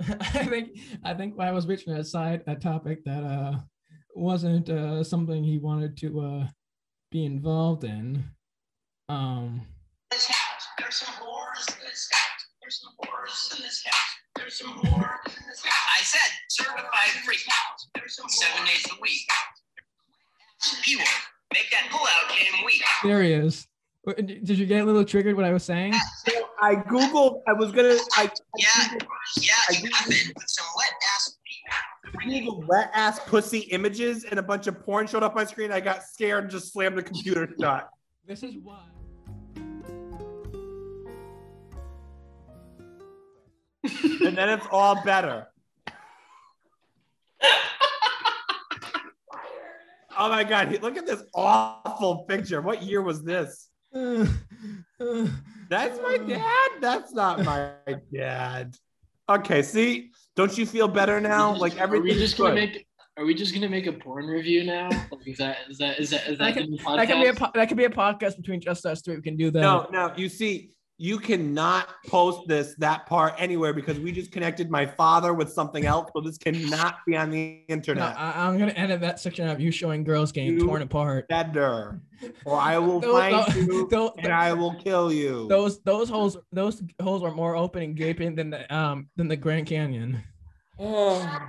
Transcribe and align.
I 0.00 0.46
think 0.46 0.78
I 1.04 1.14
think 1.14 1.38
I 1.38 1.50
was 1.50 1.66
reaching 1.66 1.92
a 1.92 2.04
side 2.04 2.42
a 2.46 2.54
topic 2.54 3.04
that 3.04 3.22
uh 3.22 3.58
wasn't 4.14 4.68
uh 4.68 5.04
something 5.04 5.44
he 5.44 5.58
wanted 5.58 5.96
to 5.98 6.20
uh 6.20 6.46
be 7.10 7.24
involved 7.24 7.84
in. 7.84 8.24
Um. 9.08 9.62
This 10.10 10.26
house, 10.26 10.66
there's 10.78 10.96
some 10.96 11.14
whores 11.14 11.68
in 11.68 11.84
this 11.84 12.08
house. 12.12 12.46
There's 12.60 12.80
some 12.80 12.92
whores 13.02 13.56
in 13.56 13.62
this 13.62 13.82
house. 13.84 14.16
There's 14.36 14.58
some 14.58 14.72
whores 14.74 14.82
in 14.84 14.90
this 14.90 15.00
house. 15.02 15.21
I 15.70 16.02
said 16.02 16.30
certified 16.48 17.22
free. 17.24 17.36
Seven 18.08 18.66
days 18.66 18.86
a 18.90 19.00
week. 19.00 19.28
P-word. 20.82 21.06
Make 21.52 21.70
that 21.70 21.88
pull 21.90 22.06
out 22.06 22.30
game 22.30 22.64
week. 22.64 22.82
There 23.02 23.22
he 23.22 23.32
is. 23.32 23.66
Did 24.16 24.58
you 24.58 24.66
get 24.66 24.82
a 24.82 24.84
little 24.84 25.04
triggered 25.04 25.36
what 25.36 25.44
I 25.44 25.52
was 25.52 25.62
saying? 25.62 25.94
I 26.60 26.74
googled. 26.74 27.40
I 27.46 27.52
was 27.52 27.70
gonna. 27.72 27.96
I, 28.16 28.30
yeah, 28.56 28.66
Googled, 28.88 29.06
yeah. 29.40 29.52
I 29.68 29.74
Googled, 29.74 30.34
with 30.34 30.44
some 30.46 30.66
wet 30.76 30.92
ass. 31.14 31.38
Googled 32.24 32.66
wet 32.66 32.90
ass 32.94 33.20
pussy 33.26 33.60
images 33.60 34.24
and 34.24 34.38
a 34.38 34.42
bunch 34.42 34.66
of 34.66 34.84
porn 34.84 35.06
showed 35.06 35.22
up 35.22 35.32
on 35.32 35.36
my 35.36 35.44
screen. 35.44 35.70
I 35.70 35.80
got 35.80 36.02
scared 36.02 36.44
and 36.44 36.50
just 36.50 36.72
slammed 36.72 36.98
the 36.98 37.02
computer 37.02 37.48
shut. 37.60 37.88
This 38.26 38.42
is 38.42 38.56
why. 38.62 38.84
and 43.84 44.36
then 44.36 44.48
it's 44.48 44.66
all 44.70 45.02
better. 45.04 45.48
Oh 50.18 50.28
my 50.28 50.44
god, 50.44 50.80
look 50.82 50.96
at 50.96 51.06
this 51.06 51.22
awful 51.34 52.24
picture. 52.28 52.60
What 52.60 52.82
year 52.82 53.02
was 53.02 53.24
this? 53.24 53.68
That's 53.92 54.28
my 56.00 56.18
dad. 56.18 56.70
That's 56.80 57.12
not 57.12 57.44
my 57.44 57.72
dad. 58.14 58.76
Okay, 59.28 59.62
see, 59.62 60.10
don't 60.36 60.56
you 60.58 60.66
feel 60.66 60.88
better 60.88 61.20
now? 61.20 61.56
Like 61.56 61.78
everything. 61.78 62.10
Are 62.10 62.14
we 62.14 62.20
just 62.20 62.36
gonna 62.36 62.54
make? 62.54 62.86
Are 63.16 63.24
we 63.24 63.34
just 63.34 63.54
gonna 63.54 63.68
make 63.68 63.86
a 63.86 63.92
porn 63.92 64.26
review 64.26 64.64
now? 64.64 64.88
Like, 64.88 65.26
is 65.26 65.38
that 65.38 65.58
is 65.68 65.78
that 65.78 66.00
is 66.00 66.10
that 66.10 66.28
is 66.28 66.38
that, 66.38 66.38
that, 66.38 66.54
can, 66.54 66.76
that 66.96 67.06
can 67.06 67.22
be 67.22 67.28
a 67.28 67.50
that 67.54 67.68
can 67.68 67.76
be 67.76 67.84
a 67.84 67.90
podcast 67.90 68.36
between 68.36 68.60
just 68.60 68.84
us 68.86 69.02
three. 69.02 69.16
We 69.16 69.22
can 69.22 69.36
do 69.36 69.50
that. 69.50 69.60
No, 69.60 69.86
no. 69.92 70.12
You 70.16 70.28
see, 70.28 70.70
you 70.98 71.18
cannot 71.18 71.88
post 72.06 72.46
this 72.46 72.74
that 72.78 73.06
part 73.06 73.34
anywhere 73.38 73.72
because 73.72 73.98
we 73.98 74.12
just 74.12 74.30
connected 74.30 74.70
my 74.70 74.86
father 74.86 75.32
with 75.32 75.50
something 75.50 75.86
else 75.86 76.10
so 76.14 76.20
this 76.20 76.38
cannot 76.38 76.98
be 77.06 77.16
on 77.16 77.30
the 77.30 77.62
internet. 77.68 78.14
No, 78.14 78.20
I, 78.20 78.46
am 78.46 78.58
gonna 78.58 78.72
edit 78.72 79.00
that 79.00 79.18
section 79.18 79.48
of 79.48 79.60
you 79.60 79.70
showing 79.70 80.04
girls 80.04 80.32
getting 80.32 80.52
you 80.52 80.66
torn 80.66 80.82
apart. 80.82 81.28
better 81.28 82.00
or 82.44 82.56
i 82.56 82.78
will 82.78 83.00
those, 83.00 83.12
find 83.12 83.34
those, 83.34 83.56
you 83.56 83.88
those, 83.90 84.12
and 84.18 84.32
i 84.32 84.52
will 84.52 84.74
kill 84.74 85.12
you. 85.12 85.48
Those 85.48 85.82
those 85.82 86.08
holes 86.08 86.36
those 86.52 86.82
holes 87.02 87.22
are 87.22 87.32
more 87.32 87.56
open 87.56 87.82
and 87.82 87.96
gaping 87.96 88.34
than 88.34 88.50
the 88.50 88.72
um 88.74 89.08
than 89.16 89.28
the 89.28 89.36
grand 89.36 89.66
canyon. 89.66 90.22
Oh 90.78 91.40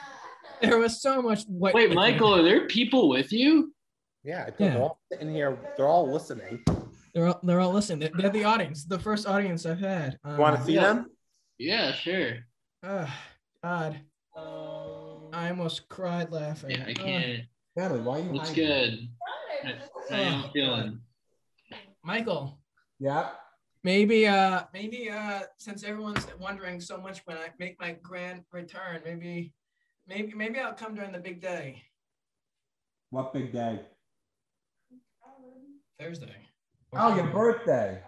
there 0.60 0.78
was 0.78 1.00
so 1.00 1.22
much 1.22 1.44
wait 1.48 1.94
michael 1.94 2.34
are 2.34 2.42
there 2.42 2.66
people 2.66 3.08
with 3.08 3.32
you? 3.32 3.72
Yeah, 4.24 4.50
yeah. 4.58 4.68
they're 4.68 4.82
all 4.82 5.00
sitting 5.10 5.32
here 5.32 5.56
they're 5.76 5.88
all 5.88 6.12
listening 6.12 6.62
they're 7.14 7.28
all, 7.28 7.40
they're 7.42 7.60
all 7.60 7.72
listening. 7.72 7.98
They're, 7.98 8.10
they're 8.14 8.30
the 8.30 8.44
audience, 8.44 8.84
the 8.84 8.98
first 8.98 9.26
audience 9.26 9.66
I've 9.66 9.80
had. 9.80 10.18
Um, 10.24 10.38
Want 10.38 10.58
to 10.58 10.64
see 10.64 10.74
yeah. 10.74 10.80
them? 10.82 11.10
Yeah, 11.58 11.92
sure. 11.92 12.38
Uh, 12.82 13.06
God, 13.62 14.00
I 14.36 15.48
almost 15.50 15.88
cried 15.88 16.32
laughing. 16.32 16.70
Yeah, 16.70 16.84
I 16.86 16.94
can't. 16.94 17.40
Uh, 17.40 17.42
Natalie, 17.76 18.00
why 18.00 18.18
are 18.18 18.22
you? 18.22 18.40
It's 18.40 18.52
good. 18.52 19.08
How 20.10 20.16
am 20.16 20.50
feeling? 20.52 21.00
Michael. 22.02 22.58
Yeah. 22.98 23.30
Maybe, 23.84 24.26
uh, 24.26 24.62
maybe, 24.72 25.10
uh, 25.10 25.40
since 25.58 25.82
everyone's 25.84 26.26
wondering 26.38 26.80
so 26.80 26.98
much 26.98 27.20
when 27.24 27.36
I 27.36 27.48
make 27.58 27.80
my 27.80 27.96
grand 28.02 28.42
return, 28.52 29.00
maybe, 29.04 29.52
maybe, 30.06 30.34
maybe 30.34 30.58
I'll 30.58 30.72
come 30.72 30.94
during 30.94 31.12
the 31.12 31.18
big 31.18 31.40
day. 31.40 31.82
What 33.10 33.32
big 33.32 33.52
day? 33.52 33.80
Thursday. 35.98 36.34
Oh, 36.94 37.16
your 37.16 37.26
birthday. 37.28 38.02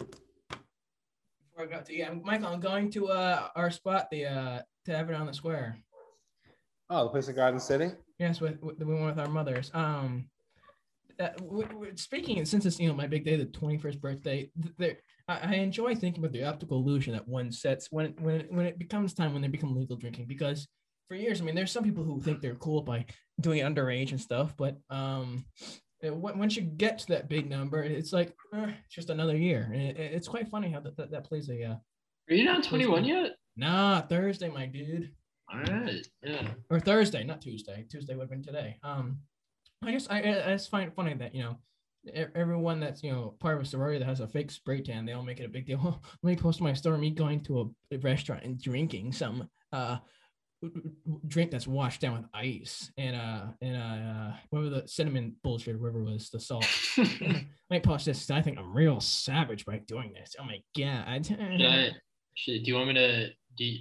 Before 0.00 1.64
I 1.64 1.66
got 1.66 1.86
to 1.86 1.96
yeah, 1.96 2.12
Michael, 2.12 2.48
I'm 2.48 2.60
going 2.60 2.90
to 2.90 3.08
uh 3.08 3.48
our 3.54 3.70
spot, 3.70 4.10
the 4.10 4.26
uh 4.26 4.62
to 4.86 4.96
have 4.96 5.08
it 5.10 5.14
on 5.14 5.26
the 5.26 5.32
square. 5.32 5.78
Oh, 6.90 7.04
the 7.04 7.10
place 7.10 7.28
in 7.28 7.36
Garden 7.36 7.60
City. 7.60 7.90
Yes, 8.18 8.40
with, 8.40 8.60
with 8.60 8.78
we 8.80 8.94
went 8.94 9.06
with 9.06 9.18
our 9.20 9.28
mothers. 9.28 9.70
Um, 9.74 10.28
uh, 11.20 11.28
w- 11.38 11.68
w- 11.68 11.96
speaking 11.96 12.44
since 12.44 12.66
it's 12.66 12.80
you 12.80 12.88
know 12.88 12.94
my 12.94 13.06
big 13.06 13.24
day, 13.24 13.36
the 13.36 13.46
21st 13.46 14.00
birthday, 14.00 14.50
there 14.76 14.96
I, 15.28 15.38
I 15.42 15.54
enjoy 15.54 15.94
thinking 15.94 16.22
about 16.24 16.32
the 16.32 16.44
optical 16.44 16.78
illusion 16.78 17.12
that 17.12 17.28
one 17.28 17.52
sets 17.52 17.92
when 17.92 18.14
when 18.18 18.46
when 18.50 18.66
it 18.66 18.78
becomes 18.78 19.14
time 19.14 19.32
when 19.32 19.42
they 19.42 19.48
become 19.48 19.76
legal 19.76 19.96
drinking 19.96 20.26
because 20.26 20.66
for 21.08 21.14
years, 21.14 21.40
I 21.40 21.44
mean, 21.44 21.54
there's 21.54 21.70
some 21.70 21.84
people 21.84 22.02
who 22.02 22.20
think 22.20 22.40
they're 22.40 22.56
cool 22.56 22.82
by 22.82 23.06
doing 23.40 23.60
it 23.60 23.64
underage 23.64 24.10
and 24.10 24.20
stuff, 24.20 24.56
but 24.56 24.76
um, 24.90 25.44
once 26.02 26.56
you 26.56 26.62
get 26.62 26.98
to 26.98 27.06
that 27.08 27.28
big 27.28 27.48
number, 27.48 27.82
it's 27.82 28.12
like 28.12 28.34
eh, 28.54 28.72
just 28.90 29.10
another 29.10 29.36
year. 29.36 29.70
And 29.72 29.82
it, 29.82 29.96
it's 29.98 30.28
quite 30.28 30.48
funny 30.48 30.70
how 30.70 30.80
that, 30.80 30.96
that, 30.96 31.10
that 31.10 31.24
plays 31.24 31.48
a. 31.48 31.62
Uh, 31.62 31.76
Are 32.30 32.34
you 32.34 32.44
not 32.44 32.64
21 32.64 33.04
yet? 33.04 33.32
Nah, 33.56 34.02
Thursday, 34.02 34.50
my 34.50 34.66
dude. 34.66 35.10
All 35.52 35.60
right. 35.60 36.06
Yeah. 36.22 36.48
Or 36.70 36.80
Thursday, 36.80 37.24
not 37.24 37.40
Tuesday. 37.40 37.86
Tuesday 37.90 38.14
would 38.14 38.22
have 38.22 38.30
been 38.30 38.42
today. 38.42 38.76
Um, 38.82 39.18
I 39.82 39.92
just 39.92 40.10
I, 40.10 40.18
I 40.18 40.52
just 40.52 40.70
find 40.70 40.88
it 40.88 40.94
funny 40.94 41.14
that 41.14 41.34
you 41.34 41.42
know 41.42 41.58
everyone 42.34 42.80
that's 42.80 43.02
you 43.02 43.12
know 43.12 43.34
part 43.40 43.56
of 43.56 43.62
a 43.62 43.66
sorority 43.66 43.98
that 43.98 44.06
has 44.06 44.20
a 44.20 44.28
fake 44.28 44.50
spray 44.50 44.80
tan, 44.80 45.04
they 45.04 45.12
all 45.12 45.22
make 45.22 45.40
it 45.40 45.46
a 45.46 45.50
big 45.50 45.66
deal. 45.66 46.02
Let 46.22 46.30
me 46.30 46.36
post 46.36 46.60
my 46.60 46.72
story 46.72 46.98
me 46.98 47.10
going 47.10 47.40
to 47.44 47.74
a, 47.92 47.98
restaurant 47.98 48.44
and 48.44 48.60
drinking 48.60 49.12
some 49.12 49.48
uh 49.72 49.98
drink 51.26 51.50
that's 51.50 51.66
washed 51.66 52.00
down 52.00 52.14
with 52.14 52.24
ice 52.32 52.90
and 52.96 53.14
uh 53.14 53.44
and 53.60 53.76
uh 53.76 54.32
whatever 54.50 54.70
the 54.70 54.88
cinnamon 54.88 55.36
bullshit, 55.42 55.78
whatever 55.78 56.02
was 56.02 56.30
the 56.30 56.40
salt. 56.40 56.66
might 57.70 57.82
post 57.82 58.06
this. 58.06 58.30
I 58.30 58.42
think 58.42 58.58
I'm 58.58 58.74
real 58.74 59.00
savage 59.00 59.64
by 59.64 59.78
doing 59.86 60.12
this. 60.12 60.34
Oh 60.40 60.44
my 60.44 60.60
god. 60.76 61.08
I, 61.08 61.18
do 61.18 62.52
you 62.62 62.74
want 62.74 62.88
me 62.88 62.94
to 62.94 63.28
do 63.56 63.64
you, 63.64 63.78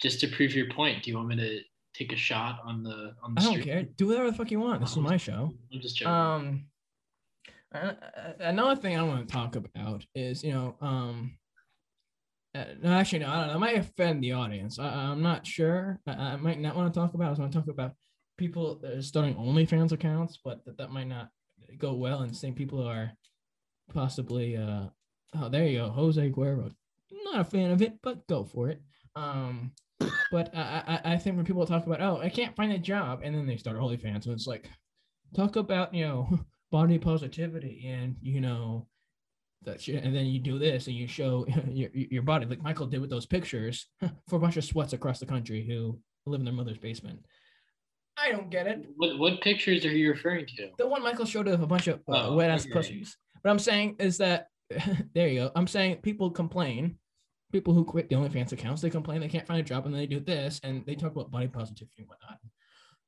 just 0.00 0.20
to 0.20 0.28
prove 0.28 0.54
your 0.54 0.70
point? 0.70 1.02
Do 1.02 1.10
you 1.10 1.16
want 1.16 1.28
me 1.28 1.36
to 1.36 1.60
take 1.94 2.12
a 2.12 2.16
shot 2.16 2.60
on 2.64 2.82
the 2.82 3.14
on 3.22 3.34
the? 3.34 3.40
I 3.40 3.44
don't 3.44 3.52
street? 3.52 3.64
care. 3.64 3.82
Do 3.82 4.08
whatever 4.08 4.30
the 4.30 4.36
fuck 4.36 4.50
you 4.50 4.60
want. 4.60 4.80
This 4.80 4.90
is 4.90 4.98
my 4.98 5.16
show. 5.16 5.52
I'm 5.72 5.80
just 5.80 5.96
joking. 5.96 6.12
Um 6.12 6.64
another 7.72 8.80
thing 8.80 8.96
I 8.98 9.02
want 9.02 9.28
to 9.28 9.32
talk 9.32 9.56
about 9.56 10.04
is, 10.14 10.42
you 10.42 10.52
know, 10.52 10.76
um, 10.80 11.36
uh, 12.58 12.64
no, 12.82 12.92
actually, 12.92 13.20
no, 13.20 13.28
I 13.28 13.36
don't 13.36 13.46
know. 13.48 13.54
I 13.54 13.58
might 13.58 13.78
offend 13.78 14.22
the 14.22 14.32
audience. 14.32 14.78
I, 14.78 15.12
am 15.12 15.22
not 15.22 15.46
sure. 15.46 16.00
I, 16.06 16.12
I, 16.12 16.36
might 16.36 16.60
not 16.60 16.76
want 16.76 16.92
to 16.92 16.98
talk 16.98 17.14
about. 17.14 17.36
I 17.36 17.40
want 17.40 17.52
to 17.52 17.58
talk 17.58 17.68
about 17.68 17.92
people 18.36 18.80
starting 19.00 19.34
OnlyFans 19.34 19.92
accounts, 19.92 20.38
but 20.44 20.64
that, 20.64 20.78
that 20.78 20.90
might 20.90 21.08
not 21.08 21.30
go 21.78 21.94
well. 21.94 22.20
And 22.20 22.36
same 22.36 22.54
people 22.54 22.82
are 22.86 23.12
possibly, 23.92 24.56
uh, 24.56 24.86
oh, 25.36 25.48
there 25.48 25.66
you 25.66 25.78
go, 25.78 25.90
Jose 25.90 26.28
Guerrero. 26.30 26.70
Not 27.24 27.40
a 27.40 27.44
fan 27.44 27.70
of 27.70 27.82
it, 27.82 27.94
but 28.02 28.26
go 28.26 28.44
for 28.44 28.68
it. 28.68 28.82
Um, 29.14 29.72
but 30.30 30.54
I, 30.54 31.00
I, 31.04 31.12
I 31.12 31.16
think 31.16 31.36
when 31.36 31.46
people 31.46 31.66
talk 31.66 31.86
about, 31.86 32.00
oh, 32.00 32.20
I 32.20 32.28
can't 32.28 32.56
find 32.56 32.72
a 32.72 32.78
job, 32.78 33.20
and 33.22 33.34
then 33.34 33.46
they 33.46 33.56
start 33.56 33.76
OnlyFans, 33.76 34.26
and 34.26 34.34
it's 34.34 34.46
like, 34.46 34.68
talk 35.34 35.56
about, 35.56 35.94
you 35.94 36.06
know, 36.06 36.40
body 36.70 36.98
positivity 36.98 37.86
and 37.88 38.16
you 38.20 38.40
know 38.40 38.86
that 39.64 39.80
shit, 39.80 40.04
and 40.04 40.14
then 40.14 40.26
you 40.26 40.38
do 40.38 40.58
this 40.58 40.86
and 40.86 40.96
you 40.96 41.06
show 41.06 41.46
your, 41.68 41.90
your 41.92 42.22
body 42.22 42.46
like 42.46 42.62
Michael 42.62 42.86
did 42.86 43.00
with 43.00 43.10
those 43.10 43.26
pictures 43.26 43.86
for 44.28 44.36
a 44.36 44.38
bunch 44.38 44.56
of 44.56 44.64
sweats 44.64 44.92
across 44.92 45.18
the 45.18 45.26
country 45.26 45.64
who 45.66 45.98
live 46.26 46.40
in 46.40 46.44
their 46.44 46.54
mother's 46.54 46.78
basement. 46.78 47.24
I 48.16 48.32
don't 48.32 48.50
get 48.50 48.66
it. 48.66 48.84
What 48.96 49.18
what 49.18 49.40
pictures 49.40 49.84
are 49.84 49.90
you 49.92 50.10
referring 50.10 50.46
to? 50.56 50.70
The 50.76 50.86
one 50.86 51.02
Michael 51.02 51.24
showed 51.24 51.48
of 51.48 51.62
a 51.62 51.66
bunch 51.66 51.86
of 51.86 52.00
uh, 52.08 52.28
oh, 52.28 52.34
wet 52.34 52.50
ass 52.50 52.64
okay. 52.64 52.72
pussies. 52.72 53.16
What 53.42 53.50
I'm 53.50 53.58
saying 53.58 53.96
is 53.98 54.18
that 54.18 54.48
there 55.14 55.28
you 55.28 55.40
go. 55.40 55.52
I'm 55.54 55.66
saying 55.66 55.96
people 55.96 56.30
complain, 56.30 56.96
people 57.52 57.74
who 57.74 57.84
quit 57.84 58.08
the 58.08 58.16
OnlyFans 58.16 58.52
accounts, 58.52 58.82
they 58.82 58.90
complain 58.90 59.20
they 59.20 59.28
can't 59.28 59.46
find 59.46 59.60
a 59.60 59.62
job 59.62 59.86
and 59.86 59.94
then 59.94 60.00
they 60.00 60.06
do 60.06 60.20
this 60.20 60.60
and 60.64 60.84
they 60.84 60.94
talk 60.94 61.12
about 61.12 61.30
body 61.30 61.46
positivity 61.46 62.02
and 62.02 62.08
whatnot. 62.08 62.38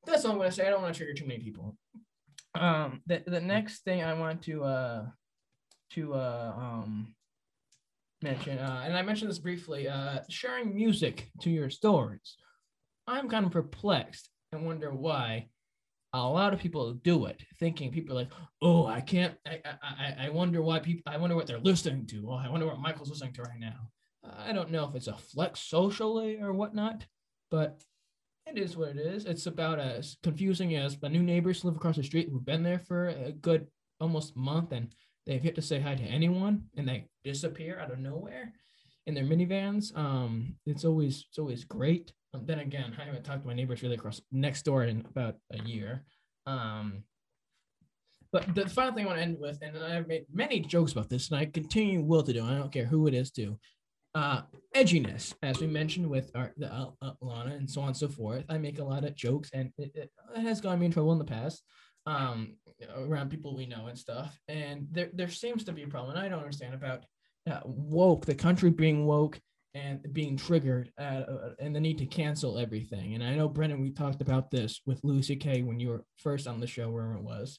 That's 0.05 0.25
all 0.25 0.31
I'm 0.31 0.37
gonna 0.37 0.51
say. 0.51 0.65
I 0.65 0.69
don't 0.69 0.81
want 0.81 0.93
to 0.93 0.97
trigger 0.97 1.13
too 1.13 1.27
many 1.27 1.39
people. 1.39 1.77
Um, 2.55 3.01
the 3.05 3.23
the 3.27 3.41
next 3.41 3.83
thing 3.83 4.03
I 4.03 4.13
want 4.13 4.43
to 4.43 4.63
uh 4.63 5.05
to 5.93 6.13
uh 6.13 6.53
um 6.57 7.13
mention, 8.21 8.57
uh, 8.59 8.83
and 8.85 8.95
I 8.95 9.01
mentioned 9.01 9.31
this 9.31 9.39
briefly, 9.39 9.87
uh, 9.87 10.19
sharing 10.29 10.75
music 10.75 11.31
to 11.41 11.49
your 11.49 11.69
stories. 11.69 12.35
I'm 13.07 13.29
kind 13.29 13.45
of 13.45 13.51
perplexed 13.51 14.29
and 14.51 14.65
wonder 14.65 14.91
why 14.91 15.47
a 16.13 16.27
lot 16.27 16.53
of 16.53 16.59
people 16.59 16.93
do 16.93 17.25
it, 17.25 17.41
thinking 17.59 17.91
people 17.91 18.13
are 18.13 18.21
like, 18.21 18.31
oh, 18.61 18.85
I 18.85 19.01
can't. 19.01 19.35
I, 19.45 19.61
I 19.81 20.25
I 20.25 20.29
wonder 20.29 20.61
why 20.61 20.79
people. 20.79 21.11
I 21.11 21.17
wonder 21.17 21.35
what 21.35 21.47
they're 21.47 21.59
listening 21.59 22.05
to. 22.07 22.25
Well, 22.25 22.37
I 22.37 22.49
wonder 22.49 22.67
what 22.67 22.79
Michael's 22.79 23.09
listening 23.09 23.33
to 23.33 23.43
right 23.43 23.59
now. 23.59 23.89
I 24.23 24.53
don't 24.53 24.71
know 24.71 24.87
if 24.87 24.95
it's 24.95 25.07
a 25.07 25.15
flex 25.15 25.61
socially 25.61 26.39
or 26.39 26.53
whatnot, 26.53 27.05
but 27.49 27.81
it 28.45 28.57
is 28.57 28.77
what 28.77 28.89
it 28.89 28.97
is. 28.97 29.25
It's 29.25 29.47
about 29.47 29.79
as 29.79 30.17
confusing 30.21 30.75
as 30.75 30.99
the 30.99 31.09
new 31.09 31.23
neighbors 31.23 31.63
live 31.63 31.75
across 31.75 31.95
the 31.95 32.03
street 32.03 32.29
who've 32.29 32.45
been 32.45 32.63
there 32.63 32.79
for 32.79 33.07
a 33.07 33.31
good 33.31 33.67
almost 33.99 34.35
month 34.35 34.71
and 34.73 34.93
they've 35.25 35.43
yet 35.43 35.55
to 35.55 35.61
say 35.61 35.79
hi 35.79 35.95
to 35.95 36.03
anyone 36.03 36.63
and 36.75 36.87
they 36.87 37.05
disappear 37.23 37.79
out 37.79 37.91
of 37.91 37.99
nowhere 37.99 38.53
in 39.07 39.13
their 39.13 39.23
minivans. 39.23 39.95
Um, 39.97 40.55
it's 40.65 40.85
always 40.85 41.25
it's 41.29 41.39
always 41.39 41.63
great. 41.63 42.11
Um, 42.33 42.45
then 42.45 42.59
again, 42.59 42.95
I 42.99 43.03
haven't 43.03 43.23
talked 43.23 43.41
to 43.41 43.47
my 43.47 43.53
neighbors 43.53 43.83
really 43.83 43.95
across 43.95 44.21
next 44.31 44.63
door 44.63 44.83
in 44.83 45.05
about 45.09 45.35
a 45.51 45.61
year. 45.63 46.03
Um, 46.45 47.03
but 48.31 48.55
the 48.55 48.69
final 48.69 48.93
thing 48.93 49.05
I 49.05 49.07
want 49.07 49.17
to 49.17 49.23
end 49.23 49.37
with, 49.39 49.59
and 49.61 49.77
I've 49.77 50.07
made 50.07 50.25
many 50.31 50.61
jokes 50.61 50.93
about 50.93 51.09
this, 51.09 51.29
and 51.29 51.39
I 51.39 51.45
continue 51.45 52.01
will 52.01 52.23
to 52.23 52.31
do. 52.31 52.45
I 52.45 52.55
don't 52.55 52.71
care 52.71 52.85
who 52.85 53.07
it 53.07 53.13
is 53.13 53.29
to 53.31 53.59
uh, 54.15 54.41
edginess, 54.75 55.33
as 55.43 55.59
we 55.59 55.67
mentioned 55.67 56.09
with 56.09 56.31
our 56.35 56.53
the 56.57 56.73
uh, 56.73 56.91
uh, 57.01 57.11
Lana 57.21 57.55
and 57.55 57.69
so 57.69 57.81
on 57.81 57.87
and 57.87 57.97
so 57.97 58.07
forth. 58.07 58.45
I 58.49 58.57
make 58.57 58.79
a 58.79 58.83
lot 58.83 59.03
of 59.03 59.15
jokes, 59.15 59.49
and 59.53 59.71
it, 59.77 59.91
it, 59.95 60.11
it, 60.35 60.41
has 60.41 60.61
gotten 60.61 60.79
me 60.79 60.85
in 60.85 60.91
trouble 60.91 61.11
in 61.11 61.19
the 61.19 61.25
past 61.25 61.63
um, 62.05 62.55
around 62.95 63.29
people 63.29 63.55
we 63.55 63.65
know 63.65 63.87
and 63.87 63.97
stuff. 63.97 64.39
And 64.47 64.87
there 64.91 65.09
there 65.13 65.29
seems 65.29 65.63
to 65.65 65.71
be 65.71 65.83
a 65.83 65.87
problem, 65.87 66.15
and 66.15 66.25
I 66.25 66.29
don't 66.29 66.39
understand 66.39 66.73
about 66.73 67.05
uh, 67.49 67.61
woke, 67.65 68.25
the 68.25 68.35
country 68.35 68.69
being 68.69 69.05
woke 69.05 69.39
and 69.73 70.01
being 70.11 70.35
triggered, 70.35 70.91
uh, 70.99 71.23
uh, 71.27 71.49
and 71.59 71.75
the 71.75 71.79
need 71.79 71.97
to 71.99 72.05
cancel 72.05 72.57
everything. 72.57 73.15
And 73.15 73.23
I 73.23 73.35
know 73.35 73.47
Brendan, 73.47 73.81
we 73.81 73.91
talked 73.91 74.21
about 74.21 74.51
this 74.51 74.81
with 74.85 74.99
Louis 75.03 75.21
C.K. 75.21 75.61
when 75.61 75.79
you 75.79 75.89
were 75.89 76.03
first 76.17 76.47
on 76.47 76.59
the 76.59 76.67
show, 76.67 76.89
wherever 76.89 77.15
it 77.15 77.23
was 77.23 77.57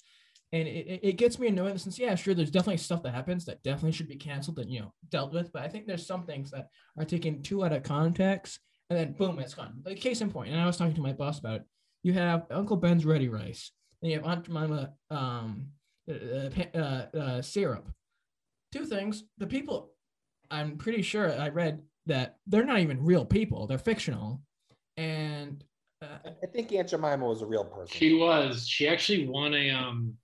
and 0.53 0.69
it, 0.69 1.01
it 1.03 1.17
gets 1.17 1.39
me 1.39 1.49
annoyed 1.49 1.81
sense, 1.81 1.99
yeah, 1.99 2.15
sure, 2.15 2.35
there's 2.35 2.51
definitely 2.51 2.77
stuff 2.77 3.03
that 3.03 3.15
happens 3.15 3.47
that 3.47 3.63
definitely 3.63 3.93
should 3.93 4.09
be 4.09 4.17
canceled 4.17 4.59
and 4.59 4.71
you 4.71 4.81
know 4.81 4.93
dealt 5.09 5.33
with, 5.33 5.53
but 5.53 5.63
I 5.63 5.69
think 5.69 5.87
there's 5.87 6.07
some 6.07 6.25
things 6.25 6.51
that 6.51 6.69
are 6.99 7.05
taken 7.05 7.43
too 7.43 7.65
out 7.65 7.73
of 7.73 7.83
context 7.83 8.61
and 8.91 8.99
then 8.99 9.13
boom, 9.13 9.39
it's 9.39 9.55
gone. 9.55 9.81
Like 9.85 9.99
case 9.99 10.21
in 10.21 10.31
point, 10.31 10.53
and 10.53 10.61
I 10.61 10.67
was 10.67 10.77
talking 10.77 10.95
to 10.95 11.01
my 11.01 11.13
boss 11.13 11.39
about 11.39 11.61
it. 11.61 11.67
You 12.03 12.13
have 12.13 12.47
Uncle 12.51 12.77
Ben's 12.77 13.07
Ready 13.07 13.29
Rice, 13.29 13.71
and 14.03 14.11
you 14.11 14.19
have 14.19 14.27
Aunt 14.27 14.45
Jemima 14.45 14.93
um, 15.11 15.67
uh, 16.11 16.51
uh, 16.75 16.79
uh, 17.17 17.43
syrup. 17.43 17.89
Two 18.73 18.85
things. 18.85 19.25
The 19.39 19.47
people, 19.47 19.93
I'm 20.51 20.77
pretty 20.77 21.03
sure 21.03 21.33
I 21.39 21.49
read 21.49 21.83
that 22.07 22.39
they're 22.47 22.65
not 22.65 22.81
even 22.81 23.03
real 23.03 23.25
people; 23.25 23.67
they're 23.67 23.79
fictional, 23.79 24.43
and 24.97 25.63
uh, 26.03 26.31
I 26.43 26.47
think 26.47 26.73
Aunt 26.73 26.89
Jemima 26.89 27.25
was 27.25 27.43
a 27.43 27.47
real 27.47 27.65
person. 27.65 27.97
She 27.97 28.15
was. 28.15 28.67
She 28.67 28.89
actually 28.89 29.29
won 29.29 29.55
a 29.55 29.71
um 29.71 30.15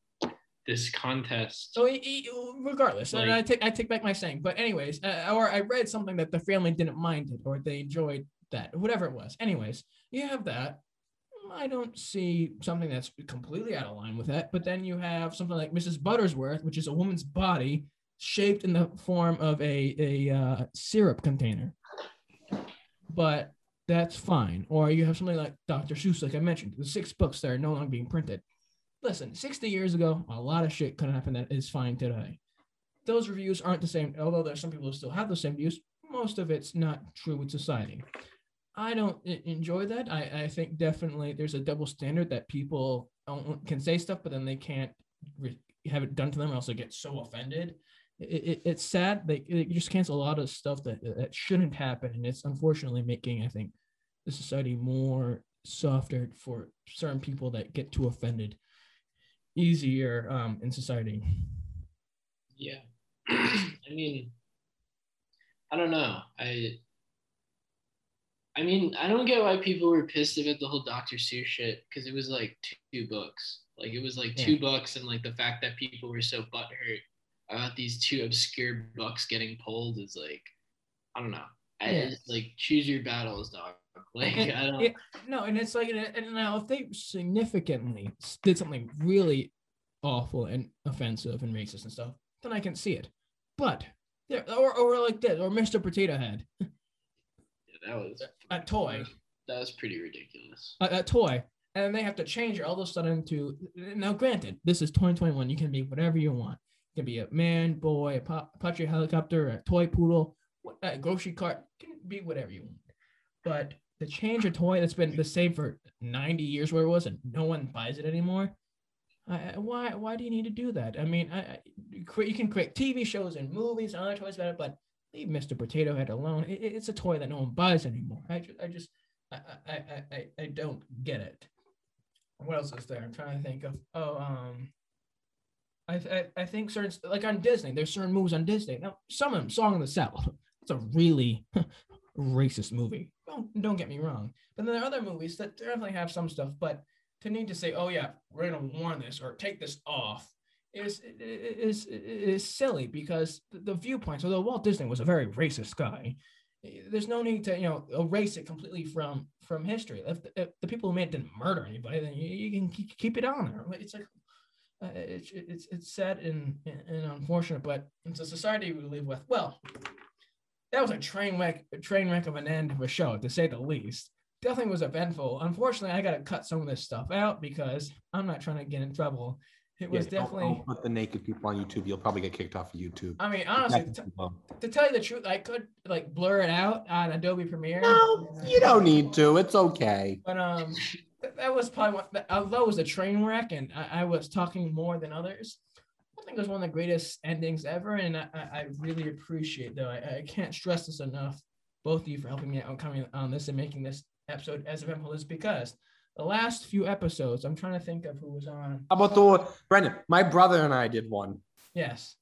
this 0.67 0.91
contest. 0.91 1.73
So 1.73 1.89
regardless, 2.63 3.13
like, 3.15 3.31
I 3.31 3.43
take 3.43 3.65
I 3.65 3.71
take 3.71 3.89
back 3.89 4.03
my 4.03 4.13
saying. 4.13 4.41
But 4.43 4.59
anyways, 4.59 5.03
uh, 5.03 5.33
or 5.33 5.51
I 5.51 5.61
read 5.61 5.89
something 5.89 6.17
that 6.17 6.31
the 6.31 6.41
family 6.41 6.73
didn't 6.73 6.97
mind 6.97 7.31
it, 7.31 7.41
or 7.45 7.59
they 7.59 7.81
enjoyed 7.81 8.27
that, 8.51 8.77
whatever 8.77 9.07
it 9.07 9.13
was. 9.13 9.37
Anyways, 9.41 9.85
you 10.11 10.27
have 10.27 10.45
that. 10.45 10.81
I 11.53 11.67
don't 11.67 11.99
see 11.99 12.53
something 12.63 12.91
that's 12.91 13.11
completely 13.27 13.77
out 13.77 13.87
of 13.87 13.97
line 13.97 14.17
with 14.17 14.27
that. 14.29 14.51
But 14.53 14.65
then 14.65 14.85
you 14.85 14.99
have 14.99 15.35
something 15.35 15.57
like 15.57 15.73
Mrs. 15.73 15.99
Buttersworth, 15.99 16.65
which 16.65 16.79
is 16.79 16.87
a 16.87 16.93
woman's 16.93 17.25
body 17.25 17.85
shaped 18.19 18.65
in 18.65 18.73
the 18.73 18.91
form 19.05 19.37
of 19.41 19.61
a 19.61 19.95
a 19.99 20.35
uh, 20.35 20.67
syrup 20.75 21.23
container. 21.23 21.75
But 23.09 23.53
that's 23.87 24.17
fine. 24.17 24.67
Or 24.69 24.91
you 24.91 25.05
have 25.07 25.17
something 25.17 25.37
like 25.37 25.55
Dr. 25.67 25.95
Seuss, 25.95 26.23
like 26.23 26.35
I 26.35 26.41
mentioned, 26.41 26.75
the 26.77 26.85
six 26.85 27.13
books 27.13 27.41
that 27.41 27.51
are 27.51 27.59
no 27.59 27.73
longer 27.73 27.89
being 27.89 28.07
printed 28.07 28.43
listen, 29.03 29.35
60 29.35 29.69
years 29.69 29.95
ago, 29.95 30.25
a 30.29 30.41
lot 30.41 30.65
of 30.65 30.73
shit 30.73 30.97
could 30.97 31.07
have 31.07 31.15
happened 31.15 31.37
that 31.37 31.53
is 31.53 31.69
fine 31.69 31.97
today. 31.97 32.39
Those 33.07 33.29
reviews 33.29 33.61
aren't 33.61 33.81
the 33.81 33.87
same, 33.87 34.15
although 34.19 34.43
there's 34.43 34.61
some 34.61 34.71
people 34.71 34.87
who 34.87 34.93
still 34.93 35.11
have 35.11 35.29
the 35.29 35.37
same 35.37 35.57
views. 35.57 35.81
Most 36.11 36.39
of 36.39 36.51
it's 36.51 36.75
not 36.75 37.15
true 37.15 37.37
with 37.37 37.51
society. 37.51 38.03
I 38.79 38.95
don't 38.95 39.19
enjoy 39.27 39.87
that. 39.87 40.11
I, 40.11 40.45
I 40.45 40.49
think 40.49 40.77
definitely 40.77 41.33
there's 41.33 41.55
a 41.55 41.59
double 41.59 41.85
standard 41.85 42.31
that 42.31 42.47
people 42.47 43.11
can 43.67 43.81
say 43.81 43.99
stuff, 43.99 44.21
but 44.23 44.31
then 44.31 44.45
they 44.45 44.55
can't 44.55 44.93
re- 45.41 45.59
have 45.91 46.05
it 46.05 46.15
done 46.15 46.31
to 46.31 46.39
them, 46.39 46.53
or 46.53 46.55
else 46.55 46.69
get 46.69 46.95
so 46.95 47.19
offended. 47.19 47.75
It, 48.21 48.45
it, 48.45 48.63
it's 48.65 48.85
sad. 48.85 49.27
They, 49.27 49.45
they 49.49 49.65
just 49.65 49.91
cancel 49.91 50.17
a 50.17 50.25
lot 50.25 50.39
of 50.39 50.49
stuff 50.49 50.85
that 50.85 51.03
that 51.03 51.35
shouldn't 51.35 51.75
happen, 51.75 52.13
and 52.15 52.25
it's 52.25 52.45
unfortunately 52.45 53.03
making 53.03 53.43
I 53.43 53.49
think 53.49 53.73
the 54.27 54.31
society 54.31 54.77
more 54.77 55.43
softer 55.65 56.31
for 56.39 56.69
certain 56.87 57.21
people 57.21 57.51
that 57.51 57.73
get 57.73 57.91
too 57.91 58.07
offended 58.07 58.57
easier 59.57 60.29
um, 60.31 60.61
in 60.63 60.71
society. 60.71 61.21
Yeah, 62.57 62.79
I 63.29 63.91
mean, 63.91 64.31
I 65.73 65.77
don't 65.77 65.91
know. 65.91 66.21
I 66.39 66.79
I 68.59 68.65
mean, 68.65 68.93
I 68.99 69.07
don't 69.07 69.25
get 69.25 69.41
why 69.41 69.57
people 69.59 69.89
were 69.89 70.07
pissed 70.07 70.37
about 70.37 70.59
the 70.59 70.67
whole 70.67 70.83
Dr. 70.83 71.15
Seuss 71.15 71.47
shit 71.47 71.85
because 71.89 72.09
it 72.09 72.15
was 72.15 72.29
like 72.29 72.57
two 72.93 73.07
books. 73.07 73.61
Like 73.79 73.93
it 73.93 74.03
was 74.03 74.19
like 74.19 74.35
two 74.35 74.59
books, 74.59 74.97
and 74.97 75.05
like 75.05 75.23
the 75.23 75.35
fact 75.35 75.63
that 75.63 75.77
people 75.77 76.11
were 76.11 76.21
so 76.21 76.43
butthurt 76.53 76.99
about 77.49 77.77
these 77.77 78.05
two 78.05 78.25
obscure 78.25 78.89
books 78.97 79.27
getting 79.27 79.57
pulled 79.65 79.99
is 79.99 80.19
like, 80.21 80.43
I 81.15 81.21
don't 81.21 81.31
know. 81.31 81.45
I 81.81 81.91
yeah. 81.91 82.09
just, 82.09 82.29
like 82.29 82.47
choose 82.57 82.89
your 82.89 83.05
battles, 83.05 83.51
dog. 83.51 83.75
Like 84.15 84.37
and, 84.37 84.53
I 84.53 84.67
don't. 84.67 84.81
It, 84.81 84.95
no, 85.29 85.43
and 85.45 85.59
it's 85.59 85.75
like, 85.75 85.91
and 85.91 86.33
now 86.33 86.57
if 86.57 86.67
they 86.67 86.89
significantly 86.93 88.11
did 88.43 88.57
something 88.57 88.91
really 88.99 89.53
awful 90.03 90.47
and 90.47 90.71
offensive 90.87 91.43
and 91.43 91.55
racist 91.55 91.83
and 91.83 91.93
stuff, 91.93 92.15
then 92.43 92.53
I 92.53 92.61
can 92.61 92.75
see 92.75 92.93
it. 92.93 93.09
But 93.57 93.85
or 94.31 94.73
or 94.77 94.99
like 95.01 95.21
this, 95.21 95.39
or 95.41 95.51
Mr. 95.51 95.83
Potato 95.83 96.17
Head. 96.17 96.47
That 97.87 97.97
was 97.97 98.23
a 98.51 98.61
toy. 98.61 99.05
That 99.47 99.61
was 99.61 99.71
pretty 99.73 100.01
ridiculous. 100.01 100.77
A, 100.81 100.99
a 100.99 101.03
toy 101.03 101.43
and 101.79 101.85
then 101.85 101.93
they 101.93 102.03
have 102.03 102.17
to 102.17 102.25
change 102.25 102.59
it 102.59 102.63
all 102.63 102.75
of 102.75 102.89
a 102.89 102.91
sudden 102.91 103.25
to 103.27 103.57
now. 103.77 104.13
Granted, 104.13 104.59
this 104.65 104.83
is 104.83 104.91
2021. 104.91 105.49
You 105.49 105.57
can 105.57 105.71
be 105.71 105.83
whatever 105.83 106.19
you 106.19 106.33
want. 106.33 106.59
You 106.95 107.03
can 107.03 107.07
be 107.07 107.19
a 107.19 107.29
man, 107.31 107.75
boy, 107.75 108.21
a 108.29 108.49
Apache 108.57 108.87
helicopter, 108.87 109.49
a 109.49 109.63
toy 109.63 109.87
poodle, 109.87 110.37
a 110.83 110.99
grocery 110.99 111.33
cart. 111.33 111.63
You 111.81 111.89
can 111.89 111.97
be 112.09 112.21
whatever 112.21 112.51
you 112.51 112.63
want. 112.63 112.79
But 113.45 113.75
to 114.01 114.07
change 114.07 114.45
a 114.45 114.51
toy 114.51 114.81
that's 114.81 114.95
been 114.95 115.15
the 115.15 115.25
same 115.25 115.53
for 115.53 115.79
90 116.01 116.43
years, 116.43 116.73
where 116.73 116.85
it 116.85 116.89
was, 116.89 117.07
and 117.07 117.19
no 117.31 117.45
one 117.45 117.71
buys 117.73 117.99
it 117.99 118.05
anymore. 118.05 118.51
I, 119.29 119.55
why? 119.57 119.95
Why 119.95 120.17
do 120.17 120.25
you 120.25 120.31
need 120.31 120.45
to 120.45 120.51
do 120.51 120.73
that? 120.73 120.97
I 120.99 121.05
mean, 121.05 121.31
I, 121.31 121.59
you 121.93 122.35
can 122.35 122.49
create 122.49 122.75
TV 122.75 123.07
shows 123.07 123.37
and 123.37 123.53
movies 123.53 123.95
and 123.95 124.03
other 124.03 124.17
toys 124.17 124.37
about 124.37 124.49
it, 124.49 124.59
but 124.59 124.79
leave 125.15 125.29
Mr. 125.29 125.57
Potato 125.57 125.97
Head 125.97 126.11
alone. 126.11 126.45
It, 126.45 126.63
it's 126.63 126.89
a 126.89 126.93
toy 126.93 127.19
that 127.19 127.29
no 127.29 127.39
one 127.39 127.51
buys 127.51 127.87
anymore. 127.87 128.23
I, 128.29 128.39
just, 128.41 128.61
I 128.61 128.67
just, 128.69 128.89
I, 129.33 129.39
I, 129.67 130.03
I, 130.13 130.27
I 130.39 130.47
don't 130.47 130.83
get 131.05 131.21
it 131.21 131.49
what 132.39 132.57
else 132.57 132.73
is 132.73 132.87
there? 132.87 133.03
I'm 133.03 133.13
trying 133.13 133.37
to 133.37 133.49
think 133.49 133.65
of. 133.65 133.77
Oh, 133.95 134.17
um, 134.17 134.69
I, 135.89 135.95
I, 135.95 136.25
I 136.37 136.45
think 136.45 136.71
certain 136.71 136.93
like 137.09 137.25
on 137.25 137.41
Disney, 137.41 137.73
there's 137.73 137.93
certain 137.93 138.13
movies 138.13 138.33
on 138.33 138.45
Disney. 138.45 138.79
Now, 138.81 138.99
some 139.11 139.35
of 139.35 139.41
them, 139.41 139.51
Song 139.51 139.75
of 139.75 139.81
the 139.81 139.87
South, 139.87 140.29
it's 140.63 140.71
a 140.71 140.77
really 140.77 141.45
racist 142.19 142.73
movie. 142.73 143.11
Don't 143.27 143.61
don't 143.61 143.77
get 143.77 143.89
me 143.89 143.99
wrong. 143.99 144.33
But 144.57 144.67
then 144.67 144.75
there 144.75 144.83
are 144.83 144.87
other 144.87 145.03
movies 145.03 145.37
that 145.39 145.57
definitely 145.57 145.93
have 145.93 146.13
some 146.13 146.29
stuff. 146.29 146.51
But 146.59 146.85
to 147.23 147.31
need 147.31 147.49
to 147.49 147.55
say, 147.55 147.73
oh 147.73 147.89
yeah, 147.89 148.11
we're 148.33 148.51
gonna 148.51 148.81
warn 148.81 149.01
this 149.01 149.21
or 149.21 149.35
take 149.35 149.61
this 149.61 149.79
off 149.87 150.33
is 150.75 151.01
is 151.19 151.87
is 151.87 152.45
silly 152.45 152.87
because 152.87 153.41
the 153.53 153.75
viewpoints. 153.75 154.25
Although 154.25 154.41
Walt 154.41 154.65
Disney 154.65 154.87
was 154.87 155.01
a 155.01 155.05
very 155.05 155.27
racist 155.27 155.77
guy, 155.77 156.17
there's 156.91 157.09
no 157.09 157.23
need 157.23 157.45
to 157.45 157.57
you 157.57 157.69
know 157.69 157.85
erase 157.99 158.37
it 158.37 158.47
completely 158.47 158.85
from 158.85 159.27
from 159.43 159.65
history. 159.65 160.03
If 160.07 160.23
the, 160.23 160.31
if 160.37 160.49
the 160.61 160.69
people 160.69 160.91
who 160.91 160.95
made 160.95 161.09
it 161.09 161.13
didn't 161.13 161.31
murder 161.39 161.67
anybody, 161.69 162.01
then 162.01 162.15
you, 162.15 162.29
you 162.29 162.51
can 162.51 162.69
keep 162.69 163.17
it 163.17 163.25
on 163.25 163.53
there. 163.53 163.79
It's 163.81 163.95
like 163.95 164.07
uh, 164.83 164.89
it's 164.95 165.31
it's 165.33 165.67
it's 165.71 165.95
sad 165.95 166.19
and, 166.19 166.57
and 166.67 167.13
unfortunate, 167.13 167.63
but 167.63 167.89
it's 168.05 168.21
a 168.21 168.27
society 168.27 168.73
we 168.73 168.83
live 168.83 169.07
with. 169.07 169.23
Well, 169.29 169.61
that 170.73 170.83
was 170.83 170.91
a 170.91 170.99
train 170.99 171.39
wreck, 171.39 171.65
a 171.73 171.79
train 171.79 172.11
wreck 172.11 172.27
of 172.27 172.37
an 172.37 172.47
end 172.47 172.71
of 172.71 172.81
a 172.81 172.89
show, 172.89 173.17
to 173.17 173.31
say 173.31 173.47
the 173.47 173.59
least. 173.59 174.11
Definitely 174.41 174.71
was 174.71 174.83
eventful. 174.83 175.41
Unfortunately, 175.41 175.97
I 175.97 176.01
got 176.01 176.13
to 176.13 176.21
cut 176.21 176.47
some 176.47 176.61
of 176.61 176.69
this 176.69 176.85
stuff 176.85 177.11
out 177.11 177.41
because 177.41 177.91
I'm 178.13 178.27
not 178.27 178.41
trying 178.41 178.59
to 178.59 178.65
get 178.65 178.83
in 178.83 178.95
trouble 178.95 179.41
it 179.81 179.91
was 179.91 180.07
yeah, 180.07 180.21
definitely. 180.21 180.43
Don't, 180.43 180.57
don't 180.57 180.67
put 180.67 180.83
the 180.83 180.89
naked 180.89 181.25
people 181.25 181.49
on 181.49 181.65
YouTube. 181.65 181.87
You'll 181.87 181.99
probably 181.99 182.21
get 182.21 182.33
kicked 182.33 182.57
off 182.57 182.75
of 182.75 182.81
YouTube. 182.81 183.15
I 183.21 183.29
mean, 183.29 183.47
honestly, 183.47 183.87
t- 183.93 184.03
to 184.61 184.69
tell 184.69 184.87
you 184.87 184.93
the 184.93 185.01
truth, 185.01 185.25
I 185.25 185.39
could 185.39 185.69
like 185.87 186.13
blur 186.13 186.41
it 186.41 186.51
out 186.51 186.89
on 186.89 187.13
Adobe 187.13 187.45
Premiere. 187.45 187.81
No, 187.81 188.29
you 188.45 188.59
don't 188.59 188.83
need 188.83 189.13
to. 189.15 189.37
It's 189.37 189.55
okay. 189.55 190.21
But 190.27 190.39
um, 190.39 190.75
that 191.37 191.55
was 191.55 191.71
probably 191.71 192.01
what. 192.01 192.27
Although 192.29 192.63
it 192.63 192.67
was 192.67 192.79
a 192.79 192.85
train 192.85 193.25
wreck, 193.25 193.53
and 193.53 193.73
I, 193.75 194.01
I 194.01 194.05
was 194.05 194.29
talking 194.29 194.75
more 194.75 194.99
than 194.99 195.13
others. 195.13 195.59
I 196.19 196.23
think 196.25 196.37
it 196.37 196.41
was 196.41 196.49
one 196.49 196.63
of 196.63 196.69
the 196.69 196.73
greatest 196.73 197.21
endings 197.25 197.65
ever, 197.65 197.95
and 197.95 198.17
I, 198.17 198.29
I 198.35 198.67
really 198.81 199.09
appreciate 199.09 199.77
though. 199.77 199.89
I, 199.89 200.17
I 200.19 200.25
can't 200.27 200.55
stress 200.55 200.87
this 200.87 201.01
enough. 201.01 201.41
Both 201.85 202.03
of 202.03 202.09
you 202.09 202.19
for 202.19 202.29
helping 202.29 202.51
me 202.51 202.61
out 202.61 202.79
coming 202.79 203.07
on 203.15 203.31
this 203.31 203.47
and 203.47 203.57
making 203.57 203.85
this 203.85 204.03
episode 204.29 204.67
as 204.67 204.83
eventful 204.83 205.13
as 205.13 205.25
because 205.25 205.75
the 206.19 206.25
last 206.25 206.67
few 206.67 206.87
episodes, 206.87 207.45
I'm 207.45 207.55
trying 207.55 207.75
to 207.75 207.81
think 207.81 208.05
of 208.05 208.19
who 208.19 208.33
was 208.33 208.47
on. 208.47 208.85
How 208.91 208.97
about 208.97 209.15
the 209.15 209.49
Brendan? 209.69 209.95
My 210.09 210.23
brother 210.23 210.63
and 210.63 210.75
I 210.75 210.89
did 210.89 211.09
one. 211.09 211.39
Yes, 211.75 212.17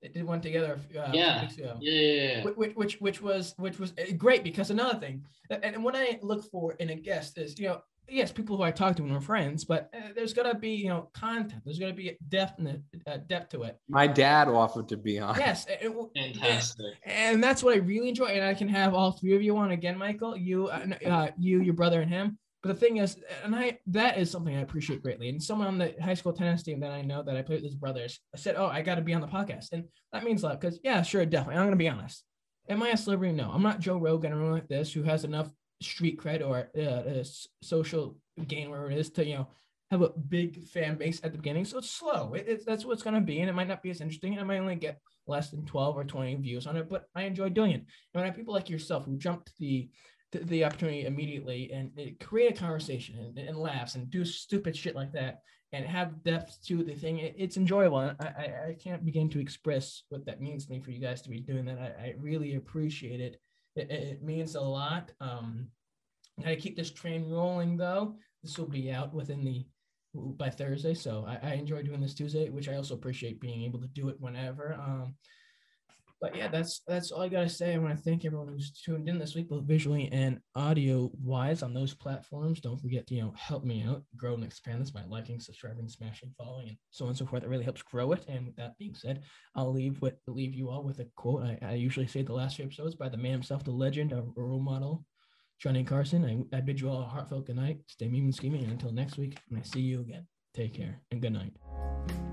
they 0.00 0.08
did 0.08 0.24
one 0.24 0.40
together. 0.40 0.80
Uh, 0.90 1.10
yeah. 1.12 1.48
Yeah, 1.56 1.74
yeah, 1.80 1.92
yeah. 1.92 2.44
Which, 2.44 2.74
which, 2.74 3.00
which 3.00 3.22
was 3.22 3.54
which 3.58 3.78
was 3.78 3.92
uh, 3.92 4.12
great 4.16 4.42
because 4.42 4.70
another 4.70 4.98
thing, 4.98 5.24
and 5.50 5.84
what 5.84 5.94
I 5.94 6.18
look 6.22 6.50
for 6.50 6.72
in 6.72 6.90
a 6.90 6.94
guest 6.96 7.38
is 7.38 7.58
you 7.58 7.68
know 7.68 7.82
yes, 8.08 8.32
people 8.32 8.56
who 8.56 8.62
I 8.62 8.70
talk 8.70 8.96
to 8.96 9.02
and 9.02 9.12
are 9.12 9.20
friends, 9.20 9.64
but 9.64 9.90
uh, 9.94 10.08
there's 10.14 10.32
got 10.32 10.44
to 10.44 10.54
be, 10.54 10.70
you 10.70 10.88
know, 10.88 11.08
content. 11.14 11.62
There's 11.64 11.78
got 11.78 11.86
to 11.88 11.92
be 11.92 12.16
depth, 12.28 12.60
uh, 13.06 13.16
depth 13.26 13.50
to 13.50 13.62
it. 13.62 13.78
My 13.88 14.06
dad 14.06 14.48
offered 14.48 14.88
to 14.88 14.96
be 14.96 15.18
on. 15.18 15.38
Yes. 15.38 15.66
Fantastic. 15.66 16.84
And, 17.04 17.34
and, 17.34 17.44
that's 17.44 17.62
what 17.62 17.74
I 17.74 17.78
really 17.78 18.08
enjoy. 18.08 18.26
And 18.26 18.44
I 18.44 18.54
can 18.54 18.68
have 18.68 18.92
all 18.94 19.12
three 19.12 19.34
of 19.34 19.42
you 19.42 19.56
on 19.56 19.70
again, 19.70 19.96
Michael, 19.96 20.36
you, 20.36 20.68
uh, 20.68 20.86
uh 21.06 21.28
you, 21.38 21.60
your 21.60 21.74
brother 21.74 22.02
and 22.02 22.10
him. 22.10 22.38
But 22.62 22.68
the 22.68 22.86
thing 22.86 22.98
is, 22.98 23.16
and 23.42 23.56
I 23.56 23.78
that 23.88 24.18
is 24.18 24.30
something 24.30 24.54
I 24.54 24.60
appreciate 24.60 25.02
greatly. 25.02 25.28
And 25.28 25.42
someone 25.42 25.66
on 25.66 25.78
the 25.78 25.94
high 26.00 26.14
school 26.14 26.32
tennis 26.32 26.62
team 26.62 26.80
that 26.80 26.92
I 26.92 27.02
know 27.02 27.22
that 27.22 27.36
I 27.36 27.42
played 27.42 27.56
with 27.56 27.64
his 27.64 27.74
brothers 27.74 28.20
I 28.34 28.38
said, 28.38 28.54
"Oh, 28.56 28.66
I 28.66 28.82
got 28.82 28.96
to 28.96 29.02
be 29.02 29.14
on 29.14 29.20
the 29.20 29.26
podcast," 29.26 29.72
and 29.72 29.84
that 30.12 30.22
means 30.22 30.42
a 30.42 30.46
lot. 30.46 30.60
Because 30.60 30.78
yeah, 30.84 31.02
sure, 31.02 31.26
definitely. 31.26 31.56
I'm 31.56 31.66
gonna 31.66 31.76
be 31.76 31.88
honest. 31.88 32.24
Am 32.68 32.82
I 32.82 32.90
a 32.90 32.96
celebrity? 32.96 33.34
No, 33.34 33.50
I'm 33.50 33.62
not 33.62 33.80
Joe 33.80 33.98
Rogan 33.98 34.32
or 34.32 34.36
anyone 34.36 34.52
like 34.52 34.68
this 34.68 34.92
who 34.92 35.02
has 35.02 35.24
enough 35.24 35.50
street 35.80 36.20
cred 36.20 36.46
or 36.46 36.70
uh, 36.80 37.24
social 37.62 38.16
gain, 38.46 38.70
where 38.70 38.88
it 38.88 38.96
is, 38.96 39.10
to 39.10 39.26
you 39.26 39.34
know 39.34 39.48
have 39.90 40.02
a 40.02 40.10
big 40.10 40.62
fan 40.68 40.96
base 40.96 41.20
at 41.24 41.32
the 41.32 41.38
beginning. 41.38 41.64
So 41.64 41.78
it's 41.78 41.90
slow. 41.90 42.34
It, 42.34 42.44
it's 42.46 42.64
that's 42.64 42.84
what 42.84 42.92
it's 42.92 43.02
gonna 43.02 43.20
be, 43.20 43.40
and 43.40 43.50
it 43.50 43.54
might 43.54 43.68
not 43.68 43.82
be 43.82 43.90
as 43.90 44.00
interesting. 44.00 44.32
And 44.32 44.40
I 44.40 44.44
might 44.44 44.60
only 44.60 44.76
get 44.76 45.00
less 45.26 45.50
than 45.50 45.64
12 45.64 45.96
or 45.96 46.04
20 46.04 46.36
views 46.36 46.66
on 46.66 46.76
it, 46.76 46.88
but 46.88 47.04
I 47.14 47.22
enjoy 47.22 47.48
doing 47.48 47.72
it. 47.72 47.80
And 47.80 47.86
when 48.12 48.24
I 48.24 48.26
have 48.26 48.36
people 48.36 48.54
like 48.54 48.70
yourself 48.70 49.04
who 49.04 49.16
jump 49.18 49.44
to 49.44 49.52
the 49.58 49.88
the, 50.32 50.40
the 50.40 50.64
opportunity 50.64 51.04
immediately 51.04 51.70
and 51.72 51.90
create 52.20 52.50
a 52.50 52.58
conversation 52.58 53.18
and, 53.18 53.38
and, 53.38 53.56
laughs 53.56 53.94
and 53.94 54.10
do 54.10 54.24
stupid 54.24 54.76
shit 54.76 54.96
like 54.96 55.12
that 55.12 55.42
and 55.72 55.84
have 55.86 56.22
depth 56.24 56.58
to 56.66 56.82
the 56.82 56.94
thing. 56.94 57.18
It, 57.18 57.34
it's 57.38 57.56
enjoyable. 57.56 57.98
I, 57.98 58.14
I, 58.20 58.52
I 58.68 58.76
can't 58.82 59.04
begin 59.04 59.28
to 59.30 59.40
express 59.40 60.02
what 60.08 60.26
that 60.26 60.40
means 60.40 60.66
to 60.66 60.72
me 60.72 60.80
for 60.80 60.90
you 60.90 61.00
guys 61.00 61.22
to 61.22 61.30
be 61.30 61.40
doing 61.40 61.64
that. 61.66 61.78
I, 61.78 62.02
I 62.02 62.14
really 62.18 62.56
appreciate 62.56 63.20
it. 63.20 63.40
It, 63.76 63.90
it 63.90 64.22
means 64.22 64.54
a 64.54 64.60
lot. 64.60 65.12
Um, 65.20 65.68
I 66.44 66.56
keep 66.56 66.76
this 66.76 66.90
train 66.90 67.30
rolling 67.30 67.76
though. 67.76 68.16
This 68.42 68.58
will 68.58 68.68
be 68.68 68.90
out 68.90 69.14
within 69.14 69.44
the 69.44 69.64
by 70.14 70.50
Thursday. 70.50 70.94
So 70.94 71.24
I, 71.26 71.50
I 71.50 71.52
enjoy 71.54 71.82
doing 71.82 72.00
this 72.00 72.14
Tuesday, 72.14 72.50
which 72.50 72.68
I 72.68 72.74
also 72.74 72.94
appreciate 72.94 73.40
being 73.40 73.62
able 73.62 73.80
to 73.80 73.86
do 73.88 74.08
it 74.08 74.16
whenever. 74.20 74.74
Um, 74.74 75.14
but 76.22 76.36
yeah, 76.36 76.46
that's 76.46 76.82
that's 76.86 77.10
all 77.10 77.22
I 77.22 77.28
gotta 77.28 77.48
say. 77.48 77.74
I 77.74 77.78
want 77.78 77.96
to 77.96 78.02
thank 78.02 78.24
everyone 78.24 78.46
who's 78.46 78.70
tuned 78.70 79.08
in 79.08 79.18
this 79.18 79.34
week, 79.34 79.48
both 79.48 79.64
visually 79.64 80.08
and 80.12 80.38
audio 80.54 81.10
wise 81.20 81.64
on 81.64 81.74
those 81.74 81.94
platforms. 81.94 82.60
Don't 82.60 82.80
forget 82.80 83.08
to 83.08 83.14
you 83.16 83.22
know 83.22 83.34
help 83.36 83.64
me 83.64 83.82
out, 83.82 84.04
grow 84.16 84.34
and 84.34 84.44
expand 84.44 84.80
this 84.80 84.92
by 84.92 85.02
liking, 85.08 85.40
subscribing, 85.40 85.88
smashing, 85.88 86.32
following, 86.38 86.68
and 86.68 86.76
so 86.90 87.06
on 87.06 87.08
and 87.08 87.18
so 87.18 87.26
forth. 87.26 87.42
That 87.42 87.48
really 87.48 87.64
helps 87.64 87.82
grow 87.82 88.12
it. 88.12 88.24
And 88.28 88.46
with 88.46 88.54
that 88.54 88.78
being 88.78 88.94
said, 88.94 89.24
I'll 89.56 89.72
leave 89.72 90.00
with 90.00 90.14
leave 90.28 90.54
you 90.54 90.70
all 90.70 90.84
with 90.84 91.00
a 91.00 91.06
quote. 91.16 91.42
I, 91.42 91.58
I 91.60 91.72
usually 91.72 92.06
say 92.06 92.22
the 92.22 92.32
last 92.32 92.54
few 92.54 92.66
episodes 92.66 92.94
by 92.94 93.08
the 93.08 93.16
man 93.16 93.32
himself, 93.32 93.64
the 93.64 93.72
legend, 93.72 94.12
a 94.12 94.22
role 94.36 94.60
model, 94.60 95.04
Johnny 95.58 95.82
Carson. 95.82 96.46
I, 96.52 96.56
I 96.56 96.60
bid 96.60 96.80
you 96.80 96.88
all 96.88 97.02
a 97.02 97.04
heartfelt 97.04 97.46
good 97.46 97.56
night. 97.56 97.80
Stay 97.88 98.06
mean 98.06 98.24
and 98.24 98.34
scheming. 98.34 98.62
And 98.62 98.70
until 98.70 98.92
next 98.92 99.18
week, 99.18 99.40
when 99.48 99.60
I 99.60 99.64
see 99.64 99.80
you 99.80 100.02
again, 100.02 100.28
take 100.54 100.72
care 100.74 101.00
and 101.10 101.20
good 101.20 101.32
night. 101.32 102.31